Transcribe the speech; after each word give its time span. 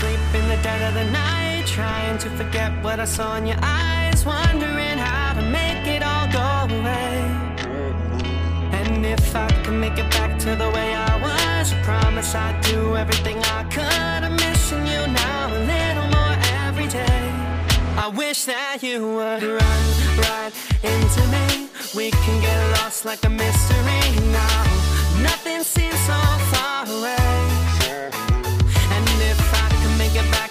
sleep 0.00 0.34
in 0.34 0.48
the 0.48 0.56
dead 0.62 0.80
of 0.88 0.94
the 0.94 1.04
night, 1.12 1.64
trying 1.66 2.16
to 2.16 2.28
forget 2.30 2.70
what 2.82 2.98
I 2.98 3.04
saw 3.04 3.36
in 3.36 3.46
your 3.46 3.60
eyes, 3.60 4.24
wondering 4.24 4.96
how 4.96 5.34
to 5.38 5.42
make 5.60 5.84
it 5.94 6.02
all 6.02 6.26
go 6.40 6.48
away. 6.74 7.12
And 8.78 9.04
if 9.04 9.36
I 9.36 9.48
could 9.62 9.78
make 9.84 9.98
it 9.98 10.10
back 10.16 10.38
to 10.44 10.50
the 10.62 10.70
way 10.76 10.88
I 10.94 11.12
was, 11.26 11.72
I 11.74 11.76
promise 11.82 12.34
I'd 12.34 12.58
do 12.72 12.96
everything 12.96 13.38
I 13.58 13.62
could. 13.76 14.20
I'm 14.26 14.36
missing 14.46 14.84
you 14.92 15.02
now 15.22 15.40
a 15.58 15.60
little 15.72 16.08
more 16.16 16.36
every 16.64 16.88
day. 16.88 17.22
I 18.04 18.08
wish 18.22 18.44
that 18.44 18.78
you 18.82 18.98
would 19.16 19.42
run 19.60 19.82
right 20.26 20.52
into 20.92 21.22
me. 21.34 21.46
We 21.94 22.10
can 22.22 22.36
get 22.40 22.58
lost 22.78 23.04
like 23.04 23.22
a 23.26 23.32
mystery 23.42 24.02
now. 24.32 24.62
Nothing 25.28 25.62
seems 25.62 26.00
so 26.08 26.18
far 26.52 26.86
away. 26.88 27.49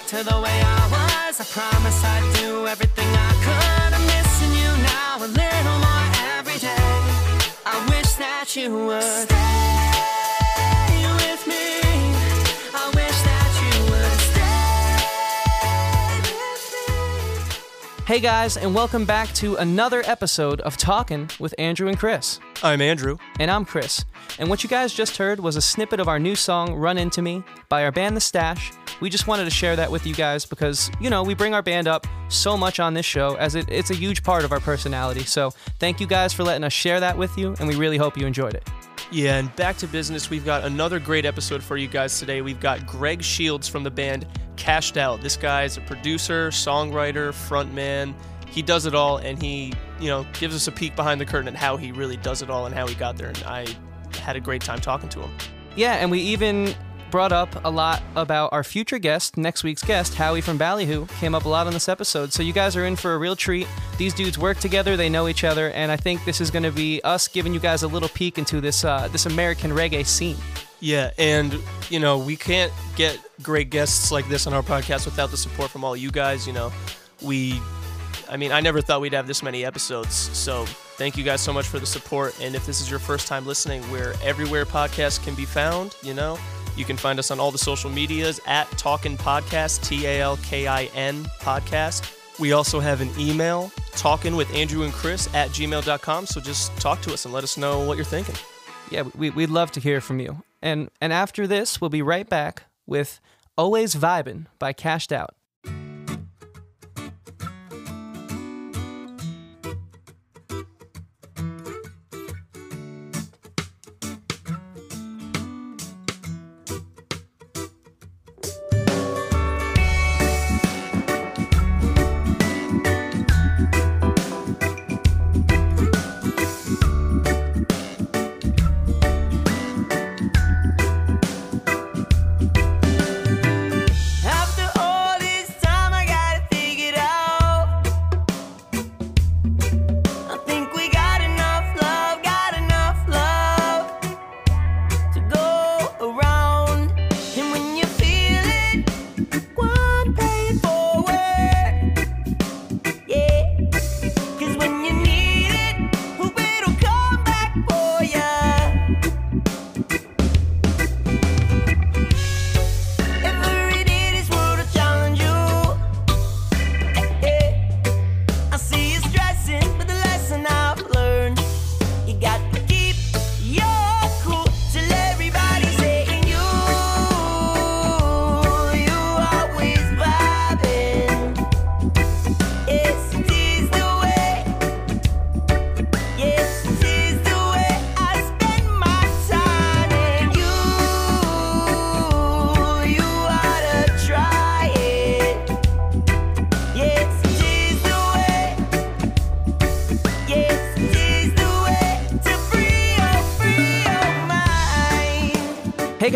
To 0.10 0.24
the 0.24 0.42
way 0.42 0.60
I 0.66 0.82
was, 0.90 1.40
I 1.40 1.46
promise 1.54 2.04
I'd 2.04 2.34
do 2.42 2.66
everything 2.66 3.08
I 3.08 3.32
could. 3.46 3.94
I'm 3.94 4.06
missing 4.08 4.54
you 4.58 4.72
now 4.82 5.18
a 5.18 5.30
little 5.30 5.78
more 5.86 6.10
every 6.36 6.58
day. 6.58 6.96
I 7.64 7.86
wish 7.90 8.14
that 8.14 8.56
you 8.56 8.88
would 8.88 9.04
stay 9.04 9.99
Hey 18.10 18.20
guys, 18.20 18.58
and 18.58 18.74
welcome 18.74 19.06
back 19.06 19.32
to 19.34 19.56
another 19.58 20.02
episode 20.04 20.62
of 20.62 20.78
Talking 20.78 21.30
with 21.38 21.54
Andrew 21.60 21.88
and 21.88 22.00
Chris. 22.00 22.40
I'm 22.64 22.82
Andrew. 22.82 23.18
And 23.40 23.52
I'm 23.52 23.66
Chris. 23.66 24.04
And 24.40 24.50
what 24.50 24.64
you 24.64 24.68
guys 24.68 24.96
just 24.96 25.18
heard 25.18 25.40
was 25.40 25.56
a 25.56 25.62
snippet 25.62 26.00
of 26.00 26.08
our 26.08 26.18
new 26.18 26.34
song, 26.34 26.74
Run 26.74 26.98
Into 26.98 27.22
Me, 27.22 27.44
by 27.70 27.84
our 27.84 27.92
band 27.92 28.18
The 28.18 28.22
Stash. 28.22 28.72
We 29.00 29.12
just 29.12 29.28
wanted 29.28 29.44
to 29.44 29.52
share 29.52 29.76
that 29.76 29.92
with 29.92 30.08
you 30.08 30.16
guys 30.16 30.44
because, 30.44 30.90
you 31.00 31.12
know, 31.12 31.22
we 31.22 31.36
bring 31.36 31.54
our 31.54 31.62
band 31.62 31.88
up 31.88 32.08
so 32.30 32.58
much 32.58 32.80
on 32.80 32.96
this 32.96 33.06
show 33.06 33.36
as 33.36 33.54
it, 33.54 33.70
it's 33.70 33.92
a 33.92 33.96
huge 33.96 34.24
part 34.24 34.44
of 34.44 34.52
our 34.52 34.60
personality. 34.60 35.24
So 35.24 35.52
thank 35.78 36.00
you 36.00 36.08
guys 36.08 36.34
for 36.34 36.44
letting 36.44 36.64
us 36.64 36.74
share 36.74 37.00
that 37.00 37.16
with 37.16 37.38
you, 37.38 37.56
and 37.60 37.68
we 37.68 37.76
really 37.76 37.98
hope 37.98 38.18
you 38.18 38.26
enjoyed 38.26 38.56
it. 38.56 38.68
Yeah, 39.12 39.38
and 39.38 39.56
back 39.56 39.78
to 39.78 39.88
business. 39.88 40.30
We've 40.30 40.46
got 40.46 40.64
another 40.64 41.00
great 41.00 41.26
episode 41.26 41.64
for 41.64 41.78
you 41.78 41.88
guys 41.88 42.20
today. 42.20 42.42
We've 42.42 42.60
got 42.60 42.86
Greg 42.86 43.24
Shields 43.24 43.68
from 43.68 43.84
the 43.84 43.90
band 43.90 44.28
Cashed 44.56 44.98
Out. 44.98 45.22
This 45.22 45.36
guy 45.36 45.64
is 45.64 45.78
a 45.78 45.82
producer, 45.82 46.50
songwriter, 46.50 47.30
frontman. 47.30 48.14
He 48.48 48.62
does 48.62 48.86
it 48.86 48.94
all, 48.94 49.18
and 49.18 49.42
he, 49.42 49.74
you 50.00 50.10
know, 50.10 50.28
gives 50.34 50.56
us 50.56 50.68
a 50.68 50.72
peek 50.72 50.96
behind 50.96 51.20
the 51.20 51.26
curtain 51.26 51.48
at 51.48 51.56
how 51.56 51.76
he 51.76 51.92
really 51.92 52.18
does 52.18 52.44
it 52.44 52.52
all 52.52 52.68
and 52.68 52.76
how 52.76 52.86
he 52.86 52.94
got 52.94 53.18
there. 53.18 53.30
And 53.30 53.44
I 53.44 53.66
had 54.20 54.36
a 54.36 54.40
great 54.40 54.62
time 54.62 54.80
talking 54.80 55.10
to 55.10 55.22
him. 55.22 55.32
Yeah, 55.76 55.94
and 55.94 56.12
we 56.12 56.20
even 56.20 56.76
brought 57.12 57.32
up 57.32 57.50
a 57.66 57.70
lot 57.70 58.02
about 58.16 58.54
our 58.54 58.64
future 58.64 59.00
guest, 59.00 59.38
next 59.38 59.64
week's 59.64 59.84
guest, 59.84 60.16
Howie 60.16 60.42
from 60.42 60.58
Ballyhoo, 60.58 61.08
came 61.20 61.36
up 61.36 61.46
a 61.46 61.50
lot 61.50 61.68
on 61.68 61.74
this 61.74 61.90
episode. 61.90 62.34
So 62.34 62.44
you 62.44 62.54
guys 62.54 62.76
are 62.76 62.86
in 62.86 62.96
for 62.96 63.14
a 63.14 63.18
real 63.18 63.36
treat. 63.36 63.68
These 63.98 64.14
dudes 64.14 64.38
work 64.38 64.60
together, 64.60 64.96
they 64.96 65.10
know 65.10 65.28
each 65.28 65.44
other, 65.44 65.72
and 65.72 65.92
I 65.92 65.98
think 65.98 66.24
this 66.26 66.42
is 66.42 66.52
going 66.52 66.64
to 66.64 66.72
be 66.72 67.02
us 67.04 67.28
giving 67.28 67.54
you 67.54 67.60
guys 67.60 67.84
a 67.84 67.88
little 67.88 68.10
peek 68.10 68.38
into 68.38 68.62
this 68.62 68.84
uh, 68.84 69.08
this 69.12 69.26
American 69.26 69.72
reggae 69.72 70.06
scene. 70.06 70.38
Yeah, 70.80 71.12
and 71.18 71.58
you 71.90 72.00
know, 72.00 72.18
we 72.18 72.36
can't 72.36 72.72
get 72.96 73.20
great 73.42 73.70
guests 73.70 74.12
like 74.12 74.28
this 74.30 74.48
on 74.48 74.54
our 74.54 74.64
podcast 74.64 75.06
without 75.06 75.32
the 75.32 75.38
support 75.38 75.70
from 75.70 75.84
all 75.84 75.96
you 75.96 76.12
guys. 76.12 76.48
You 76.48 76.54
know, 76.54 76.72
we, 77.22 77.60
I 78.30 78.38
mean, 78.38 78.52
I 78.52 78.62
never 78.62 78.82
thought 78.82 79.02
we'd 79.02 79.14
have 79.14 79.28
this 79.28 79.44
many 79.44 79.66
episodes. 79.66 80.14
So 80.16 80.66
thank 80.98 81.18
you 81.18 81.24
guys 81.24 81.42
so 81.42 81.52
much 81.52 81.66
for 81.68 81.80
the 81.80 81.86
support. 81.86 82.40
And 82.42 82.56
if 82.56 82.66
this 82.66 82.80
is 82.80 82.90
your 82.90 83.00
first 83.00 83.28
time 83.28 83.46
listening, 83.46 83.82
we're 83.92 84.14
everywhere 84.24 84.66
podcasts 84.66 85.22
can 85.24 85.36
be 85.36 85.46
found. 85.46 85.96
You 86.02 86.14
know, 86.14 86.38
you 86.80 86.86
can 86.86 86.98
find 86.98 87.20
us 87.20 87.30
on 87.30 87.40
all 87.40 87.52
the 87.52 87.58
social 87.58 87.90
medias 87.90 88.40
at 88.48 88.70
Talkin' 88.72 89.18
Podcast, 89.18 89.84
T 89.84 90.06
A 90.06 90.22
L 90.22 90.38
K 90.38 90.66
I 90.66 90.86
N 90.96 91.26
Podcast. 91.42 92.16
We 92.40 92.54
also 92.54 92.80
have 92.80 93.02
an 93.02 93.12
email, 93.20 93.70
talking 93.92 94.36
with 94.36 94.52
Andrew 94.56 94.84
and 94.84 94.94
Chris 94.94 95.28
at 95.36 95.50
gmail.com. 95.50 96.26
So 96.26 96.40
just 96.40 96.76
talk 96.78 97.02
to 97.02 97.14
us 97.14 97.26
and 97.26 97.34
let 97.34 97.44
us 97.44 97.58
know 97.58 97.84
what 97.84 97.98
you're 97.98 98.06
thinking. 98.06 98.36
Yeah, 98.90 99.04
we, 99.16 99.30
we'd 99.30 99.50
love 99.50 99.72
to 99.74 99.82
hear 99.82 100.00
from 100.00 100.20
you. 100.20 100.42
And, 100.62 100.90
and 101.02 101.12
after 101.12 101.46
this, 101.48 101.82
we'll 101.82 101.90
be 101.90 102.02
right 102.02 102.28
back 102.28 102.64
with 102.88 103.20
Always 103.58 103.94
Vibin' 103.94 104.46
by 104.58 104.72
Cashed 104.72 105.12
Out. 105.12 105.36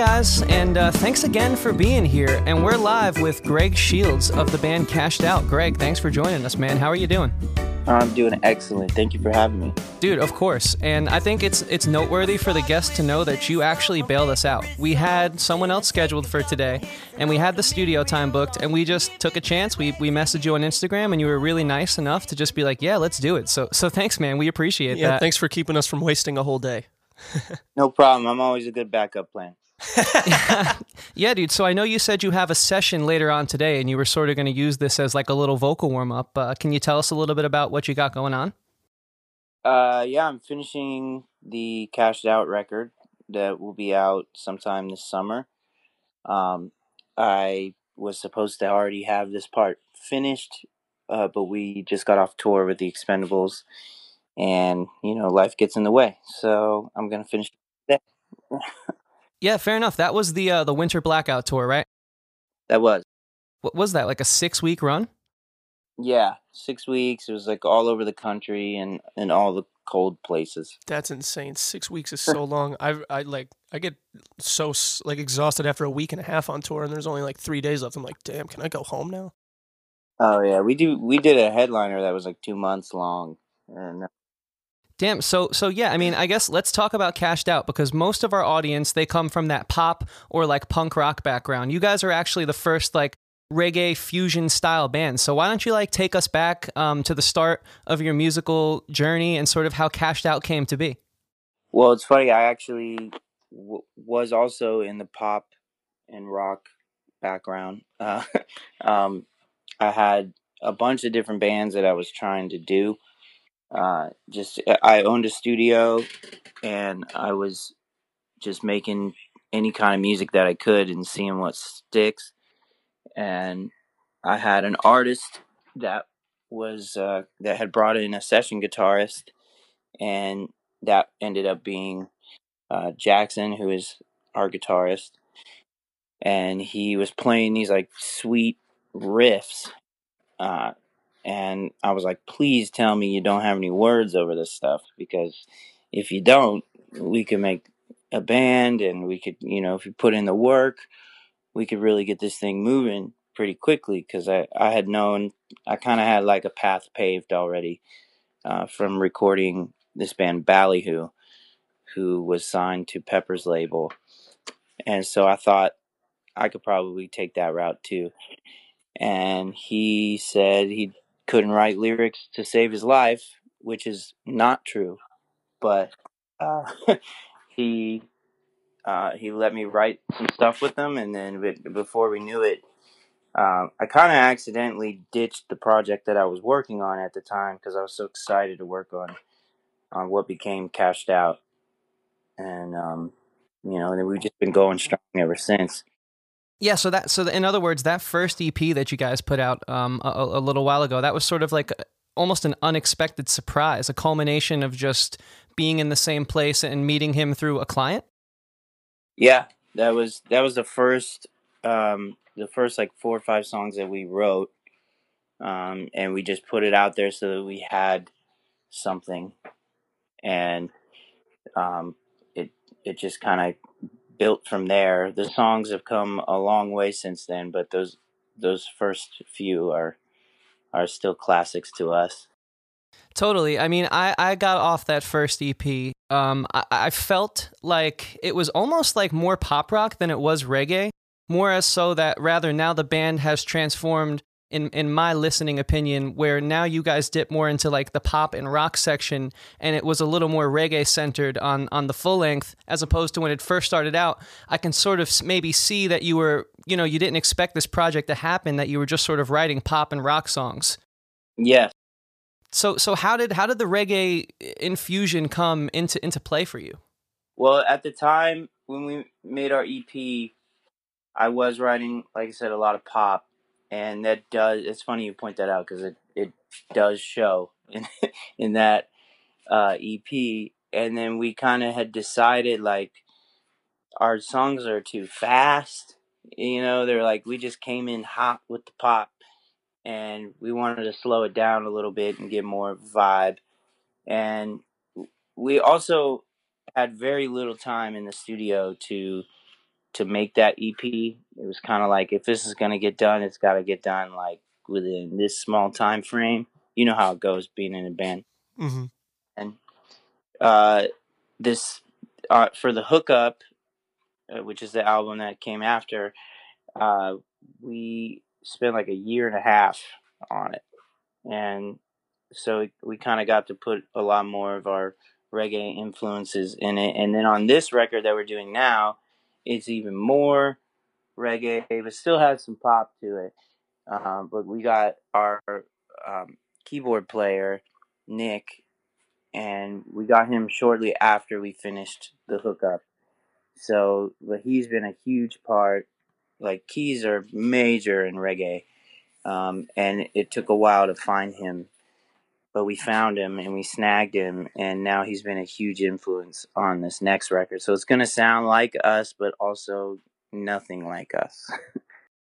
Guys, 0.06 0.42
and 0.50 0.78
uh, 0.78 0.92
thanks 0.92 1.24
again 1.24 1.56
for 1.56 1.72
being 1.72 2.04
here. 2.04 2.44
And 2.46 2.62
we're 2.62 2.76
live 2.76 3.22
with 3.22 3.42
Greg 3.42 3.74
Shields 3.74 4.32
of 4.32 4.52
the 4.52 4.58
band 4.58 4.90
Cashed 4.90 5.24
Out. 5.24 5.48
Greg, 5.48 5.78
thanks 5.78 5.98
for 5.98 6.10
joining 6.10 6.44
us, 6.44 6.58
man. 6.58 6.76
How 6.76 6.88
are 6.88 6.96
you 6.98 7.08
doing? 7.08 7.32
I'm 7.88 8.14
doing 8.14 8.38
excellent. 8.44 8.92
Thank 8.92 9.14
you 9.14 9.22
for 9.22 9.30
having 9.30 9.62
me. 9.62 9.74
Dude, 10.02 10.20
of 10.20 10.34
course. 10.34 10.76
And 10.82 11.08
I 11.08 11.22
think 11.22 11.42
it's 11.42 11.62
it's 11.64 11.88
noteworthy 11.88 12.36
for 12.36 12.52
the 12.52 12.62
guests 12.64 12.94
to 12.98 13.04
know 13.04 13.24
that 13.24 13.48
you 13.48 13.62
actually 13.62 14.02
bailed 14.02 14.30
us 14.30 14.44
out. 14.44 14.66
We 14.78 14.94
had 14.94 15.40
someone 15.40 15.72
else 15.72 15.88
scheduled 15.88 16.28
for 16.28 16.44
today, 16.44 16.82
and 17.18 17.30
we 17.30 17.38
had 17.38 17.56
the 17.56 17.64
studio 17.64 18.04
time 18.04 18.30
booked, 18.30 18.58
and 18.58 18.74
we 18.74 18.84
just 18.84 19.18
took 19.22 19.38
a 19.38 19.42
chance. 19.42 19.78
We 19.78 19.96
we 20.02 20.10
messaged 20.10 20.44
you 20.44 20.56
on 20.56 20.64
Instagram, 20.64 21.14
and 21.14 21.22
you 21.22 21.28
were 21.28 21.40
really 21.40 21.64
nice 21.64 21.98
enough 21.98 22.26
to 22.26 22.36
just 22.36 22.56
be 22.56 22.66
like, 22.66 22.82
"Yeah, 22.82 22.98
let's 22.98 23.20
do 23.20 23.38
it." 23.38 23.48
So 23.48 23.70
so 23.72 23.88
thanks, 23.88 24.20
man. 24.20 24.38
We 24.38 24.50
appreciate 24.50 24.98
Yeah, 24.98 25.12
that. 25.12 25.22
thanks 25.22 25.38
for 25.38 25.48
keeping 25.48 25.78
us 25.78 25.88
from 25.88 26.02
wasting 26.02 26.38
a 26.38 26.44
whole 26.44 26.60
day. 26.60 26.88
No 27.78 27.90
problem. 27.90 28.28
I'm 28.28 28.42
always 28.42 28.68
a 28.68 28.72
good 28.72 28.92
backup 28.92 29.32
plan. 29.32 29.56
yeah, 31.16 31.34
dude. 31.34 31.52
So 31.52 31.66
I 31.66 31.74
know 31.74 31.84
you 31.84 32.00
said 32.00 32.24
you 32.24 32.32
have 32.32 32.50
a 32.50 32.56
session 32.56 33.06
later 33.06 33.30
on 33.30 33.48
today, 33.48 33.80
and 33.80 33.90
you 33.90 33.98
were 33.98 34.06
sort 34.06 34.30
of 34.30 34.36
going 34.36 34.46
to 34.46 34.52
use 34.52 34.78
this 34.78 35.00
as 35.00 35.14
like 35.14 35.30
a 35.30 35.34
little 35.34 35.58
vocal 35.58 35.92
warm 35.92 36.12
up. 36.12 36.38
Uh, 36.38 36.56
can 36.56 36.72
you 36.72 36.80
tell 36.80 36.98
us 36.98 37.12
a 37.12 37.16
little 37.16 37.36
bit 37.36 37.46
about 37.46 37.72
what 37.72 37.88
you 37.88 37.94
got 37.94 38.14
going 38.14 38.34
on? 38.34 38.54
Uh, 39.64 40.06
yeah, 40.08 40.28
I'm 40.28 40.40
finishing 40.40 41.24
the 41.42 41.90
cashed 41.94 42.26
out 42.26 42.48
record 42.48 42.92
that 43.30 43.60
will 43.60 43.74
be 43.74 43.94
out 43.94 44.28
sometime 44.36 44.90
this 44.90 45.06
summer. 45.06 45.48
Um, 46.26 46.72
I 47.18 47.74
was 47.96 48.20
supposed 48.20 48.60
to 48.60 48.68
already 48.68 49.04
have 49.04 49.32
this 49.32 49.48
part 49.48 49.80
finished, 49.96 50.66
uh, 51.10 51.28
but 51.34 51.44
we 51.44 51.84
just 51.84 52.06
got 52.06 52.18
off 52.18 52.38
tour 52.38 52.66
with 52.66 52.80
the 52.80 52.92
Expendables, 52.92 53.64
and 54.38 54.88
you 55.04 55.16
know 55.16 55.30
life 55.30 55.56
gets 55.56 55.76
in 55.76 55.84
the 55.84 55.92
way. 55.92 56.18
So 56.40 56.92
I'm 56.96 57.10
gonna 57.10 57.26
finish 57.26 57.52
that. 57.88 58.02
Yeah, 59.44 59.58
fair 59.58 59.76
enough. 59.76 59.98
That 59.98 60.14
was 60.14 60.36
the 60.36 60.50
uh, 60.50 60.64
the 60.64 60.74
Winter 60.74 61.02
Blackout 61.02 61.46
tour, 61.46 61.68
right? 61.68 61.86
that 62.70 62.82
was 62.82 63.04
What 63.60 63.76
was 63.76 63.92
that? 63.92 64.08
Like 64.08 64.22
a 64.22 64.26
six 64.26 64.64
week 64.64 64.82
run? 64.82 65.10
yeah, 66.00 66.36
six 66.54 66.88
weeks. 66.88 67.28
It 67.28 67.34
was 67.34 67.46
like 67.46 67.66
all 67.66 67.90
over 67.90 68.06
the 68.06 68.14
country 68.14 68.78
and 68.78 69.02
and 69.18 69.34
all 69.34 69.54
the 69.54 69.64
cold 69.86 70.18
places. 70.26 70.78
That's 70.88 71.12
insane. 71.12 71.58
Six 71.58 71.92
weeks 71.92 72.14
is 72.14 72.22
so 72.22 72.46
long. 72.46 72.78
I 72.80 73.02
I 73.10 73.24
like 73.24 73.50
I 73.74 73.80
get 73.80 73.96
so 74.40 74.72
like 75.04 75.20
exhausted 75.20 75.66
after 75.66 75.84
a 75.84 75.90
week 75.90 76.14
and 76.14 76.22
a 76.22 76.24
half 76.24 76.50
on 76.50 76.62
tour, 76.62 76.84
and 76.84 76.94
there's 76.94 77.06
only 77.06 77.22
like 77.22 77.38
three 77.38 77.60
days 77.60 77.84
left. 77.84 77.98
I'm 77.98 78.04
like, 78.04 78.24
damn, 78.24 78.48
can 78.48 78.64
I 78.64 78.70
go 78.70 78.82
home 78.84 79.10
now? 79.10 79.34
Oh 80.22 80.40
yeah, 80.40 80.62
we 80.62 80.74
do. 80.74 80.98
We 80.98 81.18
did 81.18 81.38
a 81.38 81.52
headliner 81.52 82.02
that 82.02 82.12
was 82.12 82.26
like 82.26 82.38
two 82.42 82.56
months 82.56 82.94
long, 82.94 83.36
and 83.68 84.04
Damn. 85.04 85.20
So 85.20 85.50
so 85.52 85.68
yeah, 85.68 85.92
I 85.92 85.98
mean, 85.98 86.14
I 86.14 86.28
guess 86.28 86.48
let's 86.48 86.72
talk 86.72 86.94
about 86.94 87.14
Cashed 87.14 87.50
Out 87.50 87.68
because 87.68 87.94
most 87.94 88.24
of 88.24 88.32
our 88.32 88.42
audience 88.42 88.94
they 88.94 89.06
come 89.06 89.28
from 89.28 89.48
that 89.48 89.68
pop 89.68 90.06
or 90.30 90.46
like 90.46 90.70
punk 90.70 90.96
rock 90.96 91.24
background. 91.24 91.74
You 91.74 91.82
guys 91.82 92.06
are 92.06 92.12
actually 92.12 92.46
the 92.46 92.54
first 92.54 92.96
like 92.96 93.18
reggae 93.52 93.98
fusion 93.98 94.48
style 94.48 94.88
band. 94.88 95.20
So 95.20 95.36
why 95.36 95.50
don't 95.50 95.66
you 95.66 95.74
like 95.74 95.92
take 95.92 96.16
us 96.16 96.30
back 96.30 96.70
um, 96.78 97.04
to 97.04 97.14
the 97.14 97.22
start 97.22 97.64
of 97.86 98.02
your 98.02 98.14
musical 98.14 98.86
journey 98.90 99.38
and 99.38 99.50
sort 99.50 99.66
of 99.66 99.74
how 99.74 99.90
Cashed 99.90 100.26
Out 100.26 100.42
came 100.42 100.66
to 100.68 100.78
be? 100.78 100.96
Well, 101.74 101.92
it's 101.92 102.06
funny. 102.06 102.32
I 102.32 102.44
actually 102.44 103.12
w- 103.52 103.84
was 103.98 104.32
also 104.32 104.80
in 104.80 105.00
the 105.00 105.10
pop 105.20 105.48
and 106.08 106.32
rock 106.32 106.62
background. 107.22 107.82
Uh, 108.00 108.24
um, 108.82 109.26
I 109.82 109.92
had 109.92 110.32
a 110.62 110.72
bunch 110.72 111.04
of 111.04 111.12
different 111.12 111.42
bands 111.42 111.76
that 111.76 111.84
I 111.84 111.92
was 111.92 112.10
trying 112.10 112.48
to 112.52 112.58
do. 112.58 112.96
Uh, 113.74 114.10
just 114.30 114.62
I 114.84 115.02
owned 115.02 115.26
a 115.26 115.30
studio, 115.30 116.04
and 116.62 117.06
I 117.16 117.34
was 117.34 117.74
just 118.40 118.64
making 118.64 119.14
any 119.52 119.72
kind 119.72 119.96
of 119.96 120.02
music 120.02 120.32
that 120.32 120.48
I 120.48 120.54
could 120.54 120.90
and 120.90 121.08
seeing 121.08 121.40
what 121.40 121.56
sticks. 121.56 122.34
And 123.16 123.72
I 124.24 124.38
had 124.38 124.64
an 124.64 124.76
artist 124.84 125.42
that 125.76 126.06
was 126.50 126.96
uh, 126.96 127.24
that 127.40 127.58
had 127.58 127.72
brought 127.72 127.98
in 127.98 128.14
a 128.14 128.22
session 128.22 128.62
guitarist, 128.62 129.26
and 130.00 130.50
that 130.82 131.10
ended 131.20 131.46
up 131.46 131.64
being 131.64 132.08
uh, 132.70 132.92
Jackson, 132.92 133.54
who 133.54 133.70
is 133.70 133.96
our 134.36 134.50
guitarist, 134.50 135.12
and 136.22 136.62
he 136.62 136.96
was 136.96 137.12
playing 137.12 137.54
these 137.54 137.70
like 137.70 137.90
sweet 137.98 138.58
riffs, 138.96 139.70
uh, 140.40 140.72
and 141.26 141.72
I 141.84 141.92
was 141.92 142.04
like, 142.04 142.26
"Please 142.28 142.70
tell 142.70 142.96
me 142.96 143.14
you 143.14 143.22
don't 143.22 143.42
have 143.42 143.58
any 143.58 143.72
words 143.72 144.16
over 144.16 144.36
this 144.36 144.52
stuff, 144.52 144.82
because 144.98 145.46
if 145.92 146.12
you 146.12 146.22
don't, 146.22 146.64
we 147.00 147.24
could 147.24 147.40
make 147.40 147.66
a 148.12 148.22
band, 148.22 148.82
and 148.82 149.08
we 149.08 149.20
could, 149.20 149.38
you 149.40 149.62
know, 149.62 149.76
if 149.76 149.86
you 149.86 149.94
put 149.94 150.14
in 150.14 150.26
the 150.26 150.36
work, 150.36 150.80
we 151.54 151.66
could 151.66 151.80
really 151.80 152.06
get 152.06 152.20
this 152.20 152.38
thing 152.38 152.64
moving 152.64 153.14
pretty 153.36 153.54
quickly." 153.56 154.02
Because 154.02 154.30
I 154.30 154.48
I 154.56 154.72
had 154.72 154.88
known 154.88 155.32
I 155.68 155.76
kind 155.78 156.00
of 156.00 156.08
had 156.08 156.24
like 156.26 156.46
a 156.46 156.50
path 156.50 156.90
paved 156.96 157.34
already 157.34 157.82
uh, 158.46 158.66
from 158.68 159.00
recording 159.00 159.74
this 159.96 160.14
band 160.14 160.46
Ballyhoo 160.46 161.10
who 161.96 162.24
was 162.24 162.46
signed 162.46 162.88
to 162.90 163.00
Pepper's 163.02 163.46
label. 163.46 163.92
And 164.86 165.06
so 165.06 165.28
I 165.28 165.36
thought 165.36 165.74
I 166.36 166.50
could 166.50 166.64
probably 166.64 167.08
take 167.08 167.36
that 167.36 167.54
route 167.54 167.84
too. 167.84 168.12
And 169.00 169.54
he 169.54 170.18
said 170.18 170.68
he 170.68 170.92
couldn't 171.28 171.52
write 171.52 171.78
lyrics 171.78 172.30
to 172.34 172.44
save 172.44 172.72
his 172.72 172.84
life, 172.84 173.24
which 173.60 173.88
is 173.88 174.14
not 174.26 174.66
true. 174.66 174.98
But 175.62 175.92
uh, 176.40 176.72
he 177.50 178.04
uh, 178.86 179.12
he 179.12 179.32
let 179.32 179.54
me 179.54 179.66
write 179.66 180.02
some 180.18 180.28
stuff 180.34 180.62
with 180.62 180.78
him, 180.78 180.98
and 180.98 181.14
then 181.16 181.42
be- 181.42 181.70
before 181.70 182.10
we 182.10 182.20
knew 182.20 182.42
it, 182.44 182.62
um, 183.36 183.72
I 183.80 183.86
kind 183.86 184.12
of 184.12 184.18
accidentally 184.18 185.02
ditched 185.12 185.50
the 185.50 185.56
project 185.56 186.06
that 186.06 186.18
I 186.18 186.26
was 186.26 186.42
working 186.42 186.82
on 186.82 187.00
at 187.00 187.14
the 187.14 187.22
time 187.22 187.56
because 187.56 187.76
I 187.76 187.82
was 187.82 187.96
so 187.96 188.06
excited 188.06 188.58
to 188.58 188.66
work 188.66 188.94
on 188.94 189.16
on 189.92 190.10
what 190.10 190.28
became 190.28 190.70
Cashed 190.70 191.10
Out 191.10 191.40
and 192.38 192.76
um, 192.76 193.14
you 193.64 193.80
know, 193.80 193.94
and 193.94 194.08
we've 194.08 194.22
just 194.22 194.38
been 194.40 194.52
going 194.52 194.78
strong 194.78 195.00
ever 195.16 195.36
since. 195.36 195.84
Yeah, 196.64 196.76
so 196.76 196.90
that 196.92 197.10
so 197.10 197.28
in 197.28 197.44
other 197.44 197.60
words, 197.60 197.84
that 197.84 198.02
first 198.02 198.42
EP 198.42 198.56
that 198.74 198.90
you 198.90 198.98
guys 198.98 199.20
put 199.20 199.38
out 199.38 199.68
um, 199.68 200.00
a, 200.02 200.12
a 200.12 200.40
little 200.40 200.64
while 200.64 200.82
ago, 200.82 201.02
that 201.02 201.14
was 201.14 201.26
sort 201.26 201.44
of 201.44 201.52
like 201.52 201.74
almost 202.16 202.46
an 202.46 202.56
unexpected 202.62 203.28
surprise, 203.28 203.90
a 203.90 203.94
culmination 203.94 204.64
of 204.64 204.74
just 204.74 205.22
being 205.58 205.80
in 205.80 205.90
the 205.90 205.98
same 205.98 206.24
place 206.24 206.64
and 206.64 206.88
meeting 206.88 207.16
him 207.16 207.34
through 207.34 207.60
a 207.60 207.66
client. 207.66 208.06
Yeah, 209.18 209.48
that 209.76 209.94
was 209.94 210.22
that 210.30 210.40
was 210.40 210.56
the 210.56 210.64
first 210.64 211.28
um, 211.66 212.16
the 212.38 212.48
first 212.48 212.78
like 212.78 212.92
four 212.98 213.18
or 213.18 213.20
five 213.20 213.46
songs 213.46 213.76
that 213.76 213.90
we 213.90 214.06
wrote, 214.06 214.50
um, 215.42 215.90
and 215.94 216.14
we 216.14 216.24
just 216.24 216.48
put 216.48 216.64
it 216.64 216.74
out 216.74 216.96
there 216.96 217.12
so 217.12 217.40
that 217.40 217.44
we 217.44 217.68
had 217.70 218.10
something, 218.70 219.34
and 220.24 220.70
um, 221.58 221.96
it 222.36 222.52
it 222.86 222.98
just 222.98 223.20
kind 223.20 223.42
of 223.42 223.90
built 224.24 224.48
from 224.48 224.68
there. 224.68 225.12
The 225.12 225.26
songs 225.26 225.70
have 225.70 225.84
come 225.84 226.22
a 226.30 226.40
long 226.40 226.72
way 226.72 226.94
since 226.94 227.26
then, 227.26 227.52
but 227.52 227.72
those 227.72 227.98
those 228.38 228.66
first 228.80 229.22
few 229.28 229.70
are 229.72 229.98
are 230.74 230.88
still 230.88 231.14
classics 231.14 231.70
to 231.78 231.92
us. 231.92 232.28
Totally. 233.14 233.60
I 233.60 233.68
mean, 233.68 233.90
I, 233.92 234.16
I 234.18 234.36
got 234.36 234.58
off 234.58 234.86
that 234.86 235.04
first 235.04 235.42
EP. 235.42 235.94
Um, 236.10 236.48
I, 236.54 236.64
I 236.72 236.90
felt 236.90 237.50
like 237.62 238.18
it 238.24 238.34
was 238.34 238.48
almost 238.50 238.96
like 238.96 239.12
more 239.12 239.36
pop 239.36 239.74
rock 239.74 240.00
than 240.00 240.10
it 240.10 240.20
was 240.20 240.46
reggae. 240.46 240.90
More 241.28 241.52
as 241.52 241.66
so 241.66 241.94
that 241.94 242.20
rather 242.20 242.54
now 242.54 242.72
the 242.72 242.86
band 242.86 243.20
has 243.20 243.44
transformed 243.44 244.24
in 244.54 244.70
in 244.70 244.94
my 244.94 245.14
listening 245.14 245.58
opinion, 245.58 246.16
where 246.16 246.40
now 246.40 246.64
you 246.64 246.84
guys 246.84 247.10
dip 247.10 247.32
more 247.32 247.50
into 247.50 247.70
like 247.70 247.92
the 247.92 248.00
pop 248.00 248.36
and 248.36 248.52
rock 248.52 248.78
section, 248.78 249.32
and 249.60 249.76
it 249.76 249.84
was 249.84 250.00
a 250.00 250.06
little 250.06 250.30
more 250.30 250.48
reggae 250.48 250.86
centered 250.86 251.38
on 251.40 251.68
on 251.72 251.88
the 251.88 251.94
full 251.94 252.20
length, 252.20 252.56
as 252.68 252.82
opposed 252.82 253.16
to 253.16 253.22
when 253.22 253.32
it 253.32 253.42
first 253.42 253.66
started 253.66 253.96
out. 253.96 254.22
I 254.48 254.58
can 254.58 254.72
sort 254.72 255.00
of 255.00 255.10
maybe 255.24 255.52
see 255.52 255.88
that 255.88 256.04
you 256.04 256.16
were, 256.16 256.48
you 256.68 256.78
know, 256.78 256.84
you 256.84 257.00
didn't 257.00 257.18
expect 257.18 257.56
this 257.56 257.66
project 257.66 258.08
to 258.10 258.16
happen, 258.16 258.58
that 258.58 258.70
you 258.70 258.78
were 258.78 258.86
just 258.86 259.04
sort 259.04 259.20
of 259.20 259.32
writing 259.32 259.60
pop 259.60 259.92
and 259.92 260.04
rock 260.04 260.28
songs. 260.28 260.78
Yes. 261.36 261.72
So 262.52 262.78
so 262.78 262.94
how 262.94 263.18
did 263.18 263.32
how 263.32 263.48
did 263.48 263.58
the 263.58 263.66
reggae 263.66 264.28
infusion 264.62 265.28
come 265.30 265.70
into 265.74 266.04
into 266.06 266.20
play 266.20 266.46
for 266.46 266.60
you? 266.60 266.78
Well, 267.36 267.66
at 267.68 267.82
the 267.82 267.92
time 267.92 268.50
when 268.68 268.86
we 268.86 269.06
made 269.24 269.52
our 269.52 269.64
EP, 269.64 270.30
I 271.16 271.30
was 271.30 271.60
writing, 271.60 272.04
like 272.14 272.28
I 272.28 272.32
said, 272.32 272.52
a 272.52 272.58
lot 272.58 272.76
of 272.76 272.86
pop, 272.86 273.26
and 273.74 274.06
that 274.06 274.30
does. 274.30 274.62
It's 274.64 274.84
funny 274.84 275.06
you 275.06 275.14
point 275.14 275.38
that 275.38 275.50
out 275.50 275.66
because 275.68 275.84
it 275.84 275.98
it 276.16 276.32
does 276.74 277.02
show 277.02 277.50
in 277.72 277.88
in 278.38 278.54
that 278.54 278.90
uh, 279.50 279.78
EP. 279.82 280.52
And 280.72 280.96
then 280.98 281.18
we 281.18 281.34
kind 281.34 281.64
of 281.64 281.74
had 281.74 281.92
decided 281.92 282.62
like 282.62 282.92
our 284.00 284.20
songs 284.20 284.68
are 284.68 284.82
too 284.82 285.08
fast. 285.08 285.96
You 286.38 286.62
know, 286.62 286.86
they're 286.86 287.04
like 287.04 287.26
we 287.26 287.40
just 287.40 287.62
came 287.62 287.90
in 287.90 288.04
hot 288.04 288.42
with 288.48 288.66
the 288.66 288.72
pop, 288.80 289.12
and 289.84 290.36
we 290.40 290.52
wanted 290.52 290.84
to 290.84 290.94
slow 290.94 291.24
it 291.24 291.34
down 291.34 291.66
a 291.66 291.72
little 291.72 291.92
bit 291.92 292.20
and 292.20 292.30
get 292.30 292.44
more 292.44 292.76
vibe. 292.76 293.38
And 294.06 294.60
we 295.36 295.60
also 295.60 296.26
had 296.76 296.96
very 296.96 297.28
little 297.28 297.56
time 297.56 297.96
in 297.96 298.06
the 298.06 298.12
studio 298.12 298.76
to 298.88 299.24
to 299.94 300.06
make 300.06 300.36
that 300.36 300.56
EP. 300.62 300.84
It 300.84 301.18
was 301.36 301.60
kind 301.60 301.84
of 301.84 301.90
like 301.90 302.12
if 302.12 302.24
this 302.24 302.46
is 302.46 302.54
gonna 302.54 302.80
get 302.80 302.98
done, 302.98 303.24
it's 303.24 303.38
got 303.38 303.54
to 303.54 303.64
get 303.64 303.84
done 303.84 304.14
like 304.14 304.40
within 304.68 305.18
this 305.18 305.40
small 305.40 305.72
time 305.72 306.02
frame. 306.02 306.48
You 306.76 306.86
know 306.86 306.96
how 306.96 307.12
it 307.14 307.20
goes 307.20 307.48
being 307.48 307.76
in 307.76 307.86
a 307.86 307.92
band. 307.92 308.26
Mm-hmm. 308.60 308.86
And 309.38 309.54
uh, 310.42 310.84
this 311.40 311.82
uh, 312.30 312.50
for 312.60 312.72
the 312.72 312.84
hookup, 312.84 313.42
uh, 314.34 314.44
which 314.44 314.62
is 314.62 314.72
the 314.72 314.88
album 314.88 315.20
that 315.20 315.42
came 315.42 315.62
after, 315.62 316.14
uh, 316.80 317.16
we 317.62 318.24
spent 318.44 318.74
like 318.74 318.88
a 318.88 318.94
year 318.94 319.28
and 319.28 319.38
a 319.38 319.42
half 319.42 319.82
on 320.30 320.54
it, 320.54 320.64
and 321.26 321.80
so 322.32 322.68
we 322.84 322.98
kind 322.98 323.22
of 323.22 323.28
got 323.28 323.48
to 323.48 323.56
put 323.56 323.84
a 323.96 324.02
lot 324.02 324.26
more 324.26 324.56
of 324.56 324.68
our 324.68 324.96
reggae 325.34 325.78
influences 325.78 326.56
in 326.58 326.78
it. 326.78 326.96
And 326.96 327.14
then 327.14 327.26
on 327.26 327.48
this 327.48 327.74
record 327.74 328.06
that 328.06 328.14
we're 328.14 328.24
doing 328.24 328.54
now, 328.54 328.98
it's 329.46 329.70
even 329.70 329.96
more 329.96 330.60
reggae, 331.18 331.66
but 331.70 331.94
still 331.94 332.20
has 332.20 332.44
some 332.44 332.56
pop 332.56 332.92
to 333.02 333.18
it. 333.18 333.34
Um, 333.88 334.30
but 334.32 334.46
we 334.46 334.62
got 334.62 334.96
our 335.14 335.42
um, 336.08 336.38
keyboard 336.66 337.08
player 337.08 337.62
Nick, 338.08 338.64
and 339.34 339.84
we 339.92 340.06
got 340.06 340.30
him 340.30 340.48
shortly 340.50 340.96
after 341.00 341.40
we 341.40 341.52
finished 341.52 342.12
the 342.28 342.38
hookup. 342.38 342.82
So, 343.56 344.14
but 344.22 344.42
he's 344.42 344.68
been 344.68 344.86
a 344.86 344.96
huge 345.06 345.40
part 345.46 345.88
like 346.40 346.68
keys 346.68 347.06
are 347.06 347.26
major 347.32 348.06
in 348.06 348.16
reggae, 348.16 348.66
um, 349.26 349.68
and 349.76 350.08
it 350.14 350.30
took 350.30 350.50
a 350.50 350.56
while 350.56 350.88
to 350.88 350.96
find 350.96 351.34
him, 351.34 351.68
but 352.54 352.66
we 352.66 352.76
found 352.76 353.18
him 353.18 353.40
and 353.40 353.54
we 353.54 353.64
snagged 353.64 354.16
him, 354.16 354.48
and 354.58 354.84
now 354.84 355.04
he's 355.04 355.24
been 355.24 355.38
a 355.38 355.44
huge 355.44 355.82
influence 355.82 356.46
on 356.56 356.82
this 356.82 357.02
next 357.02 357.32
record. 357.32 357.62
So 357.62 357.74
it's 357.74 357.86
gonna 357.86 358.06
sound 358.06 358.48
like 358.48 358.76
us, 358.84 359.14
but 359.18 359.34
also 359.40 360.00
nothing 360.32 360.88
like 360.88 361.14
us. 361.16 361.50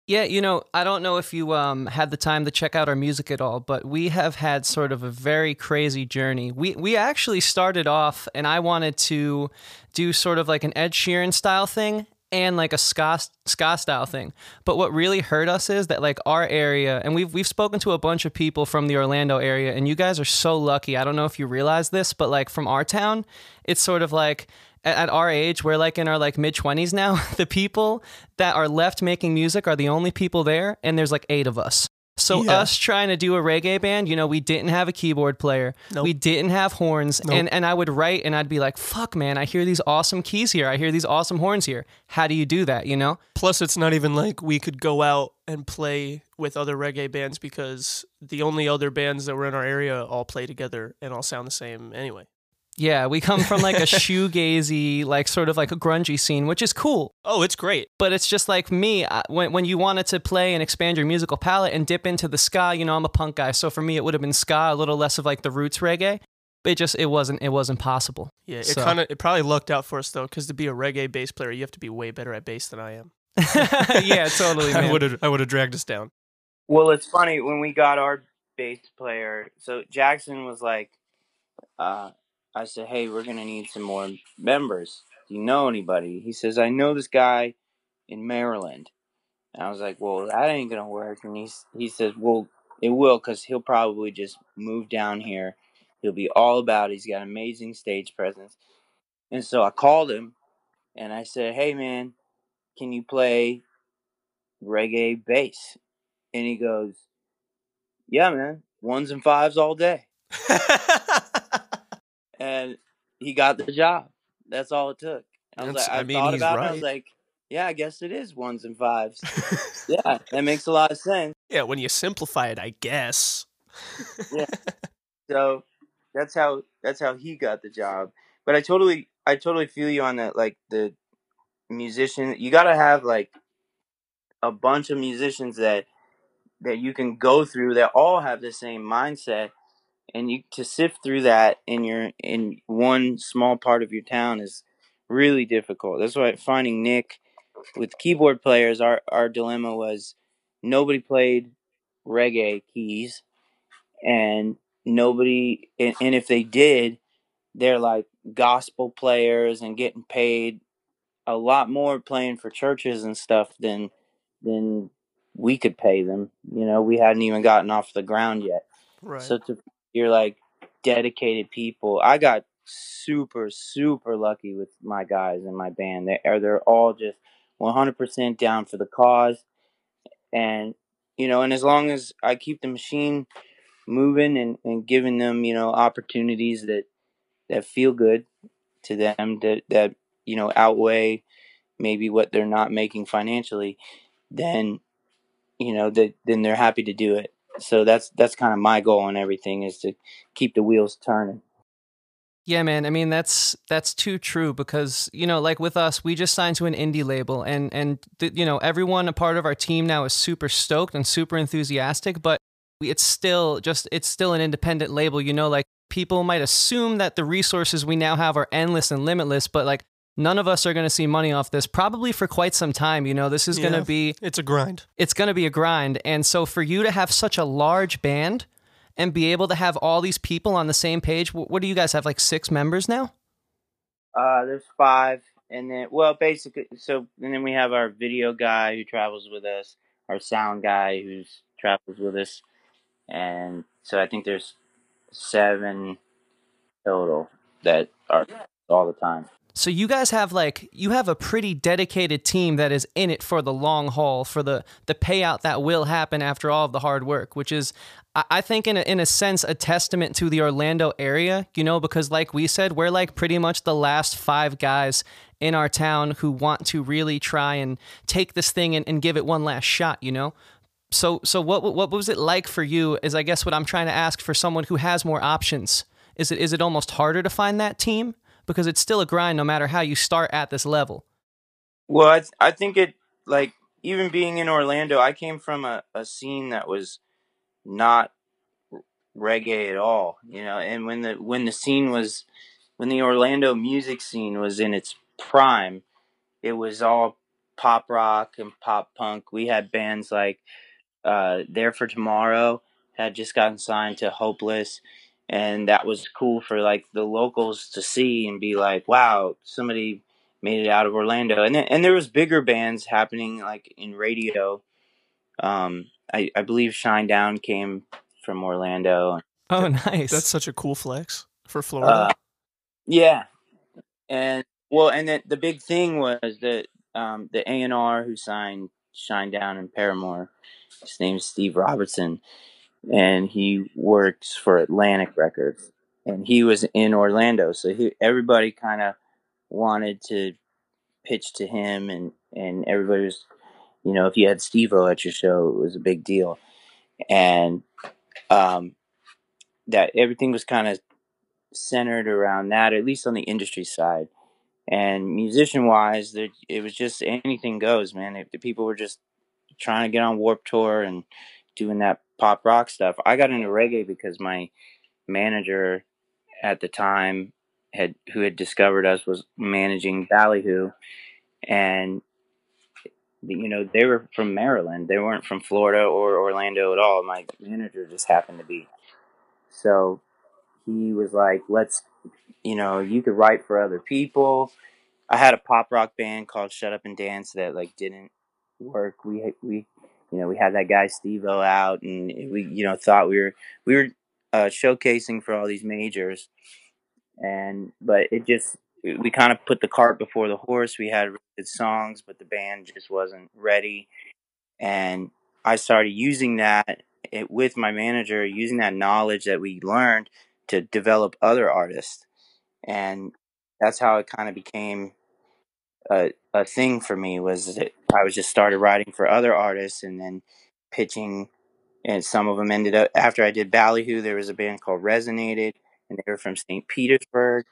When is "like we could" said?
44.15-44.79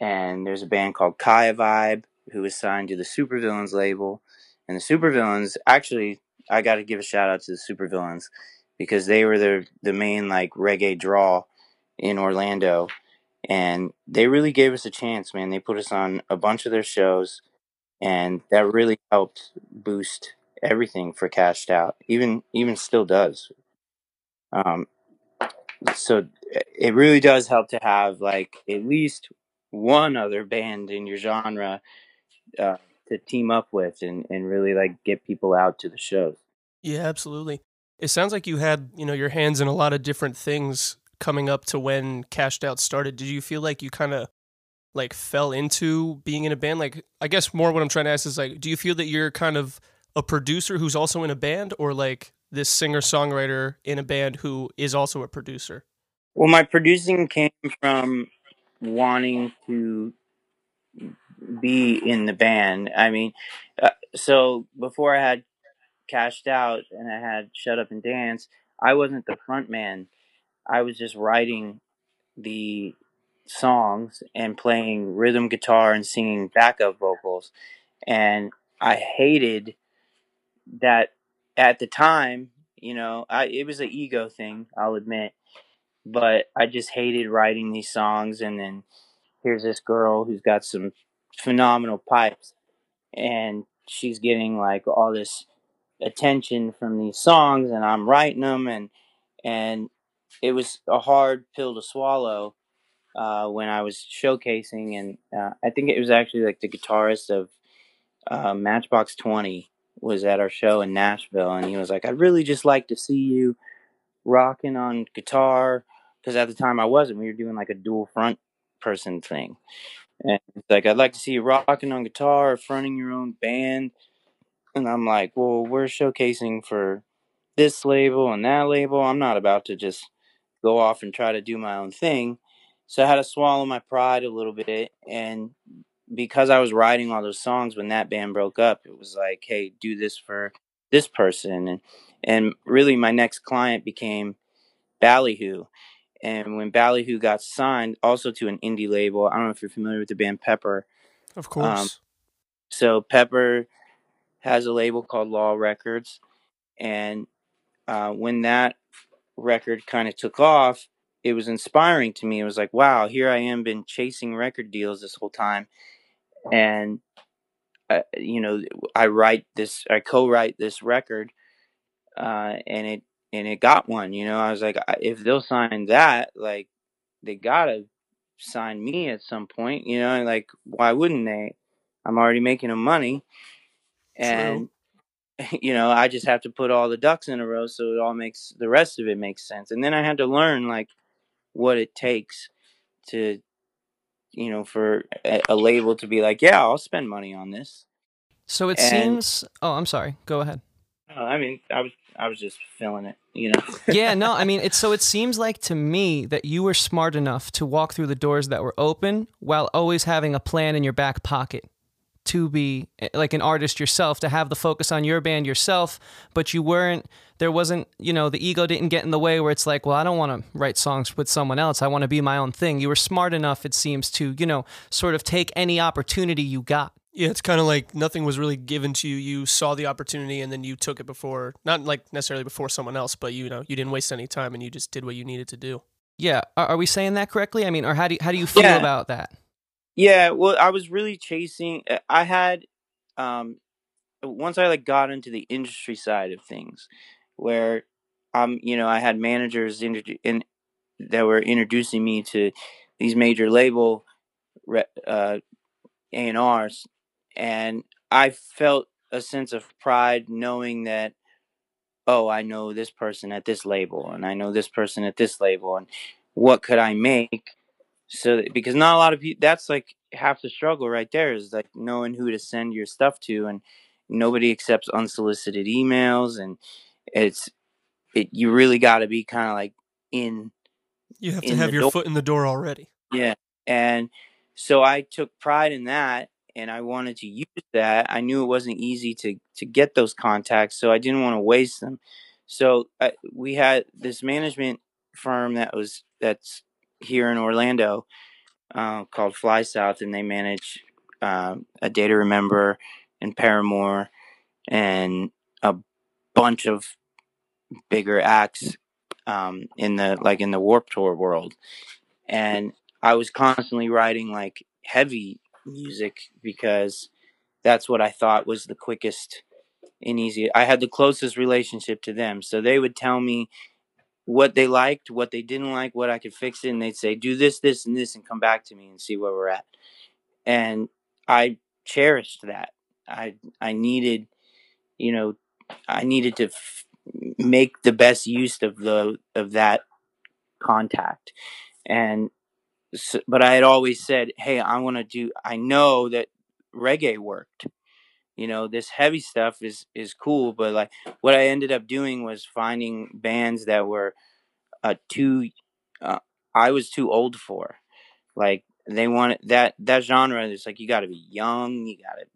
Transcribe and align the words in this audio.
and 0.00 0.46
there's 0.46 0.62
a 0.62 0.66
band 0.66 0.94
called 0.94 1.18
Kaya 1.18 1.54
Vibe 1.54 2.04
who 2.32 2.42
was 2.42 2.56
signed 2.56 2.88
to 2.88 2.96
the 2.96 3.02
Supervillains 3.02 3.72
label, 3.72 4.22
and 4.68 4.76
the 4.76 4.80
Supervillains 4.80 5.56
actually 5.66 6.20
I 6.50 6.62
got 6.62 6.76
to 6.76 6.84
give 6.84 7.00
a 7.00 7.04
shout 7.04 7.28
out 7.30 7.42
to 7.42 7.52
the 7.52 7.74
Supervillains 7.74 8.24
because 8.78 9.06
they 9.06 9.24
were 9.24 9.38
the 9.38 9.66
the 9.82 9.92
main 9.92 10.28
like 10.28 10.50
reggae 10.52 10.98
draw 10.98 11.44
in 11.98 12.18
Orlando, 12.18 12.88
and 13.48 13.92
they 14.06 14.26
really 14.26 14.52
gave 14.52 14.72
us 14.72 14.84
a 14.84 14.90
chance, 14.90 15.32
man. 15.34 15.50
They 15.50 15.60
put 15.60 15.78
us 15.78 15.92
on 15.92 16.22
a 16.28 16.36
bunch 16.36 16.66
of 16.66 16.72
their 16.72 16.82
shows, 16.82 17.42
and 18.02 18.40
that 18.50 18.70
really 18.72 18.98
helped 19.12 19.52
boost 19.70 20.34
everything 20.62 21.12
for 21.12 21.28
Cashed 21.28 21.70
Out. 21.70 21.96
Even 22.08 22.42
even 22.52 22.76
still 22.76 23.04
does. 23.04 23.50
Um, 24.52 24.88
so 25.94 26.26
it 26.76 26.94
really 26.94 27.20
does 27.20 27.46
help 27.46 27.68
to 27.68 27.78
have 27.80 28.20
like 28.20 28.56
at 28.68 28.84
least 28.84 29.28
one 29.70 30.16
other 30.16 30.44
band 30.44 30.90
in 30.90 31.06
your 31.06 31.16
genre 31.16 31.80
uh, 32.58 32.76
to 33.08 33.18
team 33.18 33.50
up 33.50 33.68
with 33.70 34.02
and, 34.02 34.26
and 34.28 34.46
really 34.46 34.74
like 34.74 35.02
get 35.04 35.24
people 35.24 35.54
out 35.54 35.78
to 35.78 35.88
the 35.88 35.96
shows. 35.96 36.36
Yeah, 36.82 37.00
absolutely. 37.00 37.60
It 37.98 38.08
sounds 38.08 38.32
like 38.32 38.46
you 38.46 38.56
had, 38.56 38.90
you 38.96 39.06
know, 39.06 39.12
your 39.12 39.28
hands 39.28 39.60
in 39.60 39.68
a 39.68 39.72
lot 39.72 39.92
of 39.92 40.02
different 40.02 40.36
things 40.36 40.96
coming 41.20 41.48
up 41.48 41.64
to 41.66 41.78
when 41.78 42.24
Cashed 42.24 42.64
Out 42.64 42.80
started. 42.80 43.16
Did 43.16 43.28
you 43.28 43.40
feel 43.40 43.60
like 43.60 43.80
you 43.80 43.90
kind 43.90 44.12
of 44.12 44.28
like 44.94 45.14
fell 45.14 45.52
into 45.52 46.16
being 46.24 46.44
in 46.44 46.52
a 46.52 46.56
band? 46.56 46.78
Like, 46.78 47.04
I 47.20 47.28
guess 47.28 47.52
more 47.54 47.72
what 47.72 47.82
I'm 47.82 47.88
trying 47.88 48.06
to 48.06 48.10
ask 48.10 48.26
is 48.26 48.38
like, 48.38 48.60
do 48.60 48.68
you 48.70 48.76
feel 48.76 48.94
that 48.96 49.06
you're 49.06 49.30
kind 49.30 49.56
of 49.56 49.80
a 50.14 50.22
producer 50.22 50.78
who's 50.78 50.96
also 50.96 51.22
in 51.24 51.30
a 51.30 51.36
band 51.36 51.74
or 51.78 51.94
like 51.94 52.32
this 52.50 52.68
singer 52.68 53.00
songwriter 53.00 53.76
in 53.84 53.98
a 53.98 54.02
band 54.02 54.36
who 54.36 54.70
is 54.76 54.94
also 54.94 55.22
a 55.22 55.28
producer? 55.28 55.84
Well, 56.34 56.48
my 56.48 56.62
producing 56.62 57.28
came 57.28 57.50
from 57.80 58.28
wanting 58.80 59.52
to 59.66 60.12
be 61.60 61.94
in 61.94 62.26
the 62.26 62.32
band. 62.32 62.90
I 62.96 63.10
mean, 63.10 63.32
uh, 63.82 63.90
so 64.14 64.66
before 64.78 65.16
I 65.16 65.20
had 65.20 65.44
cashed 66.08 66.46
out 66.46 66.82
and 66.90 67.10
I 67.10 67.18
had 67.18 67.50
shut 67.54 67.78
up 67.78 67.90
and 67.90 68.02
dance, 68.02 68.48
I 68.80 68.94
wasn't 68.94 69.26
the 69.26 69.36
front 69.46 69.70
man. 69.70 70.08
I 70.68 70.82
was 70.82 70.96
just 70.96 71.14
writing 71.14 71.80
the 72.36 72.94
songs 73.46 74.22
and 74.34 74.56
playing 74.56 75.16
rhythm 75.16 75.48
guitar 75.48 75.92
and 75.92 76.06
singing 76.06 76.48
backup 76.48 76.98
vocals. 76.98 77.52
And 78.06 78.52
I 78.80 78.96
hated 78.96 79.74
that 80.80 81.10
at 81.56 81.78
the 81.78 81.86
time, 81.86 82.50
you 82.76 82.94
know, 82.94 83.26
I, 83.28 83.46
it 83.46 83.66
was 83.66 83.80
an 83.80 83.90
ego 83.90 84.28
thing, 84.28 84.66
I'll 84.76 84.94
admit. 84.94 85.34
But 86.04 86.46
I 86.56 86.66
just 86.66 86.90
hated 86.90 87.28
writing 87.28 87.72
these 87.72 87.88
songs 87.88 88.40
and 88.40 88.58
then 88.58 88.82
here's 89.42 89.62
this 89.62 89.80
girl 89.80 90.24
who's 90.24 90.40
got 90.40 90.64
some 90.64 90.92
phenomenal 91.38 91.98
pipes 91.98 92.54
and 93.14 93.64
she's 93.88 94.18
getting 94.18 94.58
like 94.58 94.86
all 94.86 95.12
this 95.12 95.46
attention 96.00 96.72
from 96.72 96.98
these 96.98 97.18
songs 97.18 97.70
and 97.70 97.84
I'm 97.84 98.08
writing 98.08 98.40
them 98.40 98.66
and 98.66 98.90
and 99.44 99.90
it 100.40 100.52
was 100.52 100.80
a 100.88 100.98
hard 101.00 101.44
pill 101.54 101.74
to 101.74 101.82
swallow 101.82 102.54
uh, 103.16 103.48
when 103.48 103.68
I 103.68 103.82
was 103.82 103.96
showcasing 103.96 104.98
and 104.98 105.18
uh, 105.36 105.54
I 105.64 105.70
think 105.70 105.90
it 105.90 106.00
was 106.00 106.10
actually 106.10 106.42
like 106.42 106.60
the 106.60 106.68
guitarist 106.68 107.30
of 107.30 107.48
uh, 108.30 108.54
Matchbox 108.54 109.16
20 109.16 109.70
was 110.00 110.24
at 110.24 110.40
our 110.40 110.50
show 110.50 110.80
in 110.80 110.92
Nashville 110.92 111.52
and 111.52 111.66
he 111.66 111.76
was 111.76 111.90
like 111.90 112.04
I'd 112.04 112.18
really 112.18 112.42
just 112.44 112.64
like 112.64 112.88
to 112.88 112.96
see 112.96 113.16
you 113.18 113.56
rocking 114.24 114.76
on 114.76 115.06
guitar 115.14 115.84
because 116.20 116.36
at 116.36 116.48
the 116.48 116.54
time 116.54 116.80
I 116.80 116.86
wasn't 116.86 117.18
we 117.18 117.26
were 117.26 117.32
doing 117.32 117.56
like 117.56 117.70
a 117.70 117.74
dual 117.74 118.08
front 118.12 118.38
person 118.80 119.20
thing 119.20 119.56
and 120.24 120.40
like, 120.70 120.86
I'd 120.86 120.96
like 120.96 121.12
to 121.14 121.18
see 121.18 121.32
you 121.32 121.42
rocking 121.42 121.92
on 121.92 122.04
guitar, 122.04 122.56
fronting 122.56 122.96
your 122.96 123.12
own 123.12 123.34
band. 123.40 123.92
And 124.74 124.88
I'm 124.88 125.04
like, 125.04 125.32
well, 125.34 125.66
we're 125.66 125.84
showcasing 125.84 126.64
for 126.64 127.02
this 127.56 127.84
label 127.84 128.32
and 128.32 128.44
that 128.44 128.68
label. 128.68 129.02
I'm 129.02 129.18
not 129.18 129.36
about 129.36 129.64
to 129.66 129.76
just 129.76 130.10
go 130.62 130.78
off 130.78 131.02
and 131.02 131.12
try 131.12 131.32
to 131.32 131.40
do 131.40 131.58
my 131.58 131.76
own 131.76 131.90
thing. 131.90 132.38
So 132.92 133.02
I 133.02 133.06
had 133.06 133.14
to 133.14 133.24
swallow 133.24 133.64
my 133.64 133.78
pride 133.78 134.22
a 134.22 134.28
little 134.28 134.52
bit. 134.52 134.92
And 135.08 135.52
because 136.14 136.50
I 136.50 136.58
was 136.58 136.74
writing 136.74 137.10
all 137.10 137.22
those 137.22 137.38
songs 137.38 137.74
when 137.74 137.88
that 137.88 138.10
band 138.10 138.34
broke 138.34 138.58
up, 138.58 138.82
it 138.84 138.98
was 138.98 139.16
like, 139.16 139.42
hey, 139.48 139.72
do 139.80 139.96
this 139.96 140.18
for 140.18 140.52
this 140.90 141.08
person. 141.08 141.68
And, 141.68 141.80
and 142.22 142.52
really, 142.66 142.96
my 142.96 143.10
next 143.10 143.38
client 143.38 143.82
became 143.82 144.36
Ballyhoo. 145.00 145.64
And 146.22 146.58
when 146.58 146.68
Ballyhoo 146.68 147.18
got 147.18 147.40
signed, 147.40 147.96
also 148.02 148.30
to 148.30 148.48
an 148.48 148.58
indie 148.58 148.90
label, 148.90 149.26
I 149.26 149.36
don't 149.36 149.46
know 149.46 149.52
if 149.52 149.62
you're 149.62 149.70
familiar 149.70 150.00
with 150.00 150.08
the 150.08 150.14
band 150.14 150.42
Pepper. 150.42 150.84
Of 151.34 151.48
course. 151.48 151.80
Um, 151.80 151.88
so 152.68 153.00
Pepper 153.00 153.68
has 154.40 154.66
a 154.66 154.72
label 154.72 155.02
called 155.02 155.28
Law 155.28 155.54
Records, 155.54 156.20
and 156.78 157.26
uh, 157.88 158.10
when 158.10 158.42
that 158.42 158.76
record 159.38 159.86
kind 159.86 160.08
of 160.08 160.14
took 160.14 160.38
off, 160.38 160.88
it 161.24 161.34
was 161.34 161.48
inspiring 161.48 162.12
to 162.14 162.26
me. 162.26 162.40
It 162.40 162.44
was 162.44 162.56
like, 162.58 162.72
wow, 162.72 163.08
here 163.08 163.28
I 163.28 163.38
am, 163.38 163.62
been 163.62 163.84
chasing 163.86 164.34
record 164.34 164.70
deals 164.70 165.00
this 165.00 165.14
whole 165.14 165.30
time, 165.30 165.68
and 166.52 167.00
uh, 167.90 168.00
you 168.16 168.40
know, 168.40 168.62
I 168.94 169.06
write 169.06 169.46
this, 169.54 169.84
I 169.90 170.00
co-write 170.00 170.56
this 170.58 170.82
record, 170.82 171.30
uh, 172.16 172.56
and 172.66 172.86
it 172.86 173.02
and 173.32 173.46
it 173.46 173.60
got 173.60 173.88
one. 173.88 174.12
You 174.12 174.26
know, 174.26 174.38
I 174.38 174.50
was 174.50 174.62
like, 174.62 174.76
if 175.00 175.20
they'll 175.20 175.40
sign 175.40 175.86
that, 175.86 176.30
like, 176.34 176.68
they 177.22 177.34
gotta 177.34 177.84
sign 178.38 178.82
me 178.82 179.08
at 179.08 179.22
some 179.22 179.46
point. 179.46 179.86
You 179.86 180.00
know, 180.00 180.22
like, 180.24 180.48
why 180.64 180.92
wouldn't 180.92 181.24
they? 181.24 181.54
I'm 182.04 182.18
already 182.18 182.40
making 182.40 182.70
them 182.70 182.82
money, 182.82 183.24
and 184.16 184.68
you 185.60 185.74
know, 185.74 185.90
I 185.90 186.08
just 186.08 186.26
have 186.26 186.40
to 186.42 186.50
put 186.50 186.70
all 186.70 186.88
the 186.88 186.96
ducks 186.96 187.28
in 187.28 187.40
a 187.40 187.46
row 187.46 187.66
so 187.66 187.92
it 187.92 188.00
all 188.00 188.14
makes 188.14 188.54
the 188.58 188.68
rest 188.68 188.98
of 188.98 189.06
it 189.06 189.18
makes 189.18 189.46
sense. 189.46 189.70
And 189.70 189.82
then 189.82 189.94
I 189.94 190.04
had 190.04 190.18
to 190.18 190.26
learn 190.26 190.68
like 190.68 190.88
what 191.52 191.78
it 191.78 191.94
takes 191.94 192.48
to 193.08 193.40
you 194.32 194.50
know 194.50 194.64
for 194.64 195.04
a, 195.24 195.40
a 195.48 195.56
label 195.56 195.94
to 195.96 196.06
be 196.06 196.22
like, 196.22 196.42
yeah, 196.42 196.60
I'll 196.60 196.78
spend 196.78 197.08
money 197.08 197.34
on 197.34 197.50
this. 197.50 197.86
So 198.46 198.68
it 198.68 198.78
And- 198.78 199.22
seems. 199.22 199.44
Oh, 199.62 199.72
I'm 199.72 199.86
sorry. 199.86 200.16
Go 200.26 200.40
ahead. 200.40 200.60
I 201.14 201.36
mean, 201.36 201.60
I 201.70 201.82
was 201.82 201.92
I 202.16 202.28
was 202.28 202.38
just 202.40 202.58
feeling 202.78 203.04
it, 203.04 203.16
you 203.34 203.50
know. 203.52 203.62
yeah, 203.88 204.14
no, 204.14 204.32
I 204.32 204.44
mean, 204.44 204.60
it's 204.60 204.76
so 204.78 204.92
it 204.92 205.02
seems 205.02 205.38
like 205.38 205.58
to 205.62 205.74
me 205.74 206.24
that 206.26 206.44
you 206.46 206.62
were 206.62 206.74
smart 206.74 207.14
enough 207.14 207.50
to 207.52 207.66
walk 207.66 207.92
through 207.92 208.06
the 208.06 208.14
doors 208.14 208.48
that 208.48 208.62
were 208.62 208.74
open 208.78 209.26
while 209.38 209.68
always 209.74 210.04
having 210.04 210.34
a 210.34 210.40
plan 210.40 210.74
in 210.74 210.82
your 210.82 210.92
back 210.94 211.22
pocket 211.22 211.64
to 212.26 212.48
be 212.48 212.88
eh, 212.98 213.08
like 213.14 213.32
an 213.32 213.42
artist 213.42 213.80
yourself, 213.80 214.20
to 214.20 214.28
have 214.28 214.48
the 214.48 214.56
focus 214.56 214.92
on 214.92 215.04
your 215.04 215.20
band 215.20 215.46
yourself, 215.46 215.98
but 216.34 216.54
you 216.54 216.62
weren't, 216.62 217.06
there 217.38 217.50
wasn't, 217.50 217.88
you 217.98 218.12
know, 218.12 218.28
the 218.28 218.44
ego 218.46 218.66
didn't 218.66 218.88
get 218.88 219.04
in 219.04 219.10
the 219.10 219.18
way 219.18 219.40
where 219.40 219.50
it's 219.50 219.66
like, 219.66 219.84
well, 219.86 219.96
I 219.96 220.04
don't 220.04 220.18
want 220.18 220.42
to 220.44 220.58
write 220.58 220.78
songs 220.78 221.16
with 221.16 221.28
someone 221.28 221.58
else. 221.58 221.82
I 221.82 221.88
want 221.88 222.02
to 222.02 222.08
be 222.08 222.20
my 222.20 222.36
own 222.36 222.52
thing. 222.52 222.80
You 222.80 222.88
were 222.88 222.96
smart 222.96 223.34
enough, 223.34 223.64
it 223.66 223.74
seems, 223.74 224.10
to, 224.12 224.34
you 224.38 224.46
know, 224.46 224.64
sort 224.90 225.14
of 225.14 225.24
take 225.24 225.50
any 225.56 225.80
opportunity 225.80 226.42
you 226.42 226.62
got. 226.62 226.92
Yeah, 227.14 227.28
it's 227.28 227.42
kind 227.42 227.60
of 227.60 227.66
like 227.66 227.94
nothing 227.94 228.24
was 228.24 228.38
really 228.38 228.56
given 228.56 228.94
to 228.94 229.08
you. 229.08 229.16
You 229.16 229.44
saw 229.44 229.74
the 229.74 229.84
opportunity 229.86 230.40
and 230.40 230.50
then 230.50 230.64
you 230.64 230.76
took 230.76 230.98
it 230.98 231.04
before, 231.04 231.54
not 231.64 231.82
like 231.84 232.10
necessarily 232.12 232.44
before 232.44 232.70
someone 232.70 232.96
else, 232.96 233.16
but 233.16 233.34
you 233.34 233.50
know, 233.50 233.64
you 233.66 233.76
didn't 233.76 233.90
waste 233.90 234.12
any 234.12 234.26
time 234.26 234.54
and 234.54 234.62
you 234.62 234.70
just 234.70 234.90
did 234.90 235.04
what 235.04 235.14
you 235.14 235.24
needed 235.24 235.48
to 235.48 235.56
do. 235.58 235.82
Yeah. 236.16 236.40
Are, 236.56 236.68
are 236.68 236.76
we 236.78 236.86
saying 236.86 237.14
that 237.14 237.28
correctly? 237.30 237.66
I 237.66 237.70
mean, 237.70 237.84
or 237.84 237.92
how 237.94 238.08
do 238.08 238.14
you, 238.14 238.18
how 238.22 238.32
do 238.32 238.38
you 238.38 238.46
feel 238.46 238.62
Yeah. 238.62 238.76
about 238.78 239.08
that? 239.08 239.30
Yeah, 239.96 240.30
well, 240.30 240.56
I 240.58 240.70
was 240.70 240.90
really 240.90 241.16
chasing. 241.16 241.82
uh, 241.90 241.98
I 242.08 242.24
had, 242.24 242.64
um, 243.18 243.56
once 244.22 244.58
I 244.58 244.68
like 244.68 244.84
got 244.84 245.10
into 245.10 245.30
the 245.30 245.46
industry 245.50 245.96
side 245.96 246.32
of 246.32 246.42
things, 246.42 246.88
where, 247.36 247.84
um, 248.34 248.58
you 248.62 248.76
know, 248.76 248.88
I 248.88 249.00
had 249.00 249.18
managers 249.18 249.82
in, 249.82 249.96
in 250.24 250.44
that 251.00 251.26
were 251.26 251.40
introducing 251.40 252.04
me 252.04 252.22
to 252.24 252.52
these 253.00 253.16
major 253.16 253.50
label, 253.50 254.04
uh, 255.06 255.38
A 256.12 256.28
and 256.28 256.38
R's, 256.38 256.86
and 257.36 257.84
I 258.10 258.30
felt 258.30 258.88
a 259.12 259.20
sense 259.20 259.52
of 259.52 259.66
pride 259.80 260.28
knowing 260.28 260.84
that, 260.84 261.14
oh, 262.06 262.28
I 262.28 262.42
know 262.42 262.72
this 262.72 262.90
person 262.90 263.32
at 263.32 263.44
this 263.44 263.66
label, 263.66 264.10
and 264.12 264.26
I 264.26 264.34
know 264.34 264.52
this 264.52 264.68
person 264.68 265.04
at 265.04 265.16
this 265.16 265.40
label, 265.40 265.76
and 265.76 265.86
what 266.34 266.62
could 266.62 266.78
I 266.78 266.94
make? 266.94 267.50
So 268.14 268.42
because 268.52 268.74
not 268.74 268.94
a 268.94 268.98
lot 268.98 269.12
of 269.14 269.20
people 269.20 269.38
that's 269.40 269.68
like 269.68 269.94
half 270.12 270.42
the 270.42 270.50
struggle 270.50 270.88
right 270.88 271.10
there 271.12 271.32
is 271.32 271.52
like 271.52 271.68
knowing 271.74 272.12
who 272.14 272.30
to 272.30 272.38
send 272.38 272.74
your 272.74 272.84
stuff 272.86 273.18
to 273.20 273.46
and 273.46 273.62
nobody 274.08 274.50
accepts 274.50 274.88
unsolicited 274.90 275.66
emails 275.66 276.38
and 276.38 276.58
it's 277.06 277.48
it 278.14 278.28
you 278.32 278.50
really 278.52 278.78
got 278.78 278.98
to 278.98 279.06
be 279.06 279.24
kind 279.24 279.48
of 279.48 279.54
like 279.54 279.72
in 280.10 280.50
You 281.18 281.32
have 281.32 281.44
to 281.44 281.56
have 281.56 281.72
your 281.72 281.82
door- 281.82 281.90
foot 281.92 282.06
in 282.06 282.14
the 282.14 282.22
door 282.22 282.46
already. 282.46 282.90
yeah 283.12 283.34
and 283.66 284.10
so 284.54 284.82
i 284.82 285.00
took 285.00 285.30
pride 285.40 285.72
in 285.72 285.84
that 285.84 286.28
and 286.54 286.70
i 286.70 286.82
wanted 286.82 287.16
to 287.16 287.26
use 287.26 287.46
that. 287.72 288.06
I 288.10 288.20
knew 288.20 288.42
it 288.42 288.46
wasn't 288.46 288.76
easy 288.78 289.14
to 289.22 289.36
to 289.56 289.64
get 289.64 289.94
those 289.94 290.12
contacts 290.12 290.78
so 290.78 290.92
i 290.92 290.98
didn't 290.98 291.22
want 291.22 291.34
to 291.36 291.40
waste 291.40 291.80
them. 291.80 291.98
So 292.46 292.88
uh, 293.00 293.12
we 293.32 293.54
had 293.54 293.86
this 293.94 294.22
management 294.22 294.80
firm 295.16 295.54
that 295.54 295.74
was 295.74 296.04
that's 296.20 296.62
here 297.04 297.30
in 297.30 297.38
orlando 297.38 298.06
uh, 298.74 299.04
called 299.06 299.36
fly 299.36 299.62
south 299.62 300.00
and 300.00 300.14
they 300.14 300.22
manage 300.22 300.80
um, 301.22 301.66
a 301.80 301.90
day 301.90 302.08
to 302.08 302.14
remember 302.14 302.78
and 303.20 303.36
paramore 303.36 304.10
and 304.68 305.30
a 305.62 305.76
bunch 306.34 306.66
of 306.66 306.84
bigger 307.90 308.20
acts 308.20 308.76
um, 309.26 309.66
in 309.76 309.96
the 309.96 310.16
like 310.20 310.40
in 310.40 310.50
the 310.50 310.60
warped 310.60 310.92
tour 310.92 311.14
world 311.14 311.54
and 312.28 312.72
I 313.02 313.14
was 313.14 313.30
constantly 313.30 313.88
writing 313.88 314.30
like 314.30 314.64
heavy 314.84 315.40
music 315.66 316.30
because 316.42 317.08
that's 317.64 317.88
what 317.88 318.00
I 318.00 318.10
thought 318.10 318.46
was 318.46 318.64
the 318.64 318.74
quickest 318.74 319.42
and 320.02 320.20
easy. 320.20 320.50
I 320.54 320.64
had 320.64 320.80
the 320.80 320.88
closest 320.88 321.36
relationship 321.36 322.02
to 322.02 322.12
them, 322.12 322.42
so 322.42 322.60
they 322.60 322.78
would 322.78 322.96
tell 322.96 323.20
me 323.20 323.48
what 324.32 324.54
they 324.54 324.66
liked, 324.66 325.10
what 325.10 325.30
they 325.30 325.42
didn't 325.42 325.72
like, 325.72 325.94
what 325.94 326.10
I 326.10 326.18
could 326.18 326.34
fix 326.34 326.64
it, 326.64 326.70
and 326.70 326.80
they'd 326.80 326.96
say 326.96 327.14
do 327.14 327.36
this, 327.36 327.60
this, 327.60 327.86
and 327.86 327.96
this, 327.96 328.14
and 328.14 328.26
come 328.26 328.40
back 328.40 328.64
to 328.66 328.74
me 328.74 328.88
and 328.88 329.00
see 329.00 329.16
where 329.16 329.32
we're 329.32 329.48
at. 329.48 329.66
And 330.46 330.88
I 331.28 331.58
cherished 331.84 332.40
that. 332.44 332.70
I 333.08 333.34
I 333.60 333.72
needed, 333.72 334.26
you 334.98 335.12
know, 335.12 335.36
I 335.88 336.04
needed 336.04 336.36
to 336.36 336.44
f- 336.46 336.86
make 337.38 337.82
the 337.82 337.92
best 337.92 338.26
use 338.26 338.62
of 338.62 338.76
the 338.76 339.18
of 339.34 339.52
that 339.52 339.82
contact, 340.62 341.32
and 341.86 342.30
s 342.94 343.16
but 343.28 343.42
I 343.42 343.54
had 343.54 343.64
always 343.64 344.04
said, 344.04 344.32
"Hey, 344.38 344.60
I 344.60 344.78
want 344.78 344.96
to 344.98 345.04
do. 345.04 345.32
I 345.44 345.56
know 345.56 346.08
that 346.10 346.28
reggae 346.74 347.18
worked. 347.18 347.66
You 348.36 348.46
know, 348.46 348.66
this 348.66 348.88
heavy 348.88 349.20
stuff 349.20 349.58
is 349.60 349.86
is 349.94 350.14
cool, 350.14 350.52
but 350.52 350.72
like 350.72 350.90
what 351.20 351.34
I 351.34 351.48
ended 351.48 351.70
up 351.70 351.86
doing 351.86 352.24
was 352.24 352.44
finding 352.44 353.10
bands 353.12 353.66
that 353.66 353.86
were 353.86 354.14
uh, 354.82 354.94
too. 355.08 355.50
Uh, 356.00 356.18
I 356.54 356.70
was 356.70 356.90
too 356.90 357.10
old 357.10 357.36
for. 357.36 357.76
Like 358.34 358.64
they 358.88 359.08
wanted 359.08 359.40
that 359.44 359.74
that 359.80 360.04
genre. 360.04 360.46
It's 360.48 360.66
like 360.66 360.80
you 360.80 360.88
got 360.88 361.00
to 361.00 361.08
be 361.08 361.24
young. 361.30 361.86
You 361.86 361.98
got 361.98 362.18
to 362.18 362.26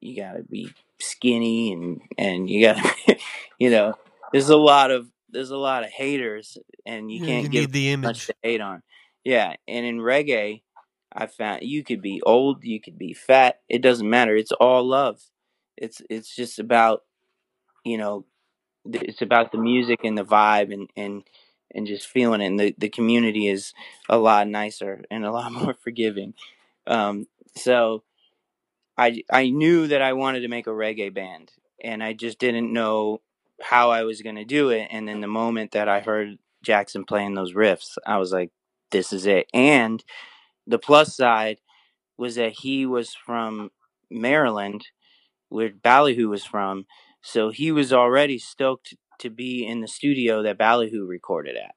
you 0.00 0.16
got 0.16 0.32
to 0.32 0.42
be 0.42 0.72
skinny 1.00 1.72
and 1.72 2.00
and 2.18 2.50
you 2.50 2.66
got 2.66 2.82
to 2.82 3.16
you 3.58 3.70
know. 3.70 3.94
There's 4.32 4.48
a 4.48 4.56
lot 4.56 4.90
of 4.90 5.06
there's 5.28 5.50
a 5.50 5.56
lot 5.56 5.84
of 5.84 5.90
haters, 5.90 6.58
and 6.84 7.10
you 7.10 7.24
can't 7.24 7.44
you 7.44 7.48
give 7.48 7.72
the 7.72 7.96
much 7.96 8.16
image. 8.16 8.26
to 8.26 8.34
hate 8.42 8.60
on. 8.60 8.82
Yeah, 9.22 9.54
and 9.68 9.86
in 9.86 9.98
reggae, 9.98 10.62
I 11.12 11.26
found 11.26 11.62
you 11.62 11.84
could 11.84 12.02
be 12.02 12.20
old, 12.22 12.64
you 12.64 12.80
could 12.80 12.98
be 12.98 13.14
fat. 13.14 13.60
It 13.68 13.80
doesn't 13.82 14.08
matter. 14.08 14.36
It's 14.36 14.52
all 14.52 14.84
love. 14.84 15.20
It's 15.76 16.02
it's 16.10 16.34
just 16.34 16.58
about 16.58 17.02
you 17.84 17.98
know, 17.98 18.24
it's 18.86 19.22
about 19.22 19.52
the 19.52 19.58
music 19.58 20.00
and 20.04 20.16
the 20.18 20.24
vibe 20.24 20.72
and 20.72 20.90
and 20.96 21.24
and 21.74 21.86
just 21.86 22.06
feeling 22.08 22.40
it. 22.40 22.46
And 22.46 22.60
the 22.60 22.74
the 22.78 22.88
community 22.88 23.48
is 23.48 23.74
a 24.08 24.18
lot 24.18 24.48
nicer 24.48 25.04
and 25.10 25.24
a 25.24 25.32
lot 25.32 25.52
more 25.64 25.74
forgiving. 25.74 26.34
Um, 26.86 27.26
so 27.56 28.02
I 28.96 29.22
I 29.30 29.50
knew 29.50 29.86
that 29.88 30.02
I 30.02 30.12
wanted 30.12 30.40
to 30.40 30.48
make 30.48 30.66
a 30.66 30.70
reggae 30.70 31.12
band, 31.12 31.52
and 31.82 32.02
I 32.02 32.12
just 32.12 32.38
didn't 32.38 32.72
know 32.72 33.20
how 33.62 33.90
I 33.90 34.02
was 34.02 34.22
going 34.22 34.36
to 34.36 34.44
do 34.44 34.70
it. 34.70 34.88
And 34.90 35.08
then 35.08 35.20
the 35.20 35.26
moment 35.28 35.72
that 35.72 35.88
I 35.88 36.00
heard 36.00 36.38
Jackson 36.62 37.04
playing 37.04 37.34
those 37.34 37.54
riffs, 37.54 37.96
I 38.06 38.18
was 38.18 38.32
like, 38.32 38.50
"This 38.90 39.12
is 39.12 39.26
it." 39.26 39.48
And 39.54 40.04
the 40.66 40.78
plus 40.78 41.16
side 41.16 41.60
was 42.18 42.36
that 42.36 42.52
he 42.52 42.86
was 42.86 43.14
from 43.14 43.70
Maryland, 44.10 44.86
where 45.54 45.70
Ballyhoo 45.70 46.28
was 46.28 46.44
from, 46.44 46.86
so 47.22 47.50
he 47.50 47.70
was 47.70 47.92
already 47.92 48.38
stoked 48.38 48.94
to 49.20 49.30
be 49.30 49.64
in 49.64 49.80
the 49.80 49.88
studio 49.88 50.42
that 50.42 50.58
Ballyhoo 50.58 51.06
recorded 51.06 51.56
at. 51.56 51.74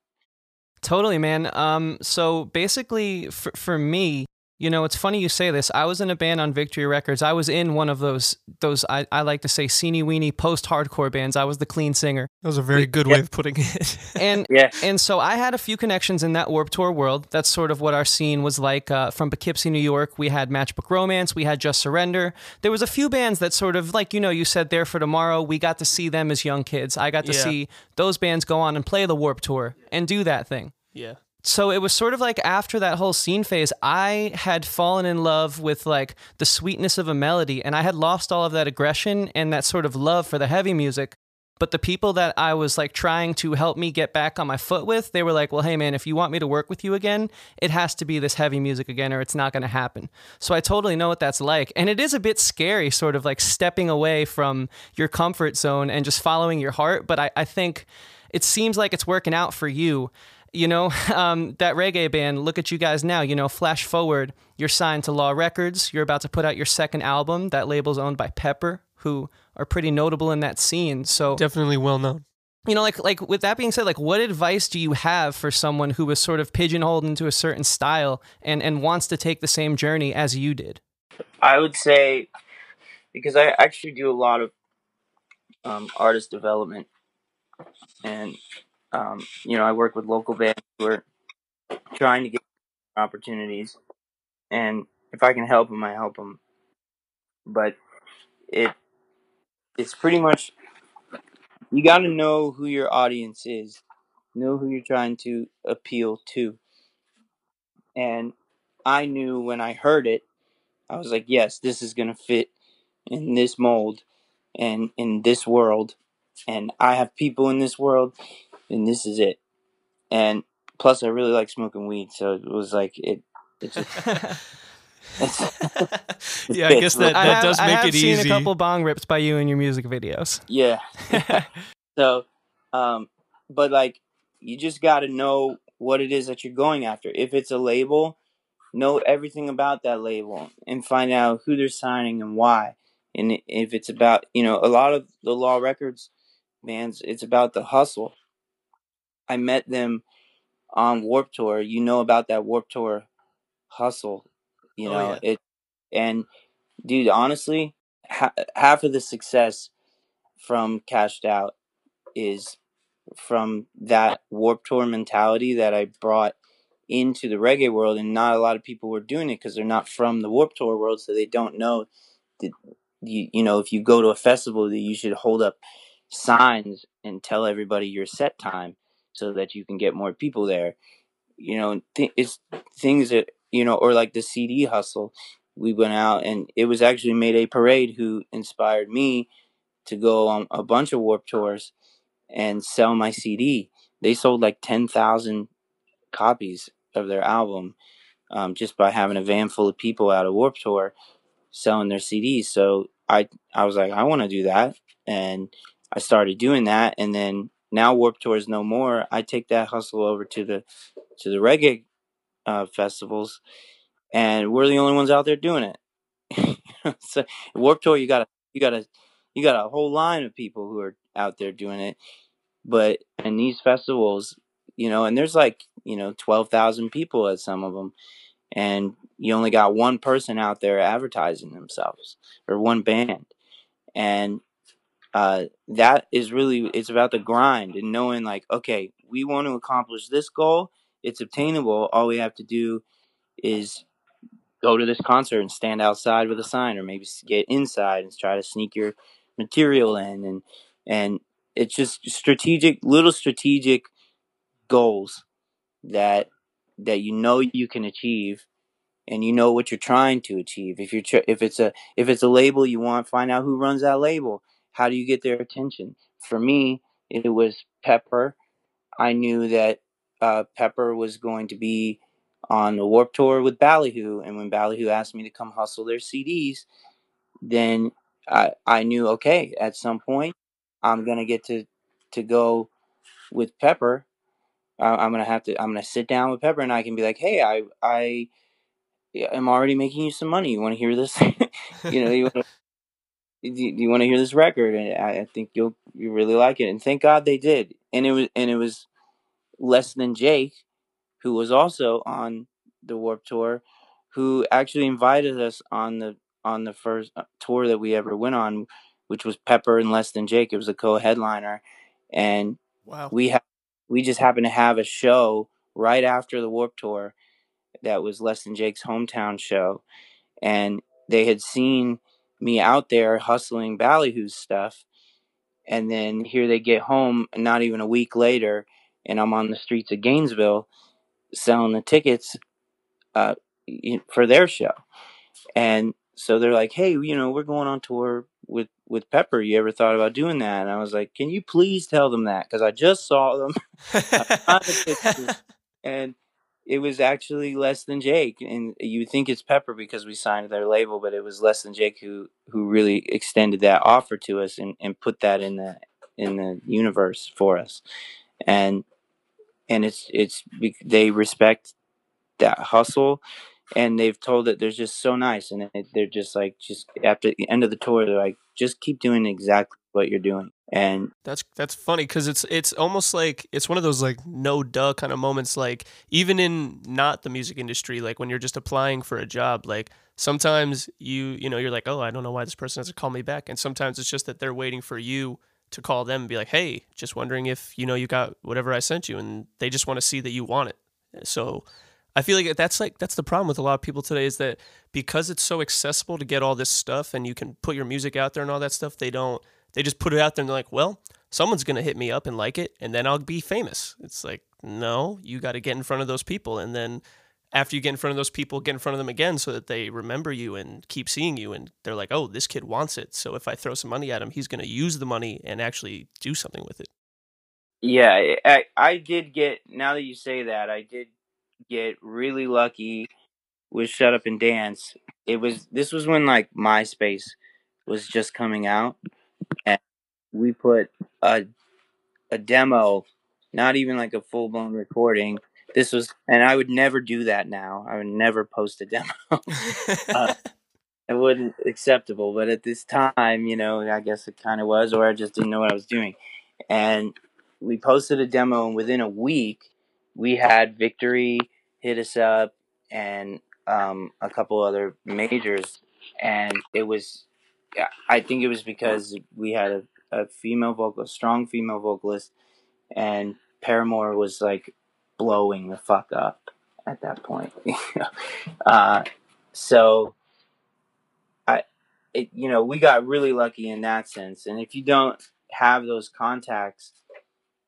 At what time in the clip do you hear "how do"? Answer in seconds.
264.78-264.96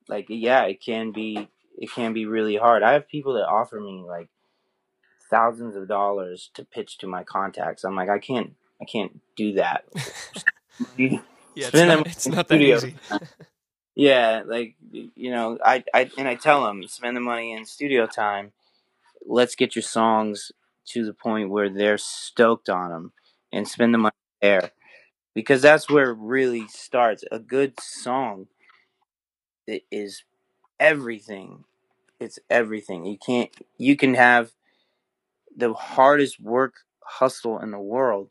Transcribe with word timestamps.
like 0.08 0.26
yeah, 0.30 0.63
it 0.63 0.82
can 0.82 1.12
be 1.12 1.50
it 1.78 1.91
can 1.91 2.13
be 2.13 2.26
really 2.26 2.58
hard. 2.58 2.84
I 2.84 2.93
have 2.93 3.08
people 3.08 3.34
that 3.34 3.48
offer 3.48 3.80
me 3.80 4.04
like 4.06 4.30
thousands 5.30 5.76
of 5.76 5.88
dollars 5.88 6.50
to 6.56 6.65
pitch 6.65 6.98
to 7.00 7.08
my 7.08 7.24
contacts. 7.24 7.84
I'm 7.84 7.95
like, 7.95 8.10
I 8.10 8.19
can't, 8.19 8.56
I 8.82 8.86
can't 8.86 9.20
do 9.36 9.54
that. 9.54 9.86
yeah, 10.98 11.20
it's 11.56 11.74
not, 11.74 12.08
it's 12.08 12.28
not 12.28 12.48
that 12.48 12.62
easy. 12.62 12.96
yeah, 13.96 14.44
like 14.46 14.76
you 14.92 15.32
know, 15.32 15.58
I, 15.63 15.84
I 15.94 16.10
and 16.18 16.28
I 16.28 16.36
tell 16.36 16.63
them 16.63 16.88
spend 16.88 17.15
the 17.15 17.22
money 17.22 17.54
in 17.54 17.65
studio 17.65 18.08
time. 18.08 18.52
Let's 19.26 19.56
get 19.56 19.76
your 19.76 19.84
songs 19.84 20.52
to 20.88 21.06
the 21.06 21.13
point 21.13 21.50
where 21.50 21.70
they're 21.70 21.98
stoked 21.98 22.70
on 22.70 22.89
them, 22.89 23.12
and 23.52 23.68
spend 23.68 23.94
the 23.94 24.00
money 24.00 24.15
there, 24.42 24.72
because 25.36 25.62
that's 25.62 25.89
where 25.89 26.12
it 26.12 26.18
really 26.20 26.68
starts. 26.68 27.24
A 27.32 27.39
good 27.39 27.80
song 27.80 28.48
is 29.92 30.24
everything 30.80 31.65
it's 32.20 32.39
everything. 32.50 33.06
You 33.06 33.18
can't 33.18 33.50
you 33.78 33.96
can 33.96 34.13
have 34.13 34.52
the 35.56 35.74
hardest 35.74 36.39
work 36.39 36.74
hustle 37.04 37.60
in 37.60 37.72
the 37.72 37.80
world, 37.80 38.30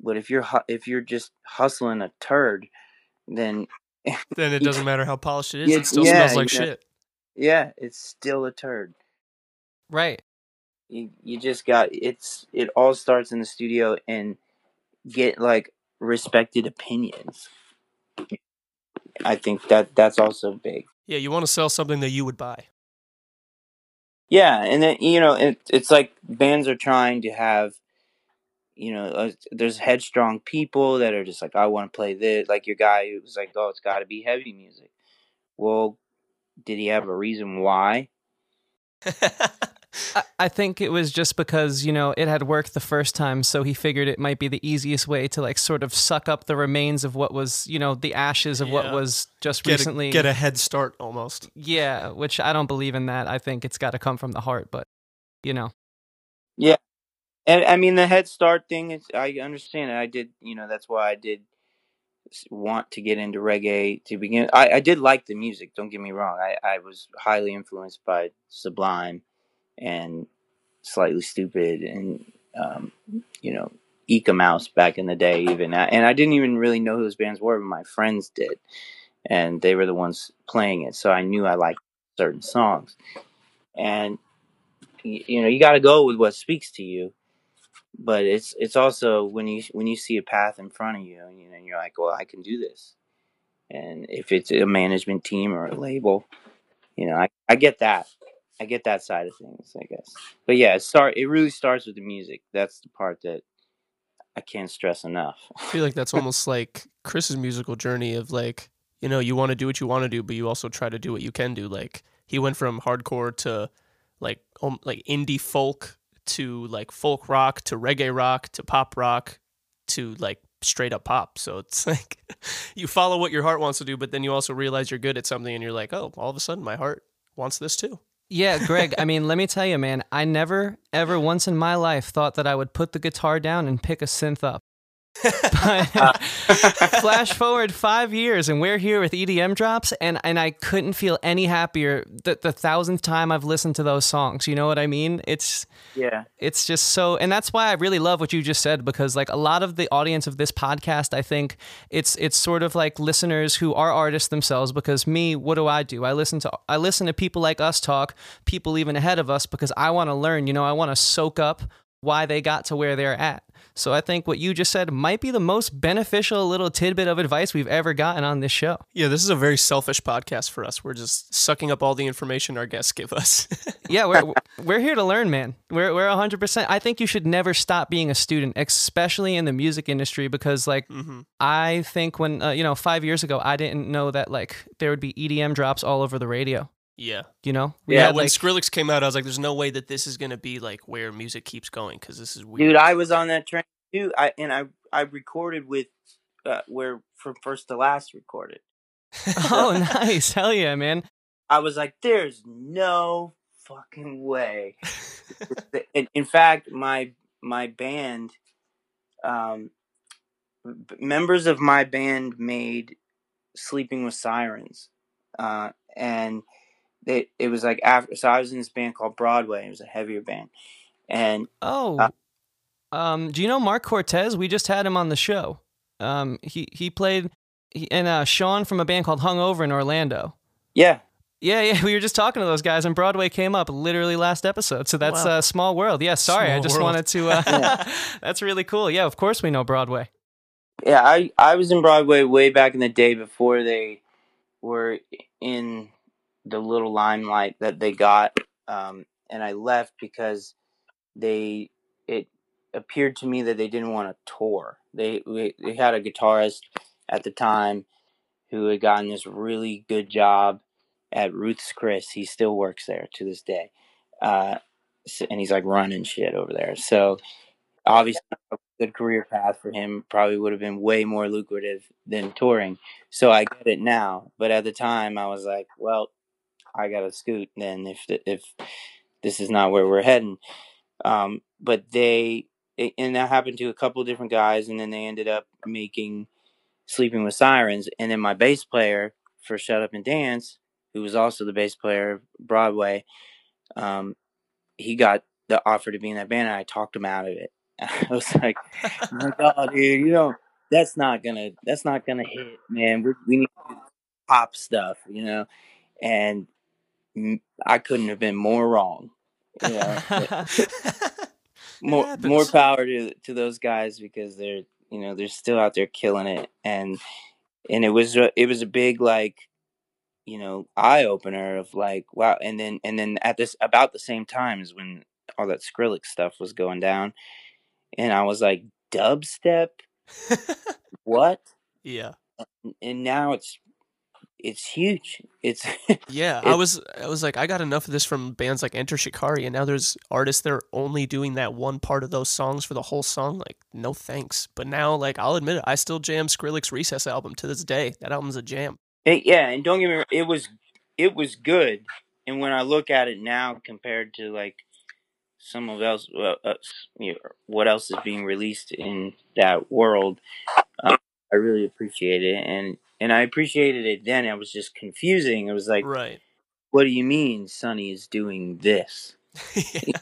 but 0.00 0.16
if 0.16 0.30
you're 0.30 0.46
if 0.68 0.86
you're 0.86 1.00
just 1.00 1.32
hustling 1.44 2.02
a 2.02 2.10
turd, 2.20 2.66
then 3.26 3.66
then 4.36 4.52
it 4.52 4.62
doesn't 4.62 4.84
matter 4.84 5.04
how 5.04 5.16
polished 5.16 5.54
it 5.54 5.62
is. 5.62 5.70
It, 5.70 5.80
it 5.80 5.86
still 5.86 6.04
yeah, 6.04 6.26
smells 6.26 6.36
like 6.36 6.52
yeah. 6.52 6.58
shit. 6.60 6.84
Yeah, 7.36 7.70
it's 7.76 7.98
still 7.98 8.44
a 8.44 8.52
turd. 8.52 8.94
Right. 9.90 10.22
You 10.88 11.10
you 11.22 11.38
just 11.38 11.66
got 11.66 11.88
it's 11.92 12.46
it 12.52 12.70
all 12.74 12.94
starts 12.94 13.32
in 13.32 13.38
the 13.38 13.44
studio 13.44 13.96
and 14.06 14.36
get 15.08 15.38
like 15.38 15.72
respected 16.00 16.66
opinions. 16.66 17.48
I 19.24 19.36
think 19.36 19.68
that 19.68 19.94
that's 19.94 20.18
also 20.18 20.52
big. 20.52 20.86
Yeah, 21.06 21.18
you 21.18 21.30
want 21.30 21.44
to 21.44 21.52
sell 21.52 21.68
something 21.68 22.00
that 22.00 22.10
you 22.10 22.24
would 22.24 22.36
buy. 22.36 22.66
Yeah, 24.28 24.62
and 24.62 24.82
then 24.82 24.96
you 25.00 25.20
know 25.20 25.34
it, 25.34 25.60
it's 25.70 25.90
like 25.90 26.12
bands 26.22 26.68
are 26.68 26.76
trying 26.76 27.22
to 27.22 27.30
have, 27.30 27.72
you 28.78 28.92
know, 28.92 29.06
uh, 29.06 29.30
there's 29.50 29.78
headstrong 29.78 30.40
people 30.40 30.98
that 30.98 31.12
are 31.12 31.24
just 31.24 31.42
like 31.42 31.56
I 31.56 31.66
want 31.66 31.92
to 31.92 31.96
play 31.96 32.14
this. 32.14 32.48
Like 32.48 32.66
your 32.66 32.76
guy 32.76 33.10
who 33.10 33.20
was 33.20 33.36
like, 33.36 33.52
oh, 33.56 33.68
it's 33.68 33.80
got 33.80 33.98
to 33.98 34.06
be 34.06 34.22
heavy 34.22 34.52
music. 34.52 34.90
Well, 35.56 35.98
did 36.64 36.78
he 36.78 36.86
have 36.86 37.08
a 37.08 37.14
reason 37.14 37.60
why? 37.60 38.08
I 40.38 40.48
think 40.48 40.80
it 40.80 40.92
was 40.92 41.10
just 41.10 41.36
because, 41.36 41.84
you 41.84 41.92
know, 41.92 42.14
it 42.16 42.28
had 42.28 42.44
worked 42.44 42.74
the 42.74 42.80
first 42.80 43.16
time, 43.16 43.42
so 43.42 43.64
he 43.64 43.74
figured 43.74 44.06
it 44.06 44.18
might 44.18 44.38
be 44.38 44.46
the 44.46 44.66
easiest 44.68 45.08
way 45.08 45.26
to 45.28 45.42
like 45.42 45.58
sort 45.58 45.82
of 45.82 45.92
suck 45.92 46.28
up 46.28 46.44
the 46.44 46.56
remains 46.56 47.04
of 47.04 47.16
what 47.16 47.34
was, 47.34 47.66
you 47.66 47.78
know, 47.78 47.94
the 47.96 48.14
ashes 48.14 48.60
of 48.60 48.68
yeah. 48.68 48.74
what 48.74 48.92
was 48.92 49.26
just 49.40 49.64
get 49.64 49.72
recently 49.72 50.10
a, 50.10 50.12
get 50.12 50.26
a 50.26 50.32
head 50.32 50.56
start 50.56 50.94
almost. 51.00 51.48
Yeah, 51.54 52.10
which 52.10 52.38
I 52.38 52.52
don't 52.52 52.66
believe 52.66 52.94
in 52.94 53.06
that. 53.06 53.26
I 53.26 53.38
think 53.38 53.64
it's 53.64 53.78
got 53.78 53.90
to 53.90 53.98
come 53.98 54.16
from 54.16 54.32
the 54.32 54.40
heart, 54.40 54.70
but 54.70 54.86
you 55.42 55.54
know. 55.54 55.72
Yeah. 56.56 56.76
And 57.48 57.64
I 57.64 57.76
mean 57.76 57.94
the 57.94 58.06
head 58.06 58.28
start 58.28 58.68
thing 58.68 58.90
is 58.90 59.06
I 59.14 59.38
understand. 59.42 59.90
I 59.90 60.04
did, 60.04 60.28
you 60.42 60.54
know, 60.54 60.68
that's 60.68 60.86
why 60.86 61.10
I 61.10 61.14
did 61.14 61.40
want 62.50 62.90
to 62.90 63.00
get 63.00 63.16
into 63.16 63.38
reggae 63.38 64.04
to 64.04 64.18
begin. 64.18 64.50
I, 64.52 64.68
I 64.68 64.80
did 64.80 64.98
like 64.98 65.24
the 65.24 65.34
music, 65.34 65.74
don't 65.74 65.88
get 65.88 66.02
me 66.02 66.12
wrong. 66.12 66.38
I, 66.38 66.56
I 66.62 66.78
was 66.78 67.08
highly 67.18 67.54
influenced 67.54 68.04
by 68.04 68.32
Sublime 68.50 69.22
and 69.78 70.26
Slightly 70.82 71.22
Stoopid 71.22 71.90
and 71.90 72.30
um, 72.54 72.92
you 73.40 73.54
know 73.54 73.72
Eek-A-Mouse 74.08 74.68
back 74.68 74.98
in 74.98 75.06
the 75.06 75.16
day 75.16 75.42
even 75.44 75.72
and 75.72 76.04
I 76.04 76.12
didn't 76.12 76.34
even 76.34 76.58
really 76.58 76.80
know 76.80 76.96
who 76.96 77.04
those 77.04 77.16
bands 77.16 77.40
were 77.40 77.58
but 77.58 77.64
my 77.64 77.82
friends 77.84 78.28
did 78.28 78.58
and 79.24 79.62
they 79.62 79.74
were 79.74 79.86
the 79.86 79.94
ones 79.94 80.32
playing 80.46 80.82
it 80.82 80.94
so 80.94 81.10
I 81.10 81.22
knew 81.22 81.46
I 81.46 81.54
liked 81.54 81.80
certain 82.18 82.42
songs 82.42 82.96
and 83.76 84.18
you 85.02 85.40
know 85.40 85.48
you 85.48 85.58
got 85.58 85.72
to 85.72 85.80
go 85.80 86.04
with 86.04 86.16
what 86.16 86.34
speaks 86.34 86.70
to 86.72 86.82
you 86.82 87.12
but 87.98 88.24
it's 88.24 88.54
it's 88.58 88.76
also 88.76 89.24
when 89.24 89.46
you 89.46 89.62
when 89.72 89.86
you 89.86 89.96
see 89.96 90.16
a 90.16 90.22
path 90.22 90.58
in 90.58 90.70
front 90.70 90.98
of 90.98 91.04
you 91.04 91.22
and, 91.26 91.40
you 91.40 91.50
know 91.50 91.56
you're 91.62 91.78
like 91.78 91.94
well 91.98 92.14
I 92.14 92.24
can 92.24 92.42
do 92.42 92.58
this 92.58 92.94
and 93.70 94.06
if 94.08 94.32
it's 94.32 94.50
a 94.50 94.66
management 94.66 95.24
team 95.24 95.52
or 95.52 95.66
a 95.66 95.74
label 95.74 96.24
you 96.96 97.06
know 97.06 97.16
I, 97.16 97.28
I 97.48 97.56
get 97.56 97.80
that 97.80 98.06
I 98.60 98.64
get 98.64 98.84
that 98.84 99.02
side 99.02 99.26
of 99.26 99.36
things, 99.36 99.76
I 99.80 99.84
guess. 99.84 100.12
But 100.46 100.56
yeah, 100.56 100.74
it 100.74 100.82
start 100.82 101.16
it 101.16 101.26
really 101.26 101.50
starts 101.50 101.86
with 101.86 101.94
the 101.94 102.00
music. 102.00 102.42
That's 102.52 102.80
the 102.80 102.88
part 102.88 103.20
that 103.22 103.42
I 104.36 104.40
can't 104.40 104.70
stress 104.70 105.04
enough. 105.04 105.36
I 105.56 105.64
feel 105.66 105.84
like 105.84 105.94
that's 105.94 106.14
almost 106.14 106.46
like 106.46 106.86
Chris's 107.04 107.36
musical 107.36 107.76
journey 107.76 108.14
of 108.14 108.30
like, 108.30 108.70
you 109.00 109.08
know, 109.08 109.20
you 109.20 109.36
want 109.36 109.50
to 109.50 109.56
do 109.56 109.66
what 109.66 109.80
you 109.80 109.86
want 109.86 110.04
to 110.04 110.08
do, 110.08 110.22
but 110.22 110.36
you 110.36 110.48
also 110.48 110.68
try 110.68 110.88
to 110.88 110.98
do 110.98 111.12
what 111.12 111.22
you 111.22 111.32
can 111.32 111.54
do. 111.54 111.68
Like 111.68 112.02
he 112.26 112.38
went 112.38 112.56
from 112.56 112.80
hardcore 112.80 113.36
to 113.38 113.70
like 114.20 114.40
um, 114.62 114.78
like 114.84 115.02
indie 115.08 115.40
folk 115.40 115.96
to 116.28 116.66
like 116.66 116.90
folk 116.90 117.28
rock 117.28 117.62
to 117.62 117.78
reggae 117.78 118.14
rock 118.14 118.48
to 118.50 118.62
pop 118.62 118.96
rock 118.96 119.38
to 119.88 120.14
like 120.18 120.38
straight 120.62 120.92
up 120.92 121.04
pop. 121.04 121.38
So 121.38 121.58
it's 121.58 121.86
like 121.86 122.18
you 122.74 122.86
follow 122.86 123.18
what 123.18 123.32
your 123.32 123.42
heart 123.42 123.60
wants 123.60 123.78
to 123.78 123.84
do, 123.84 123.96
but 123.96 124.12
then 124.12 124.24
you 124.24 124.32
also 124.32 124.54
realize 124.54 124.90
you're 124.90 124.98
good 124.98 125.18
at 125.18 125.26
something 125.26 125.54
and 125.54 125.62
you're 125.62 125.72
like, 125.72 125.92
oh, 125.92 126.12
all 126.16 126.30
of 126.30 126.36
a 126.36 126.40
sudden 126.40 126.64
my 126.64 126.76
heart 126.76 127.02
wants 127.36 127.58
this 127.58 127.76
too. 127.76 127.98
Yeah, 128.30 128.64
Greg, 128.66 128.94
I 128.98 129.04
mean, 129.06 129.26
let 129.26 129.38
me 129.38 129.46
tell 129.46 129.66
you, 129.66 129.78
man, 129.78 130.04
I 130.12 130.24
never, 130.24 130.76
ever 130.92 131.18
once 131.18 131.48
in 131.48 131.56
my 131.56 131.74
life 131.76 132.06
thought 132.06 132.34
that 132.34 132.46
I 132.46 132.54
would 132.54 132.72
put 132.72 132.92
the 132.92 132.98
guitar 132.98 133.40
down 133.40 133.66
and 133.66 133.82
pick 133.82 134.02
a 134.02 134.06
synth 134.06 134.44
up. 134.44 134.62
But 135.22 136.22
flash 137.00 137.32
forward 137.32 137.72
five 137.72 138.14
years 138.14 138.48
and 138.48 138.60
we're 138.60 138.78
here 138.78 139.00
with 139.00 139.12
EDM 139.12 139.54
drops 139.54 139.92
and, 140.00 140.20
and 140.24 140.38
I 140.38 140.50
couldn't 140.50 140.92
feel 140.94 141.18
any 141.22 141.46
happier 141.46 142.04
the, 142.24 142.38
the 142.40 142.52
thousandth 142.52 143.02
time 143.02 143.32
I've 143.32 143.44
listened 143.44 143.76
to 143.76 143.82
those 143.82 144.04
songs. 144.04 144.46
You 144.46 144.54
know 144.54 144.66
what 144.66 144.78
I 144.78 144.86
mean? 144.86 145.20
It's 145.26 145.66
Yeah. 145.94 146.24
it's 146.38 146.66
just 146.66 146.88
so 146.88 147.16
and 147.16 147.30
that's 147.30 147.52
why 147.52 147.68
I 147.68 147.72
really 147.74 147.98
love 147.98 148.20
what 148.20 148.32
you 148.32 148.42
just 148.42 148.60
said 148.62 148.84
because 148.84 149.16
like 149.16 149.28
a 149.28 149.36
lot 149.36 149.62
of 149.62 149.76
the 149.76 149.88
audience 149.90 150.26
of 150.26 150.36
this 150.36 150.52
podcast 150.52 151.14
I 151.14 151.22
think 151.22 151.56
it's 151.90 152.16
it's 152.16 152.36
sort 152.36 152.62
of 152.62 152.74
like 152.74 152.98
listeners 152.98 153.56
who 153.56 153.74
are 153.74 153.92
artists 153.92 154.28
themselves 154.28 154.72
because 154.72 155.06
me 155.06 155.34
what 155.36 155.56
do 155.56 155.66
I 155.66 155.82
do 155.82 156.04
I 156.04 156.12
listen 156.12 156.40
to 156.40 156.50
I 156.68 156.76
listen 156.76 157.06
to 157.06 157.12
people 157.12 157.42
like 157.42 157.60
us 157.60 157.80
talk 157.80 158.14
people 158.44 158.78
even 158.78 158.96
ahead 158.96 159.18
of 159.18 159.30
us 159.30 159.46
because 159.46 159.72
I 159.76 159.90
want 159.90 160.08
to 160.08 160.14
learn 160.14 160.46
you 160.46 160.52
know 160.52 160.64
I 160.64 160.72
want 160.72 160.90
to 160.90 160.96
soak 160.96 161.38
up 161.38 161.62
why 162.00 162.26
they 162.26 162.40
got 162.40 162.66
to 162.66 162.76
where 162.76 162.96
they're 162.96 163.18
at 163.18 163.42
so 163.74 163.92
I 163.92 164.00
think 164.00 164.26
what 164.26 164.38
you 164.38 164.54
just 164.54 164.72
said 164.72 164.92
might 164.92 165.20
be 165.20 165.30
the 165.30 165.40
most 165.40 165.80
beneficial 165.80 166.48
little 166.48 166.70
tidbit 166.70 167.06
of 167.06 167.18
advice 167.18 167.54
we've 167.54 167.68
ever 167.68 167.94
gotten 167.94 168.24
on 168.24 168.40
this 168.40 168.50
show 168.50 168.78
Yeah, 168.92 169.06
this 169.06 169.22
is 169.22 169.30
a 169.30 169.36
very 169.36 169.56
selfish 169.56 170.00
podcast 170.00 170.50
for 170.50 170.64
us. 170.64 170.82
We're 170.82 170.94
just 170.94 171.32
sucking 171.32 171.70
up 171.70 171.82
all 171.82 171.94
the 171.94 172.06
information 172.06 172.58
our 172.58 172.66
guests 172.66 172.90
give 172.92 173.12
us. 173.12 173.46
yeah, 173.88 174.06
we're 174.06 174.32
we're 174.64 174.80
here 174.80 174.94
to 174.96 175.04
learn, 175.04 175.30
man. 175.30 175.54
We're 175.70 175.94
we're 175.94 176.08
hundred 176.08 176.40
percent. 176.40 176.68
I 176.70 176.78
think 176.80 177.00
you 177.00 177.06
should 177.06 177.26
never 177.26 177.54
stop 177.54 177.88
being 177.88 178.10
a 178.10 178.14
student, 178.14 178.54
especially 178.56 179.36
in 179.36 179.44
the 179.44 179.52
music 179.52 179.88
industry, 179.88 180.26
because 180.28 180.66
like 180.66 180.86
hmm 180.88 181.20
I 181.38 181.82
think 181.82 182.18
when 182.18 182.42
uh, 182.42 182.50
you 182.50 182.64
know 182.64 182.74
five 182.74 183.04
years 183.04 183.22
ago, 183.22 183.40
I 183.42 183.56
didn't 183.56 183.88
know 183.88 184.10
that 184.10 184.30
like 184.30 184.56
there 184.78 184.90
would 184.90 185.00
be 185.00 185.12
EDM 185.14 185.54
drops 185.54 185.84
all 185.84 186.02
over 186.02 186.18
the 186.18 186.26
radio. 186.26 186.68
Yeah. 186.98 187.22
You 187.44 187.52
know, 187.52 187.74
Yeah, 187.86 188.06
had, 188.06 188.16
when 188.16 188.24
like, 188.24 188.32
Skrillex 188.32 188.70
came 188.70 188.90
out, 188.90 189.02
I 189.02 189.06
was 189.06 189.14
like, 189.14 189.24
"There's 189.24 189.38
no 189.38 189.54
way 189.54 189.70
that 189.70 189.86
this 189.86 190.06
is 190.06 190.16
gonna 190.16 190.36
be 190.36 190.58
like 190.58 190.86
where 190.86 191.12
music 191.12 191.44
keeps 191.44 191.70
going 191.70 191.98
because 191.98 192.18
this 192.18 192.36
is 192.36 192.44
weird." 192.44 192.70
Dude, 192.70 192.76
I 192.76 192.94
was 192.94 193.12
on 193.12 193.28
that 193.28 193.46
train 193.46 193.62
too. 193.94 194.12
I 194.18 194.32
and 194.36 194.52
I 194.52 194.64
I 194.92 195.02
recorded 195.02 195.66
with 195.66 195.86
uh, 196.44 196.62
where 196.66 197.00
from 197.14 197.36
first 197.40 197.68
to 197.68 197.76
last 197.76 198.14
recorded. 198.14 198.60
oh, 199.50 199.78
nice, 199.94 200.32
hell 200.32 200.52
yeah, 200.52 200.74
man. 200.74 201.04
I 201.48 201.60
was 201.60 201.76
like, 201.76 201.94
"There's 202.02 202.42
no 202.44 203.34
fucking 203.64 204.22
way." 204.24 204.76
in, 205.94 206.08
in 206.14 206.24
fact, 206.24 206.70
my 206.70 207.12
my 207.40 207.68
band, 207.68 208.32
um, 209.22 209.70
b- 210.64 210.96
members 210.98 211.46
of 211.46 211.60
my 211.60 211.84
band 211.84 212.34
made 212.38 212.96
"Sleeping 213.56 214.04
with 214.04 214.14
Sirens," 214.14 214.88
uh, 215.38 215.70
and 215.96 216.42
they 217.04 217.28
it 217.38 217.48
was 217.48 217.64
like 217.64 217.80
after. 217.84 218.14
So 218.16 218.28
I 218.28 218.38
was 218.40 218.52
in 218.52 218.58
this 218.58 218.68
band 218.68 218.94
called 218.94 219.16
Broadway. 219.16 219.66
It 219.66 219.70
was 219.70 219.80
a 219.80 219.86
heavier 219.86 220.20
band, 220.20 220.48
and 221.08 221.46
Oh, 221.62 221.98
Uh, 221.98 222.10
um, 222.96 223.30
do 223.30 223.42
you 223.42 223.48
know 223.48 223.60
Mark 223.60 223.82
Cortez? 223.82 224.36
We 224.36 224.48
just 224.48 224.66
had 224.68 224.86
him 224.86 224.96
on 224.96 225.08
the 225.08 225.16
show. 225.16 225.60
Um, 226.00 226.38
he 226.42 226.68
he 226.72 226.90
played, 226.90 227.30
he, 227.70 227.90
and 227.90 228.06
uh, 228.06 228.24
Sean 228.24 228.64
from 228.64 228.80
a 228.80 228.84
band 228.84 229.04
called 229.04 229.20
Hungover 229.20 229.62
in 229.64 229.72
Orlando. 229.72 230.34
yeah, 230.74 231.00
Yeah, 231.40 231.60
yeah, 231.62 231.84
we 231.84 231.92
were 231.94 232.00
just 232.00 232.14
talking 232.14 232.40
to 232.40 232.46
those 232.46 232.62
guys, 232.62 232.84
and 232.84 232.94
Broadway 232.94 233.28
came 233.28 233.54
up 233.54 233.68
literally 233.68 234.16
last 234.16 234.46
episode. 234.46 234.88
So 234.88 234.96
that's 234.96 235.24
Wow. 235.24 235.38
uh, 235.38 235.40
small 235.40 235.76
world. 235.76 236.00
Yeah, 236.02 236.14
sorry, 236.14 236.50
I 236.52 236.60
just 236.60 236.76
world. 236.76 236.84
wanted 236.84 237.06
to. 237.08 237.30
Uh, 237.30 237.42
Yeah. 237.46 237.92
that's 238.22 238.42
really 238.42 238.64
cool. 238.64 238.90
Yeah, 238.90 239.04
of 239.06 239.16
course 239.16 239.42
we 239.42 239.50
know 239.50 239.64
Broadway. 239.64 240.08
yeah. 240.86 241.02
I 241.04 241.30
I 241.36 241.56
was 241.56 241.70
in 241.72 241.82
Broadway 241.82 242.22
way 242.22 242.50
back 242.50 242.74
in 242.74 242.80
the 242.80 242.88
day 242.88 243.14
before 243.14 243.62
they 243.64 244.00
were 244.62 244.98
in 245.40 245.88
the 246.50 246.58
little 246.58 246.92
limelight 246.92 247.56
that 247.60 247.78
they 247.78 247.92
got, 247.92 248.36
um, 248.66 249.04
and 249.30 249.42
I 249.42 249.52
left 249.52 249.92
because 250.00 250.54
they 251.16 251.70
it 252.06 252.28
appeared 252.74 253.16
to 253.16 253.26
me 253.26 253.42
that 253.42 253.56
they 253.56 253.68
didn't 253.68 253.92
want 253.92 254.08
to 254.08 254.34
tour. 254.38 254.78
They 254.94 255.22
we, 255.26 255.54
they 255.62 255.74
had 255.74 255.94
a 255.94 256.00
guitarist 256.00 256.60
at 257.08 257.24
the 257.24 257.30
time 257.30 257.84
who 258.50 258.66
had 258.66 258.80
gotten 258.80 259.08
this 259.08 259.26
really 259.26 259.84
good 259.88 260.08
job 260.08 260.60
at 261.12 261.34
Ruth's 261.34 261.72
Chris. 261.72 262.10
He 262.10 262.24
still 262.24 262.56
works 262.56 262.86
there 262.86 263.08
to 263.14 263.24
this 263.24 263.42
day, 263.42 263.70
uh, 264.22 264.58
and 265.30 265.40
he's 265.40 265.50
like 265.50 265.64
running 265.64 266.04
shit 266.04 266.34
over 266.34 266.52
there. 266.52 266.76
So 266.76 267.18
obviously, 267.86 268.20
a 268.52 268.56
good 268.78 268.94
career 268.94 269.26
path 269.30 269.58
for 269.60 269.72
him 269.72 270.04
probably 270.10 270.38
would 270.38 270.52
have 270.52 270.60
been 270.60 270.80
way 270.80 271.04
more 271.04 271.28
lucrative 271.28 271.84
than 272.06 272.32
touring. 272.32 272.78
So 273.10 273.30
I 273.30 273.44
get 273.44 273.66
it 273.66 273.80
now, 273.80 274.30
but 274.38 274.50
at 274.50 274.64
the 274.64 274.72
time 274.72 275.18
I 275.18 275.26
was 275.26 275.44
like, 275.44 275.66
well, 275.78 276.10
I 276.78 276.88
gotta 276.88 277.12
scoot 277.12 277.48
then 277.56 277.86
if 277.86 278.04
if 278.08 278.42
this 279.22 279.40
is 279.40 279.50
not 279.50 279.72
where 279.72 279.86
we're 279.86 280.02
heading. 280.02 280.38
Um, 281.04 281.42
but 281.60 281.90
they 281.90 282.46
and 282.96 283.16
that 283.16 283.28
happened 283.28 283.58
to 283.58 283.68
a 283.68 283.74
couple 283.74 284.04
different 284.04 284.30
guys, 284.30 284.68
and 284.68 284.78
then 284.78 284.90
they 284.90 285.06
ended 285.06 285.28
up 285.28 285.46
making 285.66 286.28
Sleeping 286.86 287.24
with 287.24 287.34
Sirens, 287.34 287.88
and 287.98 288.10
then 288.10 288.20
my 288.20 288.34
bass 288.34 288.64
player 288.64 289.14
for 289.42 289.58
Shut 289.58 289.82
Up 289.82 289.92
and 289.92 290.04
Dance, 290.04 290.58
who 290.94 291.02
was 291.02 291.14
also 291.14 291.44
the 291.44 291.52
bass 291.52 291.74
player 291.74 292.12
of 292.12 292.22
Broadway, 292.38 293.04
um, 293.76 294.14
he 294.76 294.94
got 294.94 295.24
the 295.48 295.60
offer 295.66 295.90
to 295.90 295.98
be 295.98 296.10
in 296.10 296.16
that 296.16 296.28
band, 296.28 296.48
and 296.48 296.56
I 296.56 296.62
talked 296.62 296.96
him 296.96 297.04
out 297.04 297.26
of 297.26 297.32
it. 297.32 297.50
I 297.80 298.06
was 298.10 298.32
like, 298.36 298.56
oh 298.84 299.08
my 299.12 299.30
god, 299.38 299.70
dude, 299.72 300.06
you 300.06 300.12
know, 300.12 300.34
that's 300.70 300.96
not 300.96 301.22
gonna, 301.22 301.50
that's 301.64 301.84
not 301.84 302.06
gonna 302.06 302.24
hit, 302.24 302.58
man. 302.70 303.02
We're, 303.02 303.16
we 303.26 303.38
need 303.38 303.48
pop 304.28 304.54
stuff, 304.54 304.98
you 305.10 305.24
know, 305.24 305.46
and 306.00 306.46
I 307.66 307.78
couldn't 307.78 308.08
have 308.08 308.18
been 308.18 308.36
more 308.36 308.68
wrong. 308.68 309.10
You 309.62 309.70
know, 309.70 309.98
more 311.82 312.06
happens. 312.06 312.26
more 312.26 312.44
power 312.46 312.84
to 312.84 313.14
to 313.24 313.34
those 313.34 313.58
guys 313.58 313.98
because 313.98 314.36
they're 314.36 314.62
you 314.90 314.98
know 315.00 315.14
they're 315.14 315.28
still 315.28 315.58
out 315.58 315.74
there 315.74 315.86
killing 315.86 316.26
it 316.26 316.50
and 316.64 316.98
and 317.70 317.84
it 317.84 317.90
was 317.90 318.16
a- 318.16 318.32
it 318.40 318.46
was 318.46 318.62
a 318.62 318.66
big 318.66 319.00
like 319.00 319.48
you 320.26 320.38
know 320.38 320.66
eye 320.76 321.04
opener 321.04 321.56
of 321.56 321.74
like 321.74 322.06
wow 322.12 322.36
and 322.42 322.58
then 322.58 322.80
and 322.84 322.98
then 322.98 323.18
at 323.22 323.36
this 323.36 323.56
about 323.60 323.92
the 323.92 323.98
same 323.98 324.24
time 324.24 324.60
is 324.60 324.74
when 324.74 325.04
all 325.38 325.46
that 325.46 325.60
Skrillex 325.62 326.06
stuff 326.06 326.34
was 326.40 326.52
going 326.52 326.80
down 326.80 327.12
and 327.96 328.12
I 328.12 328.22
was 328.22 328.40
like 328.40 328.64
dubstep 328.90 329.68
what 331.04 331.40
yeah. 331.82 332.12
and 332.82 333.02
now 333.04 333.32
it's 333.32 333.58
it's 334.38 334.66
huge 334.66 335.20
it's 335.42 335.66
Yeah, 336.08 336.40
I 336.44 336.54
was 336.54 336.80
I 337.00 337.06
was 337.08 337.22
like 337.22 337.36
I 337.36 337.46
got 337.46 337.60
enough 337.60 337.86
of 337.86 337.92
this 337.92 338.04
from 338.04 338.32
bands 338.32 338.62
like 338.62 338.74
Enter 338.74 338.96
Shikari 338.96 339.44
and 339.44 339.52
now 339.52 339.64
there's 339.64 339.96
artists 340.10 340.42
that 340.42 340.52
are 340.52 340.62
only 340.72 341.06
doing 341.06 341.34
that 341.34 341.54
one 341.54 341.80
part 341.80 342.04
of 342.04 342.10
those 342.10 342.28
songs 342.28 342.64
for 342.64 342.74
the 342.74 342.82
whole 342.82 343.02
song. 343.02 343.38
Like, 343.38 343.56
no 343.72 343.94
thanks. 343.94 344.48
But 344.54 344.66
now 344.66 344.94
like 344.94 345.18
I'll 345.18 345.36
admit 345.36 345.56
it, 345.56 345.64
I 345.66 345.74
still 345.74 345.98
jam 345.98 346.26
Skrillex 346.26 346.72
Recess 346.72 347.06
album 347.06 347.34
to 347.36 347.46
this 347.46 347.64
day. 347.64 347.94
That 348.00 348.12
album's 348.12 348.36
a 348.36 348.42
jam. 348.42 348.78
It, 349.04 349.26
yeah, 349.26 349.48
and 349.48 349.64
don't 349.64 349.80
get 349.80 349.88
me 349.88 349.94
wrong, 349.94 350.04
it 350.10 350.26
was 350.26 350.48
it 350.96 351.14
was 351.14 351.36
good. 351.36 351.84
And 352.26 352.40
when 352.40 352.52
I 352.52 352.62
look 352.62 352.90
at 352.90 353.08
it 353.08 353.20
now 353.20 353.60
compared 353.64 354.14
to 354.14 354.30
like 354.30 354.56
some 355.38 355.70
of 355.70 355.80
else, 355.80 356.08
uh, 356.14 356.54
you 356.98 357.12
know, 357.12 357.18
what 357.46 357.68
else 357.68 357.90
is 357.90 357.96
being 358.04 358.24
released 358.24 358.72
in 358.72 359.14
that 359.36 359.72
world, 359.72 360.20
um, 360.84 360.98
I 361.32 361.36
really 361.36 361.64
appreciate 361.64 362.22
it. 362.22 362.44
And 362.46 362.76
and 363.00 363.12
I 363.12 363.20
appreciated 363.22 363.86
it 363.86 364.04
then. 364.04 364.24
It 364.24 364.38
was 364.38 364.50
just 364.52 364.74
confusing. 364.74 365.48
It 365.48 365.52
was 365.52 365.68
like, 365.68 365.84
Right. 365.84 366.20
what 366.70 366.84
do 366.84 366.90
you 366.90 367.04
mean, 367.04 367.48
Sonny 367.48 367.90
is 367.92 368.06
doing 368.06 368.58
this? 368.58 369.16
yeah. 369.54 369.92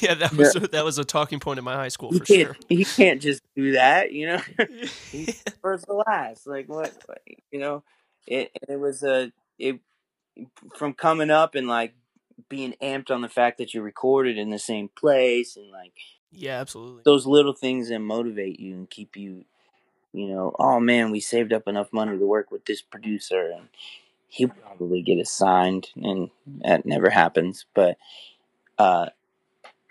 yeah, 0.00 0.14
that 0.14 0.34
was 0.36 0.52
that 0.72 0.84
was 0.84 0.98
a 0.98 1.04
talking 1.04 1.40
point 1.40 1.58
in 1.58 1.64
my 1.64 1.74
high 1.74 1.88
school 1.88 2.12
for 2.12 2.26
sure. 2.26 2.56
He 2.68 2.84
can't 2.84 3.22
just 3.22 3.40
do 3.56 3.72
that, 3.72 4.12
you 4.12 4.26
know. 4.26 4.38
first 5.62 5.86
to 5.86 5.94
last. 6.06 6.46
Like 6.46 6.68
what, 6.68 6.92
what- 7.06 7.22
you 7.50 7.60
know? 7.60 7.82
It 8.26 8.50
and 8.60 8.76
it 8.76 8.80
was 8.80 9.02
a 9.02 9.32
it 9.58 9.80
from 10.76 10.92
coming 10.94 11.30
up 11.30 11.54
and 11.54 11.68
like 11.68 11.94
being 12.48 12.74
amped 12.82 13.10
on 13.10 13.20
the 13.22 13.28
fact 13.28 13.58
that 13.58 13.72
you 13.74 13.80
recorded 13.82 14.36
in 14.38 14.50
the 14.50 14.58
same 14.58 14.88
place 14.88 15.56
and 15.56 15.70
like 15.70 15.92
yeah, 16.32 16.60
absolutely. 16.60 17.02
those 17.04 17.26
little 17.26 17.52
things 17.52 17.88
that 17.90 18.00
motivate 18.00 18.58
you 18.58 18.74
and 18.74 18.90
keep 18.90 19.16
you, 19.16 19.44
you 20.14 20.28
know. 20.28 20.54
Oh 20.58 20.80
man, 20.80 21.10
we 21.10 21.20
saved 21.20 21.52
up 21.52 21.68
enough 21.68 21.92
money 21.92 22.16
to 22.16 22.26
work 22.26 22.50
with 22.50 22.64
this 22.64 22.80
producer 22.80 23.50
and 23.54 23.68
he'll 24.34 24.48
probably 24.48 25.00
get 25.00 25.20
us 25.20 25.30
signed, 25.30 25.90
and 25.96 26.30
that 26.62 26.84
never 26.84 27.10
happens. 27.10 27.66
But 27.74 27.96
uh, 28.78 29.06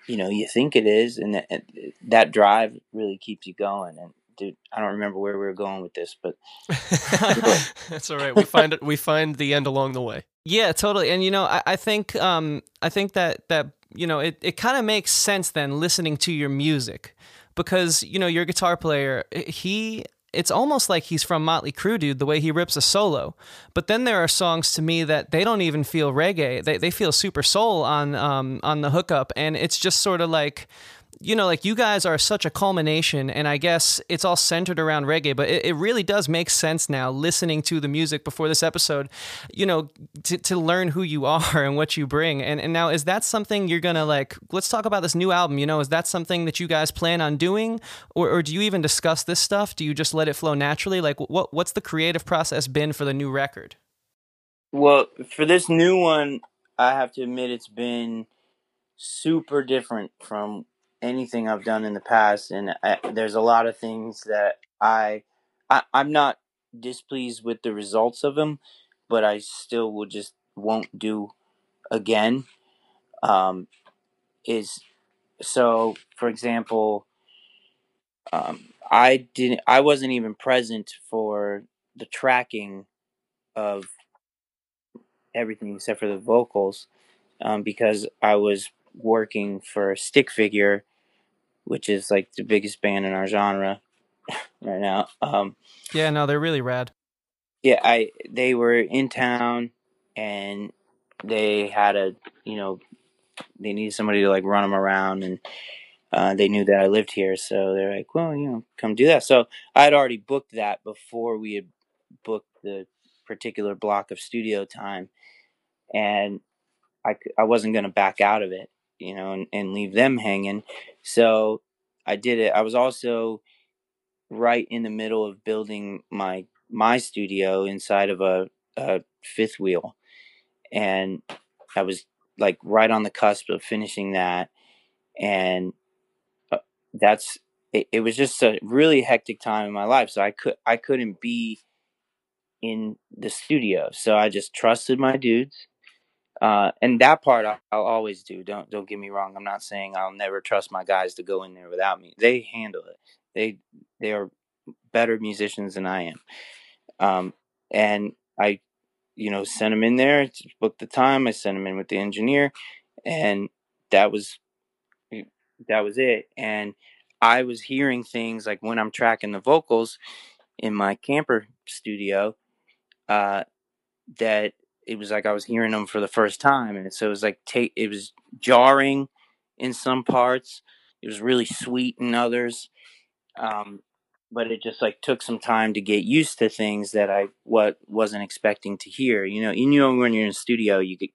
you 0.07 0.17
know, 0.17 0.29
you 0.29 0.47
think 0.47 0.75
it 0.75 0.85
is, 0.85 1.17
and 1.17 1.35
that, 1.35 1.63
that 2.07 2.31
drive 2.31 2.77
really 2.91 3.17
keeps 3.17 3.47
you 3.47 3.53
going. 3.53 3.97
And 3.97 4.11
dude, 4.37 4.57
I 4.71 4.81
don't 4.81 4.93
remember 4.93 5.17
where 5.17 5.33
we 5.33 5.45
were 5.45 5.53
going 5.53 5.81
with 5.81 5.93
this, 5.93 6.15
but 6.21 6.35
That's 7.89 8.09
all 8.09 8.17
right. 8.17 8.35
We 8.35 8.43
find 8.43 8.73
it. 8.73 8.83
We 8.83 8.97
find 8.97 9.35
the 9.35 9.53
end 9.53 9.65
along 9.65 9.93
the 9.93 10.01
way. 10.01 10.23
Yeah, 10.43 10.73
totally. 10.73 11.09
And 11.09 11.23
you 11.23 11.31
know, 11.31 11.43
I, 11.43 11.63
I 11.65 11.75
think 11.77 12.15
um, 12.17 12.63
I 12.81 12.89
think 12.89 13.13
that 13.13 13.47
that 13.47 13.67
you 13.95 14.07
know 14.07 14.19
it, 14.19 14.37
it 14.41 14.57
kind 14.57 14.77
of 14.77 14.83
makes 14.83 15.11
sense 15.11 15.51
then 15.51 15.79
listening 15.79 16.17
to 16.17 16.33
your 16.33 16.49
music 16.49 17.15
because 17.55 18.03
you 18.03 18.19
know 18.19 18.27
your 18.27 18.45
guitar 18.45 18.77
player 18.77 19.23
he 19.31 20.05
it's 20.33 20.49
almost 20.51 20.89
like 20.89 21.03
he's 21.03 21.21
from 21.21 21.45
Motley 21.45 21.71
Crue, 21.71 21.99
dude, 21.99 22.17
the 22.17 22.25
way 22.25 22.39
he 22.39 22.51
rips 22.51 22.75
a 22.75 22.81
solo. 22.81 23.35
But 23.75 23.85
then 23.85 24.03
there 24.03 24.17
are 24.17 24.27
songs 24.27 24.73
to 24.73 24.81
me 24.81 25.03
that 25.03 25.29
they 25.29 25.43
don't 25.43 25.61
even 25.61 25.83
feel 25.83 26.11
reggae; 26.11 26.63
they 26.63 26.77
they 26.77 26.89
feel 26.89 27.11
super 27.11 27.43
soul 27.43 27.83
on 27.83 28.15
um 28.15 28.59
on 28.63 28.81
the 28.81 28.89
hookup, 28.89 29.31
and 29.35 29.55
it's 29.55 29.77
just 29.77 30.01
sort 30.01 30.21
of 30.21 30.29
like 30.29 30.67
you 31.19 31.35
know, 31.35 31.45
like 31.45 31.65
you 31.65 31.75
guys 31.75 32.05
are 32.05 32.17
such 32.17 32.45
a 32.45 32.49
culmination, 32.49 33.29
and 33.29 33.47
I 33.47 33.57
guess 33.57 34.01
it's 34.09 34.25
all 34.25 34.35
centered 34.35 34.79
around 34.79 35.05
reggae, 35.05 35.35
but 35.35 35.49
it, 35.49 35.65
it 35.65 35.73
really 35.73 36.03
does 36.03 36.29
make 36.29 36.49
sense 36.49 36.89
now 36.89 37.11
listening 37.11 37.61
to 37.63 37.79
the 37.79 37.87
music 37.87 38.23
before 38.23 38.47
this 38.47 38.63
episode, 38.63 39.09
you 39.53 39.65
know, 39.65 39.89
to, 40.23 40.37
to 40.37 40.57
learn 40.57 40.89
who 40.89 41.01
you 41.01 41.25
are 41.33 41.63
and 41.63 41.75
what 41.75 41.97
you 41.97 42.07
bring. 42.07 42.41
And, 42.41 42.59
and 42.59 42.73
now, 42.73 42.89
is 42.89 43.05
that 43.05 43.23
something 43.23 43.67
you're 43.67 43.79
going 43.79 43.95
to 43.95 44.05
like? 44.05 44.37
Let's 44.51 44.69
talk 44.69 44.85
about 44.85 45.01
this 45.01 45.15
new 45.15 45.31
album. 45.31 45.57
You 45.57 45.65
know, 45.65 45.79
is 45.79 45.89
that 45.89 46.07
something 46.07 46.45
that 46.45 46.59
you 46.59 46.67
guys 46.67 46.91
plan 46.91 47.21
on 47.21 47.37
doing, 47.37 47.79
or, 48.15 48.29
or 48.29 48.41
do 48.41 48.53
you 48.53 48.61
even 48.61 48.81
discuss 48.81 49.23
this 49.23 49.39
stuff? 49.39 49.75
Do 49.75 49.83
you 49.83 49.93
just 49.93 50.13
let 50.13 50.27
it 50.27 50.33
flow 50.33 50.53
naturally? 50.53 51.01
Like, 51.01 51.19
what, 51.19 51.53
what's 51.53 51.71
the 51.71 51.81
creative 51.81 52.25
process 52.25 52.67
been 52.67 52.93
for 52.93 53.05
the 53.05 53.13
new 53.13 53.31
record? 53.31 53.75
Well, 54.71 55.07
for 55.29 55.45
this 55.45 55.69
new 55.69 55.97
one, 55.97 56.41
I 56.77 56.93
have 56.93 57.11
to 57.13 57.21
admit 57.21 57.51
it's 57.51 57.67
been 57.67 58.25
super 58.97 59.63
different 59.63 60.11
from 60.21 60.65
anything 61.03 61.47
I've 61.47 61.65
done 61.65 61.83
in 61.83 61.93
the 61.93 61.99
past, 61.99 62.49
and 62.51 62.75
I, 62.81 62.97
there's 63.11 63.35
a 63.35 63.41
lot 63.41 63.67
of 63.67 63.77
things 63.77 64.21
that 64.21 64.59
I, 64.81 65.23
I 65.69 65.83
I'm 65.93 66.11
not 66.11 66.39
displeased 66.77 67.43
with 67.43 67.61
the 67.61 67.73
results 67.73 68.23
of 68.23 68.35
them, 68.35 68.59
but 69.09 69.23
I 69.23 69.39
still 69.39 69.91
will 69.91 70.05
just 70.07 70.33
won't 70.55 70.97
do 70.97 71.31
again. 71.91 72.45
Um, 73.21 73.67
is 74.45 74.79
so, 75.41 75.95
for 76.15 76.29
example, 76.29 77.05
um, 78.31 78.73
I 78.89 79.27
didn't. 79.33 79.61
I 79.67 79.81
wasn't 79.81 80.13
even 80.13 80.35
present 80.35 80.93
for 81.09 81.63
the 81.95 82.05
tracking 82.05 82.85
of 83.55 83.85
everything 85.35 85.75
except 85.75 85.99
for 85.99 86.07
the 86.07 86.17
vocals 86.17 86.87
um, 87.41 87.63
because 87.63 88.07
I 88.21 88.35
was 88.35 88.69
working 88.95 89.59
for 89.59 89.95
Stick 89.95 90.31
Figure 90.31 90.83
which 91.65 91.89
is 91.89 92.11
like 92.11 92.31
the 92.33 92.43
biggest 92.43 92.81
band 92.81 93.05
in 93.05 93.13
our 93.13 93.27
genre 93.27 93.81
right 94.61 94.79
now. 94.79 95.07
Um, 95.21 95.55
yeah, 95.93 96.09
no, 96.09 96.25
they're 96.25 96.39
really 96.39 96.61
rad. 96.61 96.91
Yeah, 97.61 97.79
I 97.83 98.11
they 98.29 98.53
were 98.53 98.75
in 98.79 99.09
town 99.09 99.71
and 100.15 100.71
they 101.23 101.67
had 101.67 101.95
a 101.95 102.15
you 102.43 102.57
know 102.57 102.79
they 103.59 103.73
needed 103.73 103.93
somebody 103.93 104.21
to 104.21 104.29
like 104.29 104.43
run 104.43 104.63
them 104.63 104.73
around 104.73 105.23
and 105.23 105.39
uh, 106.11 106.35
they 106.35 106.47
knew 106.47 106.63
that 106.63 106.79
I 106.79 106.87
lived 106.87 107.11
here, 107.11 107.35
so 107.35 107.73
they're 107.73 107.95
like, 107.95 108.13
well, 108.13 108.35
you 108.35 108.47
know, 108.47 108.63
come 108.77 108.93
do 108.93 109.07
that. 109.07 109.23
So 109.23 109.47
I 109.75 109.83
had 109.83 109.95
already 109.95 110.17
booked 110.17 110.51
that 110.51 110.83
before 110.83 111.39
we 111.39 111.55
had 111.55 111.65
booked 112.23 112.61
the 112.61 112.85
particular 113.25 113.73
block 113.73 114.11
of 114.11 114.19
studio 114.19 114.63
time, 114.63 115.09
and 115.91 116.41
I 117.03 117.15
I 117.37 117.43
wasn't 117.45 117.73
going 117.73 117.85
to 117.85 117.89
back 117.89 118.21
out 118.21 118.43
of 118.43 118.51
it 118.51 118.69
you 118.99 119.15
know, 119.15 119.33
and, 119.33 119.47
and 119.53 119.73
leave 119.73 119.93
them 119.93 120.17
hanging. 120.17 120.63
So 121.01 121.61
I 122.05 122.15
did 122.15 122.39
it. 122.39 122.53
I 122.53 122.61
was 122.61 122.75
also 122.75 123.41
right 124.29 124.67
in 124.69 124.83
the 124.83 124.89
middle 124.89 125.25
of 125.25 125.43
building 125.43 126.03
my 126.11 126.45
my 126.71 126.97
studio 126.97 127.65
inside 127.65 128.09
of 128.09 128.21
a, 128.21 128.47
a 128.77 129.01
fifth 129.23 129.59
wheel, 129.59 129.95
and 130.71 131.21
I 131.75 131.83
was 131.83 132.05
like 132.39 132.57
right 132.63 132.89
on 132.91 133.03
the 133.03 133.09
cusp 133.09 133.49
of 133.49 133.63
finishing 133.63 134.13
that, 134.13 134.49
and 135.19 135.73
uh, 136.51 136.59
that's 136.93 137.37
it, 137.73 137.87
it 137.91 138.01
was 138.01 138.15
just 138.15 138.41
a 138.43 138.59
really 138.61 139.01
hectic 139.01 139.39
time 139.39 139.67
in 139.67 139.73
my 139.73 139.85
life. 139.85 140.09
So 140.09 140.21
I 140.21 140.31
could 140.31 140.55
I 140.65 140.77
couldn't 140.77 141.21
be 141.21 141.59
in 142.61 142.95
the 143.15 143.29
studio, 143.29 143.89
so 143.91 144.17
I 144.17 144.29
just 144.29 144.53
trusted 144.53 144.99
my 144.99 145.17
dudes 145.17 145.67
uh, 146.41 146.71
and 146.81 146.99
that 146.99 147.23
part 147.23 147.45
I'll, 147.45 147.59
I'll, 147.71 147.85
always 147.85 148.23
do. 148.23 148.43
Don't 148.43 148.69
don't 148.69 148.87
get 148.87 148.99
me 148.99 149.09
wrong. 149.09 149.35
I'm 149.35 149.43
not 149.43 149.63
saying 149.63 149.93
I'll 149.95 150.11
never 150.11 150.41
trust 150.41 150.71
my 150.71 150.83
guys 150.83 151.13
to 151.15 151.23
go 151.23 151.43
in 151.43 151.53
there 151.53 151.69
without 151.69 152.01
me. 152.01 152.13
They 152.17 152.47
handle 152.53 152.83
it. 152.85 152.97
They 153.35 153.57
they 153.99 154.13
are 154.13 154.29
better 154.91 155.19
musicians 155.19 155.75
than 155.75 155.85
I 155.85 156.03
am. 156.03 156.21
Um, 156.99 157.33
and 157.71 158.13
I, 158.39 158.59
you 159.15 159.29
know, 159.29 159.43
sent 159.43 159.71
them 159.71 159.83
in 159.83 159.95
there. 159.95 160.29
Booked 160.59 160.79
the 160.79 160.87
time. 160.87 161.27
I 161.27 161.31
sent 161.31 161.57
them 161.57 161.67
in 161.67 161.77
with 161.77 161.87
the 161.87 161.97
engineer, 161.97 162.51
and 163.05 163.49
that 163.91 164.11
was 164.11 164.39
that 165.67 165.81
was 165.81 165.97
it. 165.97 166.29
And 166.37 166.73
I 167.21 167.43
was 167.43 167.61
hearing 167.61 168.03
things 168.03 168.45
like 168.45 168.59
when 168.61 168.79
I'm 168.79 168.91
tracking 168.91 169.31
the 169.31 169.39
vocals 169.39 169.97
in 170.57 170.73
my 170.73 170.95
camper 170.95 171.47
studio, 171.65 172.35
uh, 173.07 173.43
that 174.19 174.53
it 174.87 174.97
was 174.97 175.11
like 175.11 175.25
I 175.25 175.33
was 175.33 175.45
hearing 175.45 175.71
them 175.71 175.87
for 175.87 175.99
the 175.99 176.07
first 176.07 176.41
time, 176.41 176.75
and 176.75 176.93
so 176.93 177.07
it 177.07 177.09
was 177.09 177.23
like 177.23 177.39
it 177.55 177.89
was 177.89 178.13
jarring 178.39 179.07
in 179.57 179.73
some 179.73 180.03
parts. 180.03 180.61
It 181.01 181.07
was 181.07 181.21
really 181.21 181.45
sweet 181.45 181.97
in 181.99 182.15
others, 182.15 182.69
um, 183.37 183.81
but 184.31 184.51
it 184.51 184.63
just 184.63 184.81
like 184.81 185.01
took 185.01 185.21
some 185.21 185.39
time 185.39 185.73
to 185.73 185.81
get 185.81 186.03
used 186.03 186.39
to 186.39 186.49
things 186.49 186.91
that 186.91 187.09
I 187.09 187.27
what 187.43 187.77
wasn't 187.87 188.23
expecting 188.23 188.77
to 188.79 188.89
hear. 188.89 189.25
You 189.25 189.41
know, 189.43 189.51
you 189.51 189.67
know 189.67 189.95
when 189.95 190.13
you're 190.13 190.25
in 190.25 190.33
studio, 190.33 190.79
you 190.79 190.97
get 190.97 191.11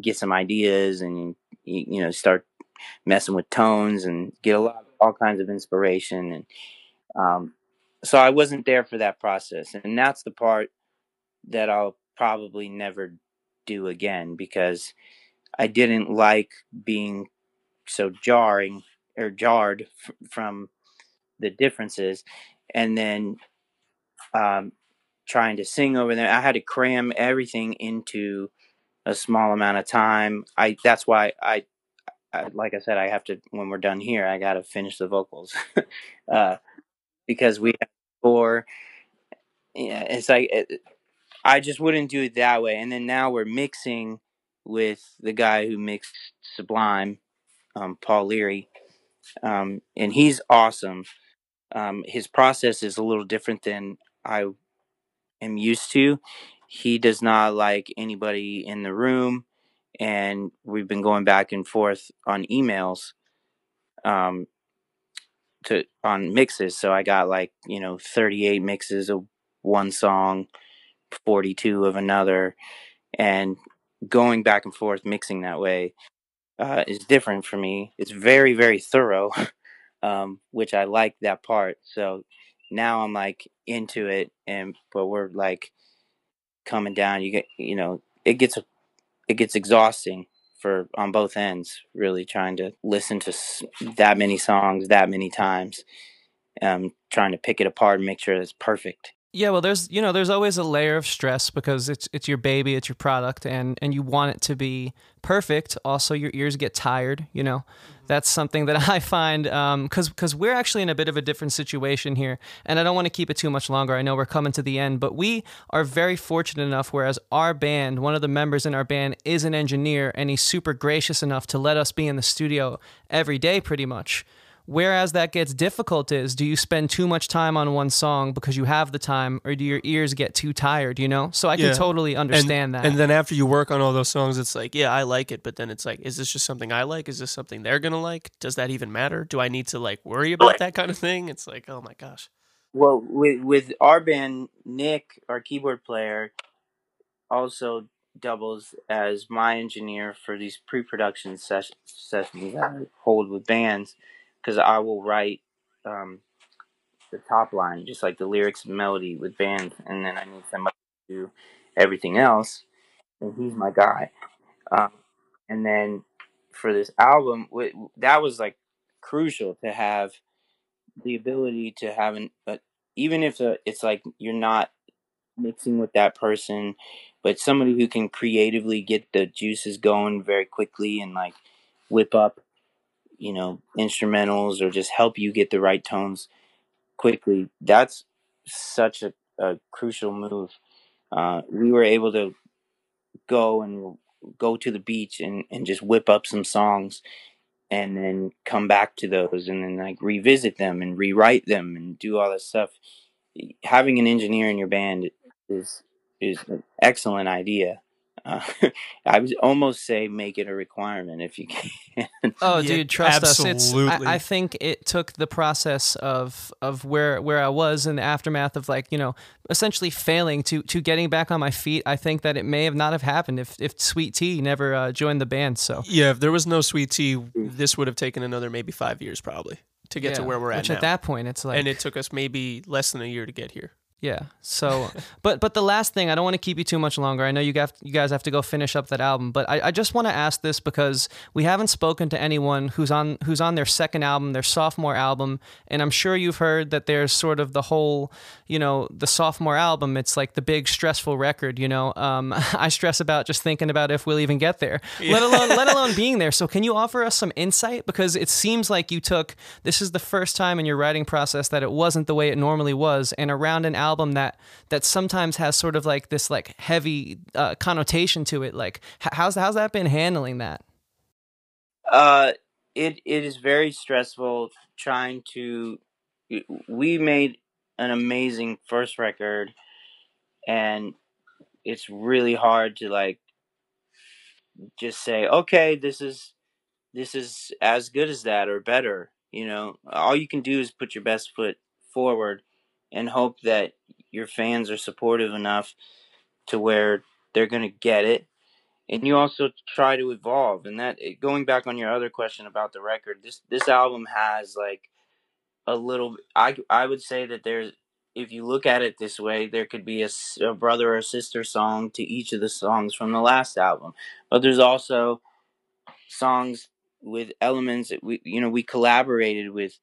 get 0.00 0.16
some 0.16 0.32
ideas 0.32 1.00
and 1.00 1.34
you, 1.64 1.84
you 1.88 2.02
know 2.02 2.10
start 2.10 2.46
messing 3.06 3.34
with 3.34 3.48
tones 3.50 4.04
and 4.04 4.32
get 4.42 4.56
a 4.56 4.60
lot 4.60 4.76
of 4.76 4.84
all 5.00 5.12
kinds 5.12 5.40
of 5.40 5.48
inspiration 5.48 6.32
and 6.32 6.46
um, 7.16 7.54
so 8.04 8.18
I 8.18 8.30
wasn't 8.30 8.66
there 8.66 8.84
for 8.84 8.98
that 8.98 9.18
process, 9.18 9.74
and 9.74 9.98
that's 9.98 10.22
the 10.22 10.30
part 10.30 10.70
that 11.48 11.70
I'll 11.70 11.96
probably 12.16 12.68
never 12.68 13.14
do 13.66 13.88
again 13.88 14.36
because 14.36 14.94
I 15.58 15.66
didn't 15.68 16.10
like 16.10 16.50
being 16.84 17.28
so 17.88 18.10
jarring 18.10 18.82
or 19.16 19.30
jarred 19.30 19.88
f- 20.08 20.14
from 20.30 20.70
the 21.40 21.50
differences 21.50 22.24
and 22.74 22.98
then 22.98 23.36
um, 24.34 24.72
trying 25.28 25.56
to 25.56 25.64
sing 25.64 25.96
over 25.96 26.14
there. 26.14 26.30
I 26.30 26.40
had 26.40 26.52
to 26.52 26.60
cram 26.60 27.12
everything 27.16 27.74
into 27.74 28.50
a 29.06 29.14
small 29.14 29.52
amount 29.52 29.78
of 29.78 29.88
time. 29.88 30.44
I 30.56 30.76
that's 30.84 31.06
why 31.06 31.32
I, 31.42 31.64
I 32.32 32.48
like 32.54 32.74
I 32.74 32.80
said 32.80 32.98
I 32.98 33.08
have 33.08 33.24
to 33.24 33.40
when 33.50 33.70
we're 33.70 33.78
done 33.78 34.00
here 34.00 34.26
I 34.26 34.38
got 34.38 34.54
to 34.54 34.62
finish 34.64 34.98
the 34.98 35.08
vocals 35.08 35.54
uh, 36.32 36.56
because 37.26 37.60
we 37.60 37.70
have 37.80 37.90
four. 38.22 38.66
Yeah, 39.74 40.02
it's 40.08 40.28
like 40.28 40.48
it, 40.52 40.80
I 41.44 41.60
just 41.60 41.80
wouldn't 41.80 42.10
do 42.10 42.22
it 42.22 42.34
that 42.34 42.62
way. 42.62 42.76
And 42.76 42.90
then 42.90 43.06
now 43.06 43.30
we're 43.30 43.44
mixing 43.44 44.20
with 44.64 45.00
the 45.20 45.32
guy 45.32 45.66
who 45.66 45.78
mixed 45.78 46.14
Sublime, 46.42 47.18
um, 47.76 47.96
Paul 48.00 48.26
Leary, 48.26 48.68
um, 49.42 49.80
and 49.96 50.12
he's 50.12 50.40
awesome. 50.48 51.04
Um, 51.74 52.04
his 52.06 52.26
process 52.26 52.82
is 52.82 52.96
a 52.96 53.04
little 53.04 53.24
different 53.24 53.62
than 53.62 53.98
I 54.24 54.46
am 55.40 55.56
used 55.56 55.92
to. 55.92 56.20
He 56.68 56.98
does 56.98 57.22
not 57.22 57.54
like 57.54 57.92
anybody 57.96 58.64
in 58.66 58.82
the 58.82 58.94
room, 58.94 59.44
and 60.00 60.50
we've 60.64 60.88
been 60.88 61.02
going 61.02 61.24
back 61.24 61.52
and 61.52 61.66
forth 61.66 62.10
on 62.26 62.44
emails 62.50 63.12
um, 64.04 64.46
to 65.64 65.84
on 66.02 66.34
mixes. 66.34 66.76
So 66.78 66.92
I 66.92 67.02
got 67.02 67.28
like 67.28 67.52
you 67.66 67.80
know 67.80 67.98
38 67.98 68.62
mixes 68.62 69.10
of 69.10 69.26
one 69.62 69.90
song 69.90 70.46
42 71.24 71.84
of 71.84 71.96
another 71.96 72.56
and 73.18 73.56
going 74.08 74.42
back 74.42 74.64
and 74.64 74.74
forth 74.74 75.04
mixing 75.04 75.42
that 75.42 75.60
way 75.60 75.94
uh, 76.58 76.84
is 76.86 77.00
different 77.00 77.44
for 77.44 77.56
me. 77.56 77.92
It's 77.98 78.10
very 78.10 78.54
very 78.54 78.78
thorough 78.78 79.30
um, 80.02 80.40
which 80.52 80.74
i 80.74 80.84
like 80.84 81.16
that 81.22 81.42
part. 81.42 81.78
So 81.84 82.22
now 82.70 83.02
i'm 83.02 83.12
like 83.12 83.48
into 83.66 84.08
it 84.08 84.32
and 84.46 84.76
but 84.92 85.06
we're 85.06 85.30
like 85.32 85.72
coming 86.64 86.94
down. 86.94 87.22
You 87.22 87.32
get 87.32 87.46
you 87.58 87.76
know 87.76 88.02
it 88.24 88.34
gets 88.34 88.58
it 89.28 89.34
gets 89.34 89.54
exhausting 89.54 90.26
for 90.60 90.88
on 90.96 91.12
both 91.12 91.36
ends 91.36 91.80
really 91.94 92.24
trying 92.24 92.56
to 92.56 92.72
listen 92.82 93.20
to 93.20 93.32
that 93.96 94.18
many 94.18 94.38
songs 94.38 94.88
that 94.88 95.10
many 95.10 95.30
times 95.30 95.84
um 96.62 96.92
trying 97.12 97.32
to 97.32 97.38
pick 97.38 97.60
it 97.60 97.66
apart 97.66 97.98
and 97.98 98.06
make 98.06 98.20
sure 98.20 98.34
it's 98.34 98.54
perfect 98.54 99.12
yeah, 99.36 99.50
well, 99.50 99.60
there's 99.60 99.90
you 99.90 100.00
know 100.00 100.12
there's 100.12 100.30
always 100.30 100.56
a 100.56 100.64
layer 100.64 100.96
of 100.96 101.06
stress 101.06 101.50
because 101.50 101.90
it's 101.90 102.08
it's 102.12 102.26
your 102.26 102.38
baby, 102.38 102.74
it's 102.74 102.88
your 102.88 102.96
product, 102.96 103.44
and 103.44 103.78
and 103.82 103.92
you 103.92 104.00
want 104.00 104.34
it 104.34 104.40
to 104.42 104.56
be 104.56 104.94
perfect. 105.20 105.76
Also, 105.84 106.14
your 106.14 106.30
ears 106.32 106.56
get 106.56 106.72
tired, 106.72 107.26
you 107.34 107.42
know. 107.42 107.64
that's 108.06 108.30
something 108.30 108.64
that 108.66 108.88
I 108.96 108.98
find 108.98 109.44
because 109.44 110.06
um, 110.08 110.12
because 110.14 110.34
we're 110.34 110.54
actually 110.54 110.82
in 110.82 110.88
a 110.88 110.94
bit 110.94 111.08
of 111.08 111.18
a 111.18 111.22
different 111.22 111.52
situation 111.52 112.16
here, 112.16 112.38
and 112.64 112.78
I 112.78 112.82
don't 112.82 112.94
want 112.94 113.04
to 113.04 113.10
keep 113.10 113.28
it 113.28 113.36
too 113.36 113.50
much 113.50 113.68
longer. 113.68 113.94
I 113.94 114.00
know 114.00 114.16
we're 114.16 114.24
coming 114.24 114.52
to 114.52 114.62
the 114.62 114.78
end, 114.78 115.00
but 115.00 115.14
we 115.14 115.44
are 115.68 115.84
very 115.84 116.16
fortunate 116.16 116.64
enough. 116.64 116.94
Whereas 116.94 117.18
our 117.30 117.52
band, 117.52 117.98
one 117.98 118.14
of 118.14 118.22
the 118.22 118.28
members 118.28 118.64
in 118.64 118.74
our 118.74 118.84
band, 118.84 119.16
is 119.26 119.44
an 119.44 119.54
engineer, 119.54 120.12
and 120.14 120.30
he's 120.30 120.40
super 120.40 120.72
gracious 120.72 121.22
enough 121.22 121.46
to 121.48 121.58
let 121.58 121.76
us 121.76 121.92
be 121.92 122.06
in 122.06 122.16
the 122.16 122.22
studio 122.22 122.80
every 123.10 123.38
day, 123.38 123.60
pretty 123.60 123.84
much. 123.84 124.24
Whereas 124.66 125.12
that 125.12 125.32
gets 125.32 125.54
difficult 125.54 126.12
is 126.12 126.34
do 126.34 126.44
you 126.44 126.56
spend 126.56 126.90
too 126.90 127.06
much 127.08 127.28
time 127.28 127.56
on 127.56 127.72
one 127.72 127.90
song 127.90 128.32
because 128.32 128.56
you 128.56 128.64
have 128.64 128.92
the 128.92 128.98
time, 128.98 129.40
or 129.44 129.54
do 129.54 129.64
your 129.64 129.80
ears 129.84 130.14
get 130.14 130.34
too 130.34 130.52
tired, 130.52 130.98
you 130.98 131.08
know? 131.08 131.30
So 131.32 131.48
I 131.48 131.56
can 131.56 131.66
Yeah. 131.66 131.72
totally 131.74 132.16
understand 132.16 132.74
and, 132.74 132.74
that. 132.74 132.84
And 132.84 132.98
then 132.98 133.10
after 133.10 133.34
you 133.34 133.46
work 133.46 133.70
on 133.70 133.80
all 133.80 133.92
those 133.92 134.08
songs, 134.08 134.38
it's 134.38 134.54
like, 134.54 134.74
yeah, 134.74 134.92
I 134.92 135.04
like 135.04 135.32
it, 135.32 135.42
but 135.42 135.56
then 135.56 135.70
it's 135.70 135.86
like, 135.86 136.00
is 136.00 136.16
this 136.16 136.32
just 136.32 136.44
something 136.44 136.72
I 136.72 136.82
like? 136.82 137.08
Is 137.08 137.18
this 137.18 137.30
something 137.30 137.62
they're 137.62 137.78
gonna 137.78 138.00
like? 138.00 138.30
Does 138.40 138.56
that 138.56 138.70
even 138.70 138.90
matter? 138.92 139.24
Do 139.24 139.40
I 139.40 139.48
need 139.48 139.68
to 139.68 139.78
like 139.78 140.00
worry 140.04 140.32
about 140.32 140.58
that 140.58 140.74
kind 140.74 140.90
of 140.90 140.98
thing? 140.98 141.28
It's 141.28 141.46
like, 141.46 141.68
oh 141.68 141.80
my 141.80 141.94
gosh. 141.96 142.28
Well, 142.72 143.00
with 143.08 143.42
with 143.42 143.72
our 143.80 144.00
band, 144.00 144.48
Nick, 144.64 145.22
our 145.28 145.40
keyboard 145.40 145.84
player, 145.84 146.32
also 147.30 147.88
doubles 148.18 148.74
as 148.88 149.26
my 149.30 149.58
engineer 149.58 150.14
for 150.14 150.36
these 150.38 150.58
pre-production 150.66 151.36
ses- 151.38 151.72
sessions 151.84 152.54
that 152.54 152.62
I 152.62 152.86
hold 153.02 153.30
with 153.30 153.46
bands, 153.46 153.94
because 154.46 154.58
I 154.58 154.78
will 154.78 155.02
write 155.02 155.40
um, 155.84 156.20
the 157.10 157.18
top 157.18 157.52
line, 157.52 157.84
just 157.84 158.02
like 158.02 158.18
the 158.18 158.26
lyrics 158.26 158.64
and 158.64 158.76
melody 158.76 159.16
with 159.16 159.36
bands, 159.36 159.74
and 159.86 160.04
then 160.04 160.16
I 160.16 160.24
need 160.24 160.44
somebody 160.50 160.76
to 161.08 161.14
do 161.14 161.30
everything 161.76 162.18
else, 162.18 162.64
and 163.20 163.34
he's 163.36 163.54
my 163.54 163.70
guy. 163.70 164.10
Um, 164.70 164.90
and 165.48 165.66
then 165.66 166.04
for 166.52 166.72
this 166.72 166.90
album, 166.98 167.48
wi- 167.50 167.72
that 167.98 168.22
was 168.22 168.38
like 168.38 168.56
crucial 169.00 169.56
to 169.64 169.72
have 169.72 170.12
the 171.04 171.16
ability 171.16 171.74
to 171.78 171.92
have 171.92 172.14
an, 172.16 172.30
even 172.94 173.22
if 173.22 173.40
uh, 173.40 173.56
it's 173.66 173.82
like 173.82 174.02
you're 174.18 174.32
not 174.32 174.70
mixing 175.36 175.78
with 175.78 175.92
that 175.92 176.14
person, 176.14 176.76
but 177.22 177.38
somebody 177.38 177.74
who 177.74 177.88
can 177.88 178.08
creatively 178.08 178.80
get 178.80 179.06
the 179.12 179.26
juices 179.26 179.76
going 179.76 180.22
very 180.22 180.44
quickly 180.44 181.00
and 181.00 181.14
like 181.14 181.34
whip 181.90 182.14
up, 182.14 182.40
you 183.18 183.32
know, 183.32 183.60
instrumentals 183.78 184.60
or 184.60 184.70
just 184.70 184.90
help 184.96 185.18
you 185.18 185.32
get 185.32 185.50
the 185.50 185.60
right 185.60 185.84
tones 185.84 186.28
quickly. 186.96 187.48
That's 187.60 188.04
such 188.46 189.02
a, 189.02 189.12
a 189.38 189.58
crucial 189.70 190.12
move. 190.12 190.50
Uh, 191.12 191.42
we 191.50 191.70
were 191.70 191.84
able 191.84 192.12
to 192.12 192.34
go 193.28 193.62
and 193.62 193.98
go 194.38 194.56
to 194.56 194.70
the 194.70 194.78
beach 194.78 195.20
and, 195.20 195.44
and 195.50 195.66
just 195.66 195.82
whip 195.82 196.08
up 196.08 196.26
some 196.26 196.44
songs 196.44 197.02
and 197.70 197.96
then 197.96 198.30
come 198.44 198.68
back 198.68 198.96
to 198.96 199.08
those 199.08 199.48
and 199.48 199.62
then 199.62 199.76
like 199.76 200.00
revisit 200.00 200.58
them 200.58 200.82
and 200.82 200.98
rewrite 200.98 201.46
them 201.46 201.76
and 201.76 201.98
do 201.98 202.18
all 202.18 202.30
this 202.30 202.46
stuff. 202.46 202.70
Having 203.64 203.98
an 203.98 204.06
engineer 204.06 204.48
in 204.48 204.58
your 204.58 204.68
band 204.68 205.10
is 205.48 205.82
is 206.20 206.38
an 206.48 206.62
excellent 206.80 207.28
idea. 207.28 207.80
Uh, 208.26 208.40
I 209.06 209.20
would 209.20 209.34
almost 209.36 209.86
say 209.86 210.08
make 210.08 210.36
it 210.36 210.48
a 210.48 210.54
requirement 210.54 211.22
if 211.22 211.38
you 211.38 211.46
can. 211.46 211.70
Oh, 212.42 212.58
Yeah, 212.58 212.76
dude, 212.76 212.90
trust 212.90 213.22
us. 213.22 213.38
It's 213.38 213.46
absolutely. 213.46 214.06
I, 214.06 214.14
I 214.14 214.18
think 214.18 214.58
it 214.60 214.84
took 214.84 215.12
the 215.14 215.26
process 215.26 215.96
of 215.96 216.52
of 216.60 216.84
where 216.84 217.22
where 217.22 217.42
I 217.42 217.48
was 217.48 217.86
in 217.86 217.96
the 217.96 218.02
aftermath 218.02 218.56
of 218.56 218.68
like 218.68 218.88
you 218.90 218.98
know 218.98 219.14
essentially 219.48 219.88
failing 219.90 220.42
to 220.44 220.62
to 220.64 220.80
getting 220.80 221.08
back 221.08 221.30
on 221.30 221.40
my 221.40 221.50
feet. 221.50 221.82
I 221.86 221.96
think 221.96 222.22
that 222.22 222.36
it 222.36 222.44
may 222.44 222.64
have 222.64 222.74
not 222.74 222.92
have 222.92 223.02
happened 223.02 223.40
if 223.40 223.56
if 223.60 223.80
Sweet 223.80 224.14
Tea 224.14 224.42
never 224.42 224.74
uh, 224.74 224.92
joined 224.92 225.20
the 225.20 225.26
band. 225.26 225.58
So 225.58 225.84
Yeah, 225.86 226.10
if 226.10 226.20
there 226.20 226.32
was 226.32 226.46
no 226.46 226.60
sweet 226.60 226.90
tea, 226.90 227.22
this 227.34 227.78
would 227.78 227.86
have 227.86 227.96
taken 227.96 228.22
another 228.22 228.50
maybe 228.50 228.72
five 228.72 229.00
years 229.00 229.20
probably 229.20 229.60
to 229.90 230.00
get 230.00 230.16
to 230.16 230.22
where 230.24 230.40
we're 230.40 230.50
at 230.52 230.58
which 230.58 230.68
now. 230.68 230.74
at 230.74 230.80
that 230.80 231.02
point 231.02 231.28
it's 231.28 231.44
like 231.44 231.58
and 231.58 231.68
it 231.68 231.78
took 231.78 231.96
us 231.96 232.12
maybe 232.12 232.62
less 232.66 232.90
than 232.90 233.02
a 233.02 233.06
year 233.06 233.24
to 233.24 233.32
get 233.32 233.52
here. 233.52 233.72
Yeah. 234.00 234.20
So, 234.42 234.90
but 235.22 235.40
but 235.40 235.54
the 235.54 235.62
last 235.62 235.94
thing, 235.94 236.10
I 236.10 236.14
don't 236.14 236.24
want 236.24 236.34
to 236.34 236.38
keep 236.38 236.58
you 236.58 236.64
too 236.64 236.78
much 236.78 236.98
longer. 236.98 237.24
I 237.24 237.32
know 237.32 237.40
you 237.40 237.52
got 237.52 237.72
you 237.82 237.92
guys 237.92 238.10
have 238.10 238.22
to 238.24 238.30
go 238.30 238.42
finish 238.42 238.76
up 238.76 238.88
that 238.88 239.00
album, 239.00 239.32
but 239.32 239.48
I, 239.48 239.68
I 239.68 239.70
just 239.70 239.94
want 239.94 240.06
to 240.06 240.12
ask 240.12 240.42
this 240.42 240.60
because 240.60 241.08
we 241.34 241.44
haven't 241.44 241.68
spoken 241.68 242.08
to 242.10 242.20
anyone 242.20 242.68
who's 242.68 242.90
on 242.90 243.18
who's 243.24 243.40
on 243.40 243.54
their 243.54 243.64
second 243.64 244.02
album, 244.02 244.32
their 244.32 244.42
sophomore 244.42 244.94
album, 244.94 245.40
and 245.68 245.80
I'm 245.80 245.90
sure 245.90 246.14
you've 246.14 246.36
heard 246.36 246.70
that 246.70 246.86
there's 246.86 247.12
sort 247.12 247.40
of 247.40 247.52
the 247.52 247.62
whole, 247.62 248.12
you 248.46 248.58
know, 248.58 248.86
the 248.90 249.06
sophomore 249.06 249.56
album. 249.56 249.96
It's 249.96 250.16
like 250.16 250.34
the 250.34 250.42
big 250.42 250.68
stressful 250.68 251.16
record. 251.16 251.58
You 251.58 251.68
know, 251.68 251.92
um, 251.96 252.34
I 252.52 252.68
stress 252.68 253.00
about 253.00 253.26
just 253.26 253.42
thinking 253.42 253.70
about 253.70 253.90
if 253.90 254.06
we'll 254.06 254.20
even 254.20 254.38
get 254.38 254.58
there, 254.58 254.80
let 255.00 255.22
alone 255.22 255.48
let 255.48 255.72
alone 255.72 255.94
being 255.96 256.18
there. 256.18 256.32
So, 256.32 256.46
can 256.46 256.62
you 256.62 256.76
offer 256.76 257.02
us 257.02 257.14
some 257.14 257.32
insight 257.34 257.86
because 257.86 258.14
it 258.14 258.28
seems 258.28 258.68
like 258.68 258.90
you 258.90 259.00
took 259.00 259.34
this 259.62 259.80
is 259.80 259.92
the 259.92 259.98
first 259.98 260.36
time 260.36 260.60
in 260.60 260.66
your 260.66 260.76
writing 260.76 261.06
process 261.06 261.48
that 261.48 261.62
it 261.62 261.72
wasn't 261.72 262.06
the 262.06 262.14
way 262.14 262.28
it 262.28 262.36
normally 262.36 262.74
was, 262.74 263.14
and 263.14 263.30
around 263.30 263.64
an 263.64 263.74
album 263.74 263.85
that 263.94 264.38
that 264.68 264.84
sometimes 264.84 265.36
has 265.36 265.56
sort 265.56 265.76
of 265.76 265.86
like 265.86 266.08
this 266.08 266.30
like 266.30 266.58
heavy 266.58 267.18
uh, 267.34 267.54
connotation 267.54 268.24
to 268.26 268.42
it. 268.42 268.54
Like, 268.54 268.80
how's 269.00 269.34
how's 269.34 269.54
that 269.54 269.72
been 269.72 269.86
handling 269.86 270.38
that? 270.38 270.64
Uh, 271.90 272.32
it 272.74 273.00
it 273.04 273.24
is 273.24 273.36
very 273.36 273.70
stressful 273.70 274.50
trying 274.76 275.22
to. 275.34 275.78
We 276.68 276.98
made 276.98 277.38
an 277.78 277.90
amazing 277.90 278.58
first 278.68 278.98
record, 278.98 279.54
and 280.46 280.94
it's 281.64 281.88
really 281.88 282.34
hard 282.34 282.76
to 282.78 282.88
like 282.88 283.20
just 284.78 285.02
say, 285.02 285.26
okay, 285.26 285.76
this 285.76 286.00
is 286.00 286.32
this 286.94 287.14
is 287.14 287.52
as 287.60 287.88
good 287.88 288.08
as 288.08 288.22
that 288.22 288.48
or 288.48 288.60
better. 288.60 289.10
You 289.30 289.46
know, 289.46 289.76
all 289.90 290.16
you 290.16 290.28
can 290.28 290.40
do 290.40 290.60
is 290.60 290.70
put 290.70 290.94
your 290.94 291.04
best 291.04 291.32
foot 291.36 291.56
forward 291.92 292.42
and 292.92 293.08
hope 293.10 293.40
that 293.40 293.72
your 294.10 294.26
fans 294.26 294.70
are 294.70 294.76
supportive 294.76 295.32
enough 295.32 295.74
to 296.46 296.58
where 296.58 297.02
they're 297.34 297.46
gonna 297.46 297.68
get 297.68 298.04
it. 298.04 298.26
And 298.88 299.06
you 299.06 299.16
also 299.16 299.50
try 299.68 299.96
to 299.96 300.10
evolve 300.12 300.66
and 300.66 300.78
that 300.80 300.98
eh, 301.02 301.14
going 301.20 301.44
back 301.44 301.66
on 301.66 301.78
your 301.78 301.92
other 301.92 302.10
question 302.10 302.46
about 302.46 302.72
the 302.72 302.80
record 302.80 303.18
this 303.22 303.42
this 303.50 303.68
album 303.68 304.06
has 304.14 304.56
like 304.56 304.82
a 305.66 305.76
little 305.76 306.16
i 306.34 306.56
i 306.70 306.86
would 306.86 307.02
say 307.02 307.26
that 307.26 307.42
there's 307.44 307.72
if 308.14 308.32
you 308.32 308.44
look 308.46 308.66
at 308.66 308.82
it 308.82 308.96
this 308.98 309.20
way 309.20 309.46
there 309.46 309.66
could 309.66 309.84
be 309.84 310.02
a 310.02 310.54
brother 310.54 310.96
or 310.96 311.02
sister 311.02 311.44
song 311.44 311.90
to 311.90 312.02
each 312.02 312.32
of 312.32 312.40
the 312.40 312.48
songs 312.48 312.94
from 312.94 313.12
the 313.12 313.20
last 313.20 313.58
album. 313.58 313.92
But 314.30 314.42
there's 314.42 314.58
also 314.58 315.20
songs 316.08 316.68
with 317.02 317.30
elements 317.40 317.90
that 317.90 318.02
we 318.02 318.20
you 318.24 318.40
know 318.40 318.48
we 318.48 318.62
collaborated 318.62 319.50
with 319.50 319.78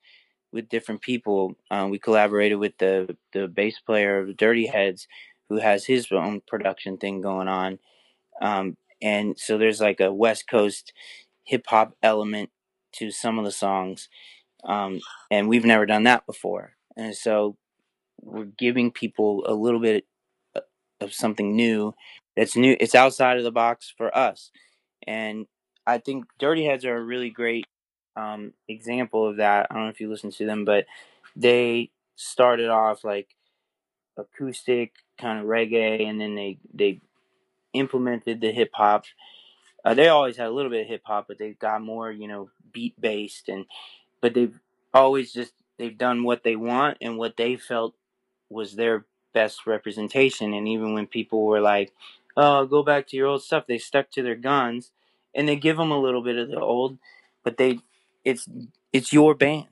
with 0.54 0.70
different 0.70 1.02
people. 1.02 1.56
Um, 1.72 1.90
we 1.90 2.00
collaborated 2.00 2.60
with 2.60 2.78
the 2.78 3.18
the 3.34 3.48
bass 3.48 3.80
player 3.80 4.20
of 4.20 4.38
dirty 4.38 4.68
heads 4.68 5.08
who 5.50 5.58
has 5.58 5.86
his 5.86 6.08
own 6.12 6.42
production 6.48 6.98
thing 6.98 7.22
going 7.22 7.48
on. 7.48 7.80
Um, 8.42 8.78
and 9.02 9.38
so 9.38 9.58
there's 9.58 9.82
like 9.82 10.00
a 10.00 10.14
West 10.14 10.48
Coast 10.50 10.94
hip 11.44 11.66
hop 11.68 11.96
element 12.02 12.50
to 12.94 13.12
some 13.12 13.38
of 13.40 13.46
the 13.46 13.52
songs, 13.52 14.08
um, 14.64 15.00
and 15.32 15.50
we've 15.50 15.66
never 15.66 15.86
done 15.86 16.04
that 16.04 16.26
before, 16.26 16.74
and 16.96 17.16
so 17.16 17.58
we're 18.22 18.46
giving 18.46 18.92
people 18.92 19.44
a 19.48 19.54
little 19.54 19.82
bit 19.82 20.06
of 21.02 21.14
something 21.14 21.56
new 21.56 21.94
that's 22.38 22.56
new. 22.56 22.78
It's 22.80 22.96
outside 22.96 23.38
of 23.38 23.44
the 23.44 23.52
box 23.52 23.94
for 23.96 24.16
us, 24.16 24.52
and 25.06 25.48
I 25.86 25.98
think 25.98 26.26
Dirty 26.40 26.66
Heads 26.66 26.86
are 26.86 26.96
a 26.96 27.04
really 27.04 27.30
great 27.30 27.66
um, 28.16 28.54
example 28.68 29.28
of 29.28 29.38
that. 29.38 29.68
I 29.70 29.74
don't 29.74 29.84
know 29.84 29.90
if 29.90 30.02
you 30.02 30.10
listen 30.10 30.32
to 30.32 30.46
them, 30.46 30.66
but 30.66 30.86
they 31.36 31.92
started 32.16 32.70
off 32.70 33.04
like 33.04 33.36
acoustic 34.18 34.94
kind 35.18 35.40
of 35.40 35.46
reggae, 35.46 36.08
and 36.08 36.20
then 36.20 36.36
they 36.36 36.58
they 36.74 37.02
implemented 37.74 38.42
the 38.42 38.52
hip 38.52 38.72
hop. 38.74 39.06
Uh, 39.86 39.94
they 39.94 40.08
always 40.08 40.38
had 40.38 40.48
a 40.48 40.52
little 40.52 40.72
bit 40.72 40.82
of 40.82 40.88
hip 40.88 41.02
hop, 41.06 41.28
but 41.28 41.38
they've 41.38 41.60
got 41.60 41.82
more, 41.82 42.12
you 42.12 42.28
know, 42.28 42.50
beat 42.72 43.00
based, 43.00 43.50
and 43.50 43.66
but 44.22 44.34
they've 44.34 44.58
always 44.94 45.34
just 45.34 45.54
they've 45.78 45.98
done 45.98 46.24
what 46.24 46.44
they 46.44 46.56
want 46.56 46.98
and 47.02 47.18
what 47.18 47.38
they 47.38 47.56
felt 47.56 47.96
was 48.50 48.76
their 48.76 49.06
best 49.34 49.66
representation. 49.66 50.54
And 50.54 50.68
even 50.68 50.94
when 50.94 51.08
people 51.08 51.46
were 51.46 51.62
like, 51.62 51.92
"Oh, 52.38 52.66
go 52.66 52.84
back 52.84 53.08
to 53.08 53.18
your 53.18 53.28
old 53.28 53.44
stuff," 53.44 53.66
they 53.68 53.78
stuck 53.78 54.12
to 54.12 54.24
their 54.24 54.36
guns, 54.36 54.92
and 55.36 55.48
they 55.48 55.56
give 55.56 55.78
them 55.78 55.92
a 55.92 56.00
little 56.00 56.22
bit 56.24 56.38
of 56.38 56.50
the 56.50 56.60
old, 56.60 56.98
but 57.44 57.58
they 57.58 57.80
it's 58.26 58.48
it's 58.92 59.14
your 59.14 59.36
band, 59.36 59.68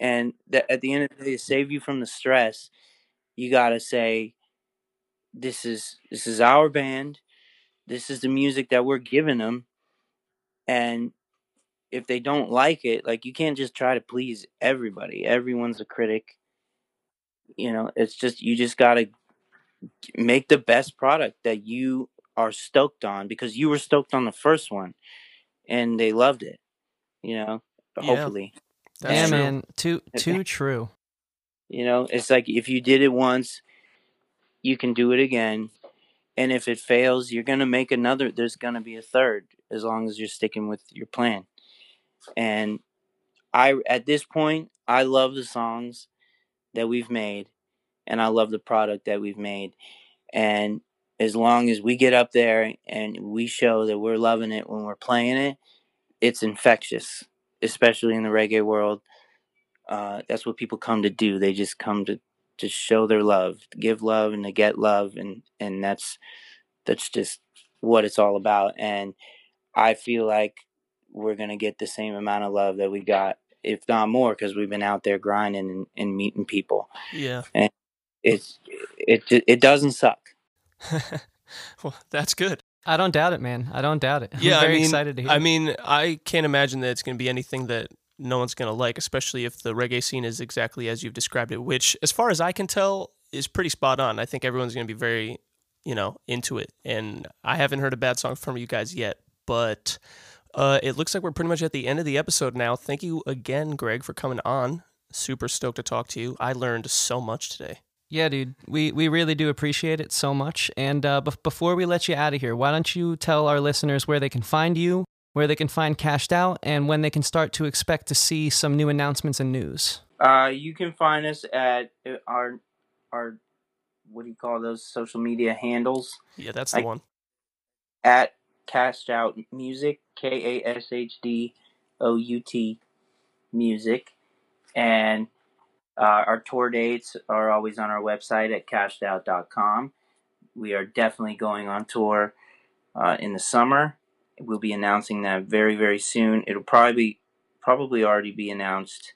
and 0.00 0.34
at 0.70 0.80
the 0.80 0.92
end 0.92 1.04
of 1.04 1.18
the 1.18 1.24
day, 1.24 1.32
to 1.32 1.38
save 1.38 1.70
you 1.72 1.80
from 1.80 2.00
the 2.00 2.06
stress, 2.06 2.70
you 3.36 3.50
gotta 3.50 3.80
say 3.80 4.34
this 5.32 5.64
is 5.64 5.96
this 6.10 6.26
is 6.26 6.40
our 6.40 6.68
band. 6.68 7.20
This 7.86 8.10
is 8.10 8.20
the 8.20 8.28
music 8.28 8.70
that 8.70 8.84
we're 8.84 8.98
giving 8.98 9.38
them 9.38 9.66
and 10.66 11.12
if 11.92 12.06
they 12.06 12.20
don't 12.20 12.50
like 12.50 12.84
it 12.84 13.06
like 13.06 13.24
you 13.24 13.32
can't 13.32 13.56
just 13.56 13.74
try 13.74 13.94
to 13.94 14.00
please 14.00 14.46
everybody. 14.60 15.24
Everyone's 15.26 15.80
a 15.80 15.84
critic. 15.84 16.36
You 17.56 17.72
know 17.72 17.90
it's 17.96 18.14
just 18.14 18.42
you 18.42 18.56
just 18.56 18.76
got 18.76 18.94
to 18.94 19.06
make 20.16 20.48
the 20.48 20.58
best 20.58 20.96
product 20.96 21.36
that 21.44 21.66
you 21.66 22.08
are 22.36 22.52
stoked 22.52 23.04
on 23.04 23.28
because 23.28 23.56
you 23.56 23.68
were 23.68 23.78
stoked 23.78 24.14
on 24.14 24.24
the 24.24 24.32
first 24.32 24.70
one 24.70 24.94
and 25.68 25.98
they 26.00 26.12
loved 26.12 26.42
it 26.42 26.58
You 27.24 27.36
know, 27.36 27.62
Yeah. 28.00 28.04
hopefully. 28.04 28.52
That's 29.00 29.14
yeah, 29.14 29.26
true. 29.26 29.38
man. 29.38 29.62
Too 29.76 30.02
too 30.16 30.44
true. 30.44 30.90
You 31.68 31.84
know, 31.84 32.06
it's 32.10 32.30
like 32.30 32.48
if 32.48 32.68
you 32.68 32.80
did 32.80 33.02
it 33.02 33.08
once, 33.08 33.62
you 34.62 34.76
can 34.76 34.94
do 34.94 35.12
it 35.12 35.20
again. 35.20 35.70
And 36.36 36.52
if 36.52 36.68
it 36.68 36.78
fails, 36.78 37.30
you're 37.30 37.42
going 37.44 37.60
to 37.60 37.66
make 37.66 37.92
another. 37.92 38.30
There's 38.30 38.56
going 38.56 38.74
to 38.74 38.80
be 38.80 38.96
a 38.96 39.02
third 39.02 39.46
as 39.70 39.84
long 39.84 40.08
as 40.08 40.18
you're 40.18 40.28
sticking 40.28 40.68
with 40.68 40.82
your 40.90 41.06
plan. 41.06 41.46
And 42.36 42.80
I, 43.52 43.76
at 43.86 44.06
this 44.06 44.24
point, 44.24 44.70
I 44.88 45.04
love 45.04 45.34
the 45.34 45.44
songs 45.44 46.08
that 46.74 46.88
we've 46.88 47.10
made 47.10 47.48
and 48.06 48.20
I 48.20 48.26
love 48.26 48.50
the 48.50 48.58
product 48.58 49.06
that 49.06 49.20
we've 49.20 49.38
made. 49.38 49.74
And 50.32 50.80
as 51.20 51.36
long 51.36 51.70
as 51.70 51.80
we 51.80 51.96
get 51.96 52.12
up 52.12 52.32
there 52.32 52.74
and 52.86 53.18
we 53.20 53.46
show 53.46 53.86
that 53.86 53.98
we're 53.98 54.18
loving 54.18 54.52
it 54.52 54.68
when 54.68 54.82
we're 54.82 54.96
playing 54.96 55.36
it, 55.36 55.56
it's 56.20 56.42
infectious, 56.42 57.24
especially 57.62 58.14
in 58.14 58.22
the 58.22 58.28
reggae 58.30 58.62
world 58.64 59.00
uh, 59.88 60.22
that's 60.28 60.46
what 60.46 60.56
people 60.56 60.78
come 60.78 61.02
to 61.02 61.10
do. 61.10 61.38
They 61.38 61.52
just 61.52 61.78
come 61.78 62.04
to 62.06 62.20
to 62.58 62.68
show 62.68 63.06
their 63.06 63.22
love, 63.22 63.58
give 63.78 64.02
love, 64.02 64.32
and 64.32 64.44
to 64.44 64.52
get 64.52 64.78
love, 64.78 65.16
and 65.16 65.42
and 65.60 65.82
that's 65.82 66.18
that's 66.86 67.10
just 67.10 67.40
what 67.80 68.04
it's 68.04 68.18
all 68.18 68.36
about. 68.36 68.74
And 68.78 69.14
I 69.74 69.94
feel 69.94 70.26
like 70.26 70.56
we're 71.12 71.36
gonna 71.36 71.56
get 71.56 71.78
the 71.78 71.86
same 71.86 72.14
amount 72.14 72.44
of 72.44 72.52
love 72.54 72.78
that 72.78 72.92
we 72.92 73.00
got, 73.00 73.38
if 73.64 73.80
not 73.88 74.08
more, 74.10 74.32
because 74.34 74.56
we've 74.56 74.70
been 74.70 74.82
out 74.82 75.04
there 75.04 75.18
grinding 75.18 75.70
and, 75.70 75.86
and 75.96 76.16
meeting 76.16 76.46
people. 76.46 76.90
Yeah. 77.12 77.42
and 77.54 77.70
It's 78.24 78.60
it 78.98 79.24
it, 79.30 79.44
it 79.48 79.62
doesn't 79.62 79.92
suck. 79.92 80.20
well, 81.84 81.94
that's 82.10 82.34
good. 82.34 82.63
I 82.86 82.96
don't 82.96 83.12
doubt 83.12 83.32
it, 83.32 83.40
man. 83.40 83.70
I 83.72 83.80
don't 83.82 83.98
doubt 84.00 84.22
it. 84.22 84.32
I'm 84.34 84.40
Yeah, 84.42 84.58
I 84.58 84.62
very 84.62 84.74
mean- 84.74 84.84
excited 84.84 85.16
to 85.16 85.22
hear. 85.22 85.30
I 85.30 85.38
mean, 85.38 85.74
I 85.82 86.20
can't 86.24 86.44
imagine 86.44 86.80
that 86.80 86.90
it's 86.90 87.02
going 87.02 87.16
to 87.16 87.22
be 87.22 87.28
anything 87.28 87.66
that 87.68 87.88
no 88.18 88.38
one's 88.38 88.54
going 88.54 88.68
to 88.68 88.74
like, 88.74 88.98
especially 88.98 89.44
if 89.44 89.62
the 89.62 89.74
reggae 89.74 90.02
scene 90.02 90.24
is 90.24 90.40
exactly 90.40 90.88
as 90.88 91.02
you've 91.02 91.14
described 91.14 91.50
it, 91.52 91.58
which, 91.62 91.96
as 92.02 92.12
far 92.12 92.30
as 92.30 92.40
I 92.40 92.52
can 92.52 92.66
tell, 92.66 93.10
is 93.32 93.46
pretty 93.48 93.70
spot 93.70 93.98
on. 94.00 94.18
I 94.18 94.26
think 94.26 94.44
everyone's 94.44 94.74
going 94.74 94.86
to 94.86 94.92
be 94.94 94.98
very, 94.98 95.38
you 95.84 95.94
know, 95.94 96.16
into 96.28 96.58
it. 96.58 96.70
And 96.84 97.26
I 97.42 97.56
haven't 97.56 97.80
heard 97.80 97.92
a 97.92 97.96
bad 97.96 98.18
song 98.18 98.36
from 98.36 98.56
you 98.56 98.66
guys 98.66 98.94
yet, 98.94 99.18
but 99.46 99.98
uh, 100.54 100.78
it 100.82 100.96
looks 100.96 101.12
like 101.14 101.24
we're 101.24 101.32
pretty 101.32 101.48
much 101.48 101.62
at 101.62 101.72
the 101.72 101.86
end 101.88 101.98
of 101.98 102.04
the 102.04 102.16
episode 102.18 102.54
now. 102.54 102.76
Thank 102.76 103.02
you 103.02 103.22
again, 103.26 103.76
Greg, 103.76 104.04
for 104.04 104.14
coming 104.14 104.40
on. 104.44 104.84
Super 105.12 105.48
stoked 105.48 105.76
to 105.76 105.82
talk 105.82 106.06
to 106.08 106.20
you. 106.20 106.36
I 106.38 106.52
learned 106.52 106.88
so 106.90 107.20
much 107.20 107.48
today. 107.48 107.78
Yeah, 108.14 108.28
dude, 108.28 108.54
we, 108.68 108.92
we 108.92 109.08
really 109.08 109.34
do 109.34 109.48
appreciate 109.48 110.00
it 110.00 110.12
so 110.12 110.32
much. 110.32 110.70
And 110.76 111.04
uh, 111.04 111.20
bef- 111.24 111.42
before 111.42 111.74
we 111.74 111.84
let 111.84 112.06
you 112.06 112.14
out 112.14 112.32
of 112.32 112.40
here, 112.40 112.54
why 112.54 112.70
don't 112.70 112.94
you 112.94 113.16
tell 113.16 113.48
our 113.48 113.58
listeners 113.58 114.06
where 114.06 114.20
they 114.20 114.28
can 114.28 114.40
find 114.40 114.78
you, 114.78 115.04
where 115.32 115.48
they 115.48 115.56
can 115.56 115.66
find 115.66 115.98
Kash'd 115.98 116.32
Out, 116.32 116.60
and 116.62 116.86
when 116.86 117.02
they 117.02 117.10
can 117.10 117.24
start 117.24 117.52
to 117.54 117.64
expect 117.64 118.06
to 118.06 118.14
see 118.14 118.50
some 118.50 118.76
new 118.76 118.88
announcements 118.88 119.40
and 119.40 119.50
news? 119.50 120.00
Uh, 120.20 120.46
you 120.46 120.76
can 120.76 120.92
find 120.92 121.26
us 121.26 121.44
at 121.52 121.90
uh, 122.06 122.12
our 122.28 122.60
our 123.12 123.36
what 124.12 124.22
do 124.22 124.28
you 124.28 124.36
call 124.36 124.60
those 124.60 124.86
social 124.86 125.20
media 125.20 125.52
handles? 125.52 126.16
Yeah, 126.36 126.52
that's 126.52 126.70
the 126.70 126.82
I- 126.82 126.84
one. 126.84 127.00
at 128.04 128.34
Kash'd 128.68 129.10
Out 129.10 129.36
Music, 129.50 130.00
K 130.14 130.60
A 130.62 130.68
S 130.76 130.92
H 130.92 131.18
D 131.20 131.52
O 132.00 132.14
U 132.14 132.38
T 132.38 132.78
Music. 133.52 134.12
And 134.76 135.26
uh, 135.96 136.24
our 136.26 136.40
tour 136.40 136.70
dates 136.70 137.16
are 137.28 137.50
always 137.50 137.78
on 137.78 137.90
our 137.90 138.00
website 138.00 138.54
at 138.54 138.66
kashdout.com. 138.66 139.92
We 140.56 140.74
are 140.74 140.84
definitely 140.84 141.36
going 141.36 141.68
on 141.68 141.84
tour 141.84 142.34
uh, 142.94 143.16
in 143.18 143.32
the 143.32 143.38
summer. 143.38 143.96
We'll 144.40 144.58
be 144.58 144.72
announcing 144.72 145.22
that 145.22 145.44
very, 145.44 145.76
very 145.76 145.98
soon. 145.98 146.44
It'll 146.46 146.62
probably 146.62 146.92
be, 146.94 147.18
probably 147.60 148.04
already 148.04 148.32
be 148.32 148.50
announced 148.50 149.12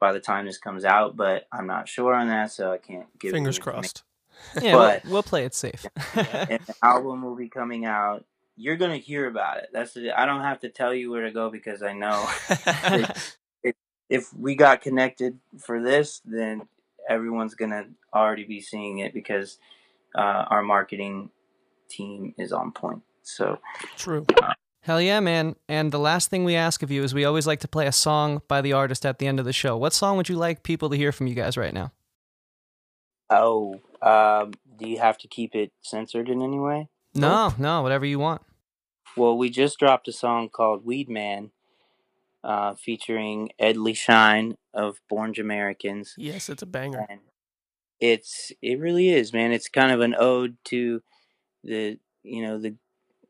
by 0.00 0.12
the 0.12 0.20
time 0.20 0.46
this 0.46 0.58
comes 0.58 0.84
out, 0.84 1.16
but 1.16 1.46
I'm 1.52 1.66
not 1.66 1.88
sure 1.88 2.14
on 2.14 2.28
that, 2.28 2.50
so 2.50 2.72
I 2.72 2.78
can't 2.78 3.06
give 3.18 3.32
Fingers 3.32 3.58
crossed. 3.58 4.02
Yeah, 4.60 4.74
But- 4.74 5.04
we'll, 5.04 5.12
we'll 5.12 5.22
play 5.22 5.44
it 5.44 5.54
safe. 5.54 5.86
and 6.14 6.60
the 6.66 6.74
album 6.82 7.22
will 7.22 7.36
be 7.36 7.48
coming 7.48 7.84
out. 7.84 8.24
You're 8.56 8.76
gonna 8.76 8.98
hear 8.98 9.28
about 9.28 9.58
it. 9.58 9.70
That's 9.72 9.94
the, 9.94 10.10
I 10.18 10.26
don't 10.26 10.42
have 10.42 10.60
to 10.60 10.68
tell 10.68 10.92
you 10.92 11.10
where 11.10 11.24
to 11.24 11.30
go 11.30 11.48
because 11.50 11.82
I 11.82 11.92
know 11.94 12.28
if 14.12 14.32
we 14.34 14.54
got 14.54 14.82
connected 14.82 15.38
for 15.58 15.82
this, 15.82 16.20
then 16.24 16.62
everyone's 17.08 17.54
gonna 17.54 17.86
already 18.14 18.44
be 18.44 18.60
seeing 18.60 18.98
it 18.98 19.14
because 19.14 19.58
uh, 20.14 20.44
our 20.50 20.62
marketing 20.62 21.30
team 21.88 22.34
is 22.38 22.52
on 22.52 22.72
point. 22.72 23.02
So 23.22 23.58
True. 23.96 24.26
Hell 24.82 25.00
yeah, 25.00 25.20
man. 25.20 25.56
And 25.68 25.92
the 25.92 25.98
last 25.98 26.28
thing 26.28 26.44
we 26.44 26.56
ask 26.56 26.82
of 26.82 26.90
you 26.90 27.04
is 27.04 27.14
we 27.14 27.24
always 27.24 27.46
like 27.46 27.60
to 27.60 27.68
play 27.68 27.86
a 27.86 27.92
song 27.92 28.42
by 28.48 28.60
the 28.60 28.72
artist 28.72 29.06
at 29.06 29.18
the 29.18 29.26
end 29.26 29.38
of 29.38 29.46
the 29.46 29.52
show. 29.52 29.76
What 29.76 29.92
song 29.92 30.16
would 30.16 30.28
you 30.28 30.36
like 30.36 30.62
people 30.62 30.90
to 30.90 30.96
hear 30.96 31.12
from 31.12 31.28
you 31.28 31.34
guys 31.34 31.56
right 31.56 31.72
now? 31.72 31.92
oh, 33.32 33.80
um, 34.02 34.52
do 34.78 34.88
you 34.88 34.98
have 34.98 35.18
to 35.18 35.28
keep 35.28 35.54
it 35.54 35.72
censored 35.82 36.28
in 36.28 36.42
any 36.42 36.58
way? 36.58 36.88
No, 37.14 37.54
no, 37.58 37.82
whatever 37.82 38.04
you 38.04 38.18
want. 38.18 38.42
Well, 39.16 39.36
we 39.36 39.50
just 39.50 39.78
dropped 39.78 40.08
a 40.08 40.12
song 40.12 40.48
called 40.48 40.84
Weed 40.84 41.08
Man, 41.08 41.50
uh, 42.44 42.74
featuring 42.74 43.50
Edley 43.60 43.96
Shine 43.96 44.56
of 44.74 44.96
Born 45.08 45.32
Jamaicans. 45.34 46.14
Yes, 46.16 46.48
it's 46.48 46.62
a 46.62 46.66
banger. 46.66 47.06
and 47.08 47.20
it's 48.02 48.50
it 48.60 48.80
really 48.80 49.10
is 49.10 49.32
man 49.32 49.52
it's 49.52 49.68
kind 49.68 49.92
of 49.92 50.00
an 50.00 50.12
ode 50.18 50.56
to 50.64 51.00
the 51.62 51.96
you 52.24 52.42
know 52.42 52.58
the 52.58 52.74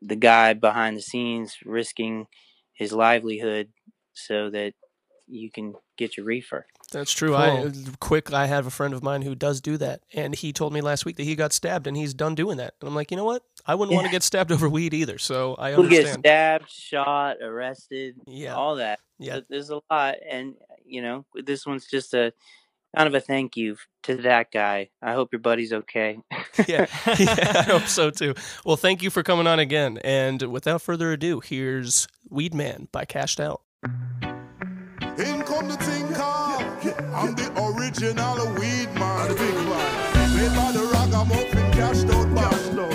the 0.01 0.15
guy 0.15 0.53
behind 0.53 0.97
the 0.97 1.01
scenes 1.01 1.57
risking 1.63 2.25
his 2.73 2.91
livelihood 2.91 3.69
so 4.13 4.49
that 4.49 4.73
you 5.27 5.51
can 5.51 5.75
get 5.97 6.17
your 6.17 6.25
reefer 6.25 6.65
That's 6.91 7.13
true. 7.13 7.35
I 7.35 7.71
quick. 7.99 8.33
I 8.33 8.47
have 8.47 8.67
a 8.67 8.71
friend 8.71 8.93
of 8.93 9.03
mine 9.03 9.21
who 9.21 9.35
does 9.35 9.61
do 9.61 9.77
that, 9.77 10.01
and 10.13 10.35
he 10.35 10.51
told 10.51 10.73
me 10.73 10.81
last 10.81 11.05
week 11.05 11.15
that 11.17 11.23
he 11.23 11.35
got 11.35 11.53
stabbed, 11.53 11.87
and 11.87 11.95
he's 11.95 12.13
done 12.13 12.35
doing 12.35 12.57
that. 12.57 12.73
And 12.81 12.87
I'm 12.87 12.95
like, 12.95 13.09
you 13.09 13.17
know 13.17 13.23
what? 13.23 13.43
I 13.65 13.75
wouldn't 13.75 13.95
want 13.95 14.05
to 14.05 14.11
get 14.11 14.23
stabbed 14.23 14.51
over 14.51 14.67
weed 14.69 14.93
either. 14.93 15.17
So 15.17 15.55
I 15.57 15.71
people 15.71 15.83
get 15.87 15.99
understand. 15.99 16.19
stabbed 16.25 16.69
shot 16.69 17.37
arrested 17.41 18.15
Yeah. 18.27 18.55
all 18.55 18.75
that 18.75 18.99
Yeah. 19.19 19.39
There's 19.49 19.69
a 19.69 19.81
lot 19.89 20.15
and 20.29 20.55
you 20.85 21.01
know 21.01 21.25
this 21.33 21.65
one's 21.65 21.87
just 21.87 22.13
a 22.13 22.33
kind 22.95 23.07
of 23.07 23.15
a 23.15 23.19
thank 23.21 23.55
you 23.57 23.75
to 24.03 24.17
that 24.17 24.51
guy 24.51 24.87
i 25.01 25.13
hope 25.13 25.29
your 25.31 25.39
buddy's 25.39 25.73
okay 25.73 26.19
yeah, 26.67 26.85
yeah, 27.17 27.53
I 27.55 27.63
hope 27.63 27.87
so 27.87 28.11
too. 28.19 28.35
Well, 28.63 28.75
thank 28.77 29.01
you 29.01 29.09
for 29.09 29.23
coming 29.23 29.47
on 29.47 29.57
again. 29.57 29.97
And 30.03 30.39
without 30.51 30.83
further 30.83 31.11
ado, 31.13 31.39
here's 31.39 32.07
Weed 32.29 32.53
Man 32.53 32.89
by 32.91 33.05
Kash'd 33.05 33.41
Out. 33.41 33.61
In 33.83 35.41
come 35.43 35.67
the 35.67 35.77
thing 35.77 36.13
called 36.13 36.61
I'm 37.15 37.33
the 37.33 37.49
original 37.75 38.35
weed 38.53 38.93
man. 38.93 39.29
The 39.29 39.35
big 39.35 39.55
man. 39.55 40.13
Played 40.13 40.55
by 40.55 40.71
the 40.73 40.83
ragamuffin, 40.93 41.71
Kash'd 41.71 42.09
Out 42.11 42.35
band. 42.35 42.75
No 42.75 42.89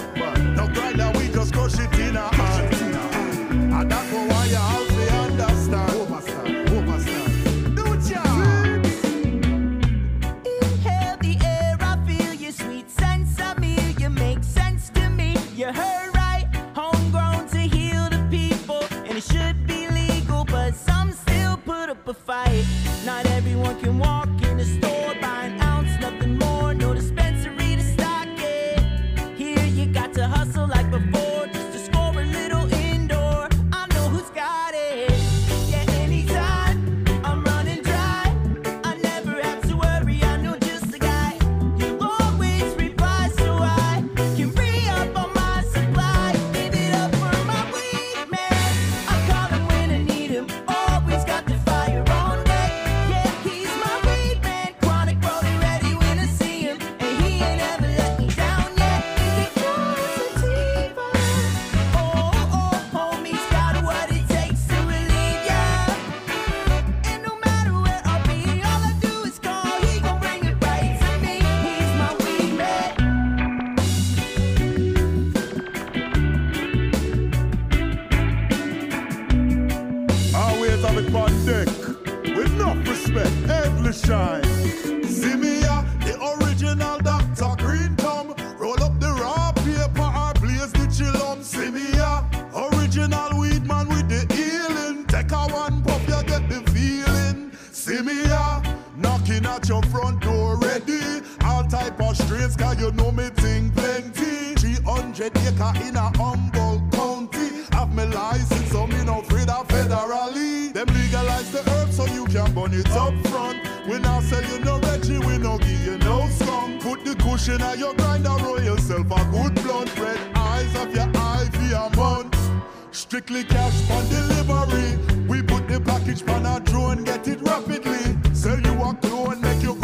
See 97.88 98.02
me 98.02 98.22
ya, 98.28 98.60
knocking 98.98 99.46
at 99.46 99.66
your 99.66 99.82
front 99.84 100.20
door 100.20 100.58
ready. 100.58 101.22
All 101.42 101.64
type 101.64 101.98
of 102.02 102.18
strains, 102.18 102.54
cause 102.54 102.78
you 102.78 102.92
know 102.92 103.10
me 103.10 103.30
think 103.30 103.74
plenty. 103.74 104.54
300 104.56 105.34
acre 105.38 105.72
in 105.80 105.96
a 105.96 106.12
humble 106.18 106.82
county. 106.92 107.64
Have 107.72 107.94
me 107.94 108.04
license, 108.04 108.70
so 108.70 108.86
me 108.86 109.02
no 109.06 109.20
afraid 109.20 109.48
of 109.48 109.66
federally. 109.68 110.70
Them 110.70 110.86
legalize 110.88 111.50
the 111.50 111.62
herb 111.70 111.90
so 111.90 112.04
you 112.04 112.26
can 112.26 112.52
burn 112.52 112.74
it 112.74 112.90
up 112.90 113.14
front. 113.28 113.56
We 113.88 113.98
now 114.00 114.20
sell 114.20 114.44
you 114.44 114.58
no 114.62 114.78
Reggie, 114.80 115.20
we 115.20 115.38
no 115.38 115.56
give 115.56 115.86
you 115.86 115.96
no 115.96 116.28
skunk. 116.28 116.82
Put 116.82 117.06
the 117.06 117.14
cushion 117.14 117.62
on 117.62 117.78
your 117.78 117.94
grinder, 117.94 118.36
roll 118.44 118.62
yourself 118.62 119.06
a 119.06 119.24
good 119.32 119.54
blunt. 119.64 119.98
Red 119.98 120.20
eyes 120.34 120.76
of 120.76 120.94
your 120.94 121.08
eye 121.14 121.48
for 121.50 121.74
a 121.74 121.96
month. 121.96 122.37
Strictly 122.98 123.44
cash 123.44 123.90
on 123.92 124.08
delivery. 124.08 124.98
We 125.28 125.40
put 125.40 125.68
the 125.68 125.80
package 125.80 126.28
on 126.28 126.44
a 126.44 126.58
drone, 126.58 127.04
get 127.04 127.28
it 127.28 127.40
rapidly. 127.42 128.34
Sell 128.34 128.58
you 128.58 128.72
a 128.82 128.92
clone, 128.94 129.40
make 129.40 129.62
you 129.62 129.78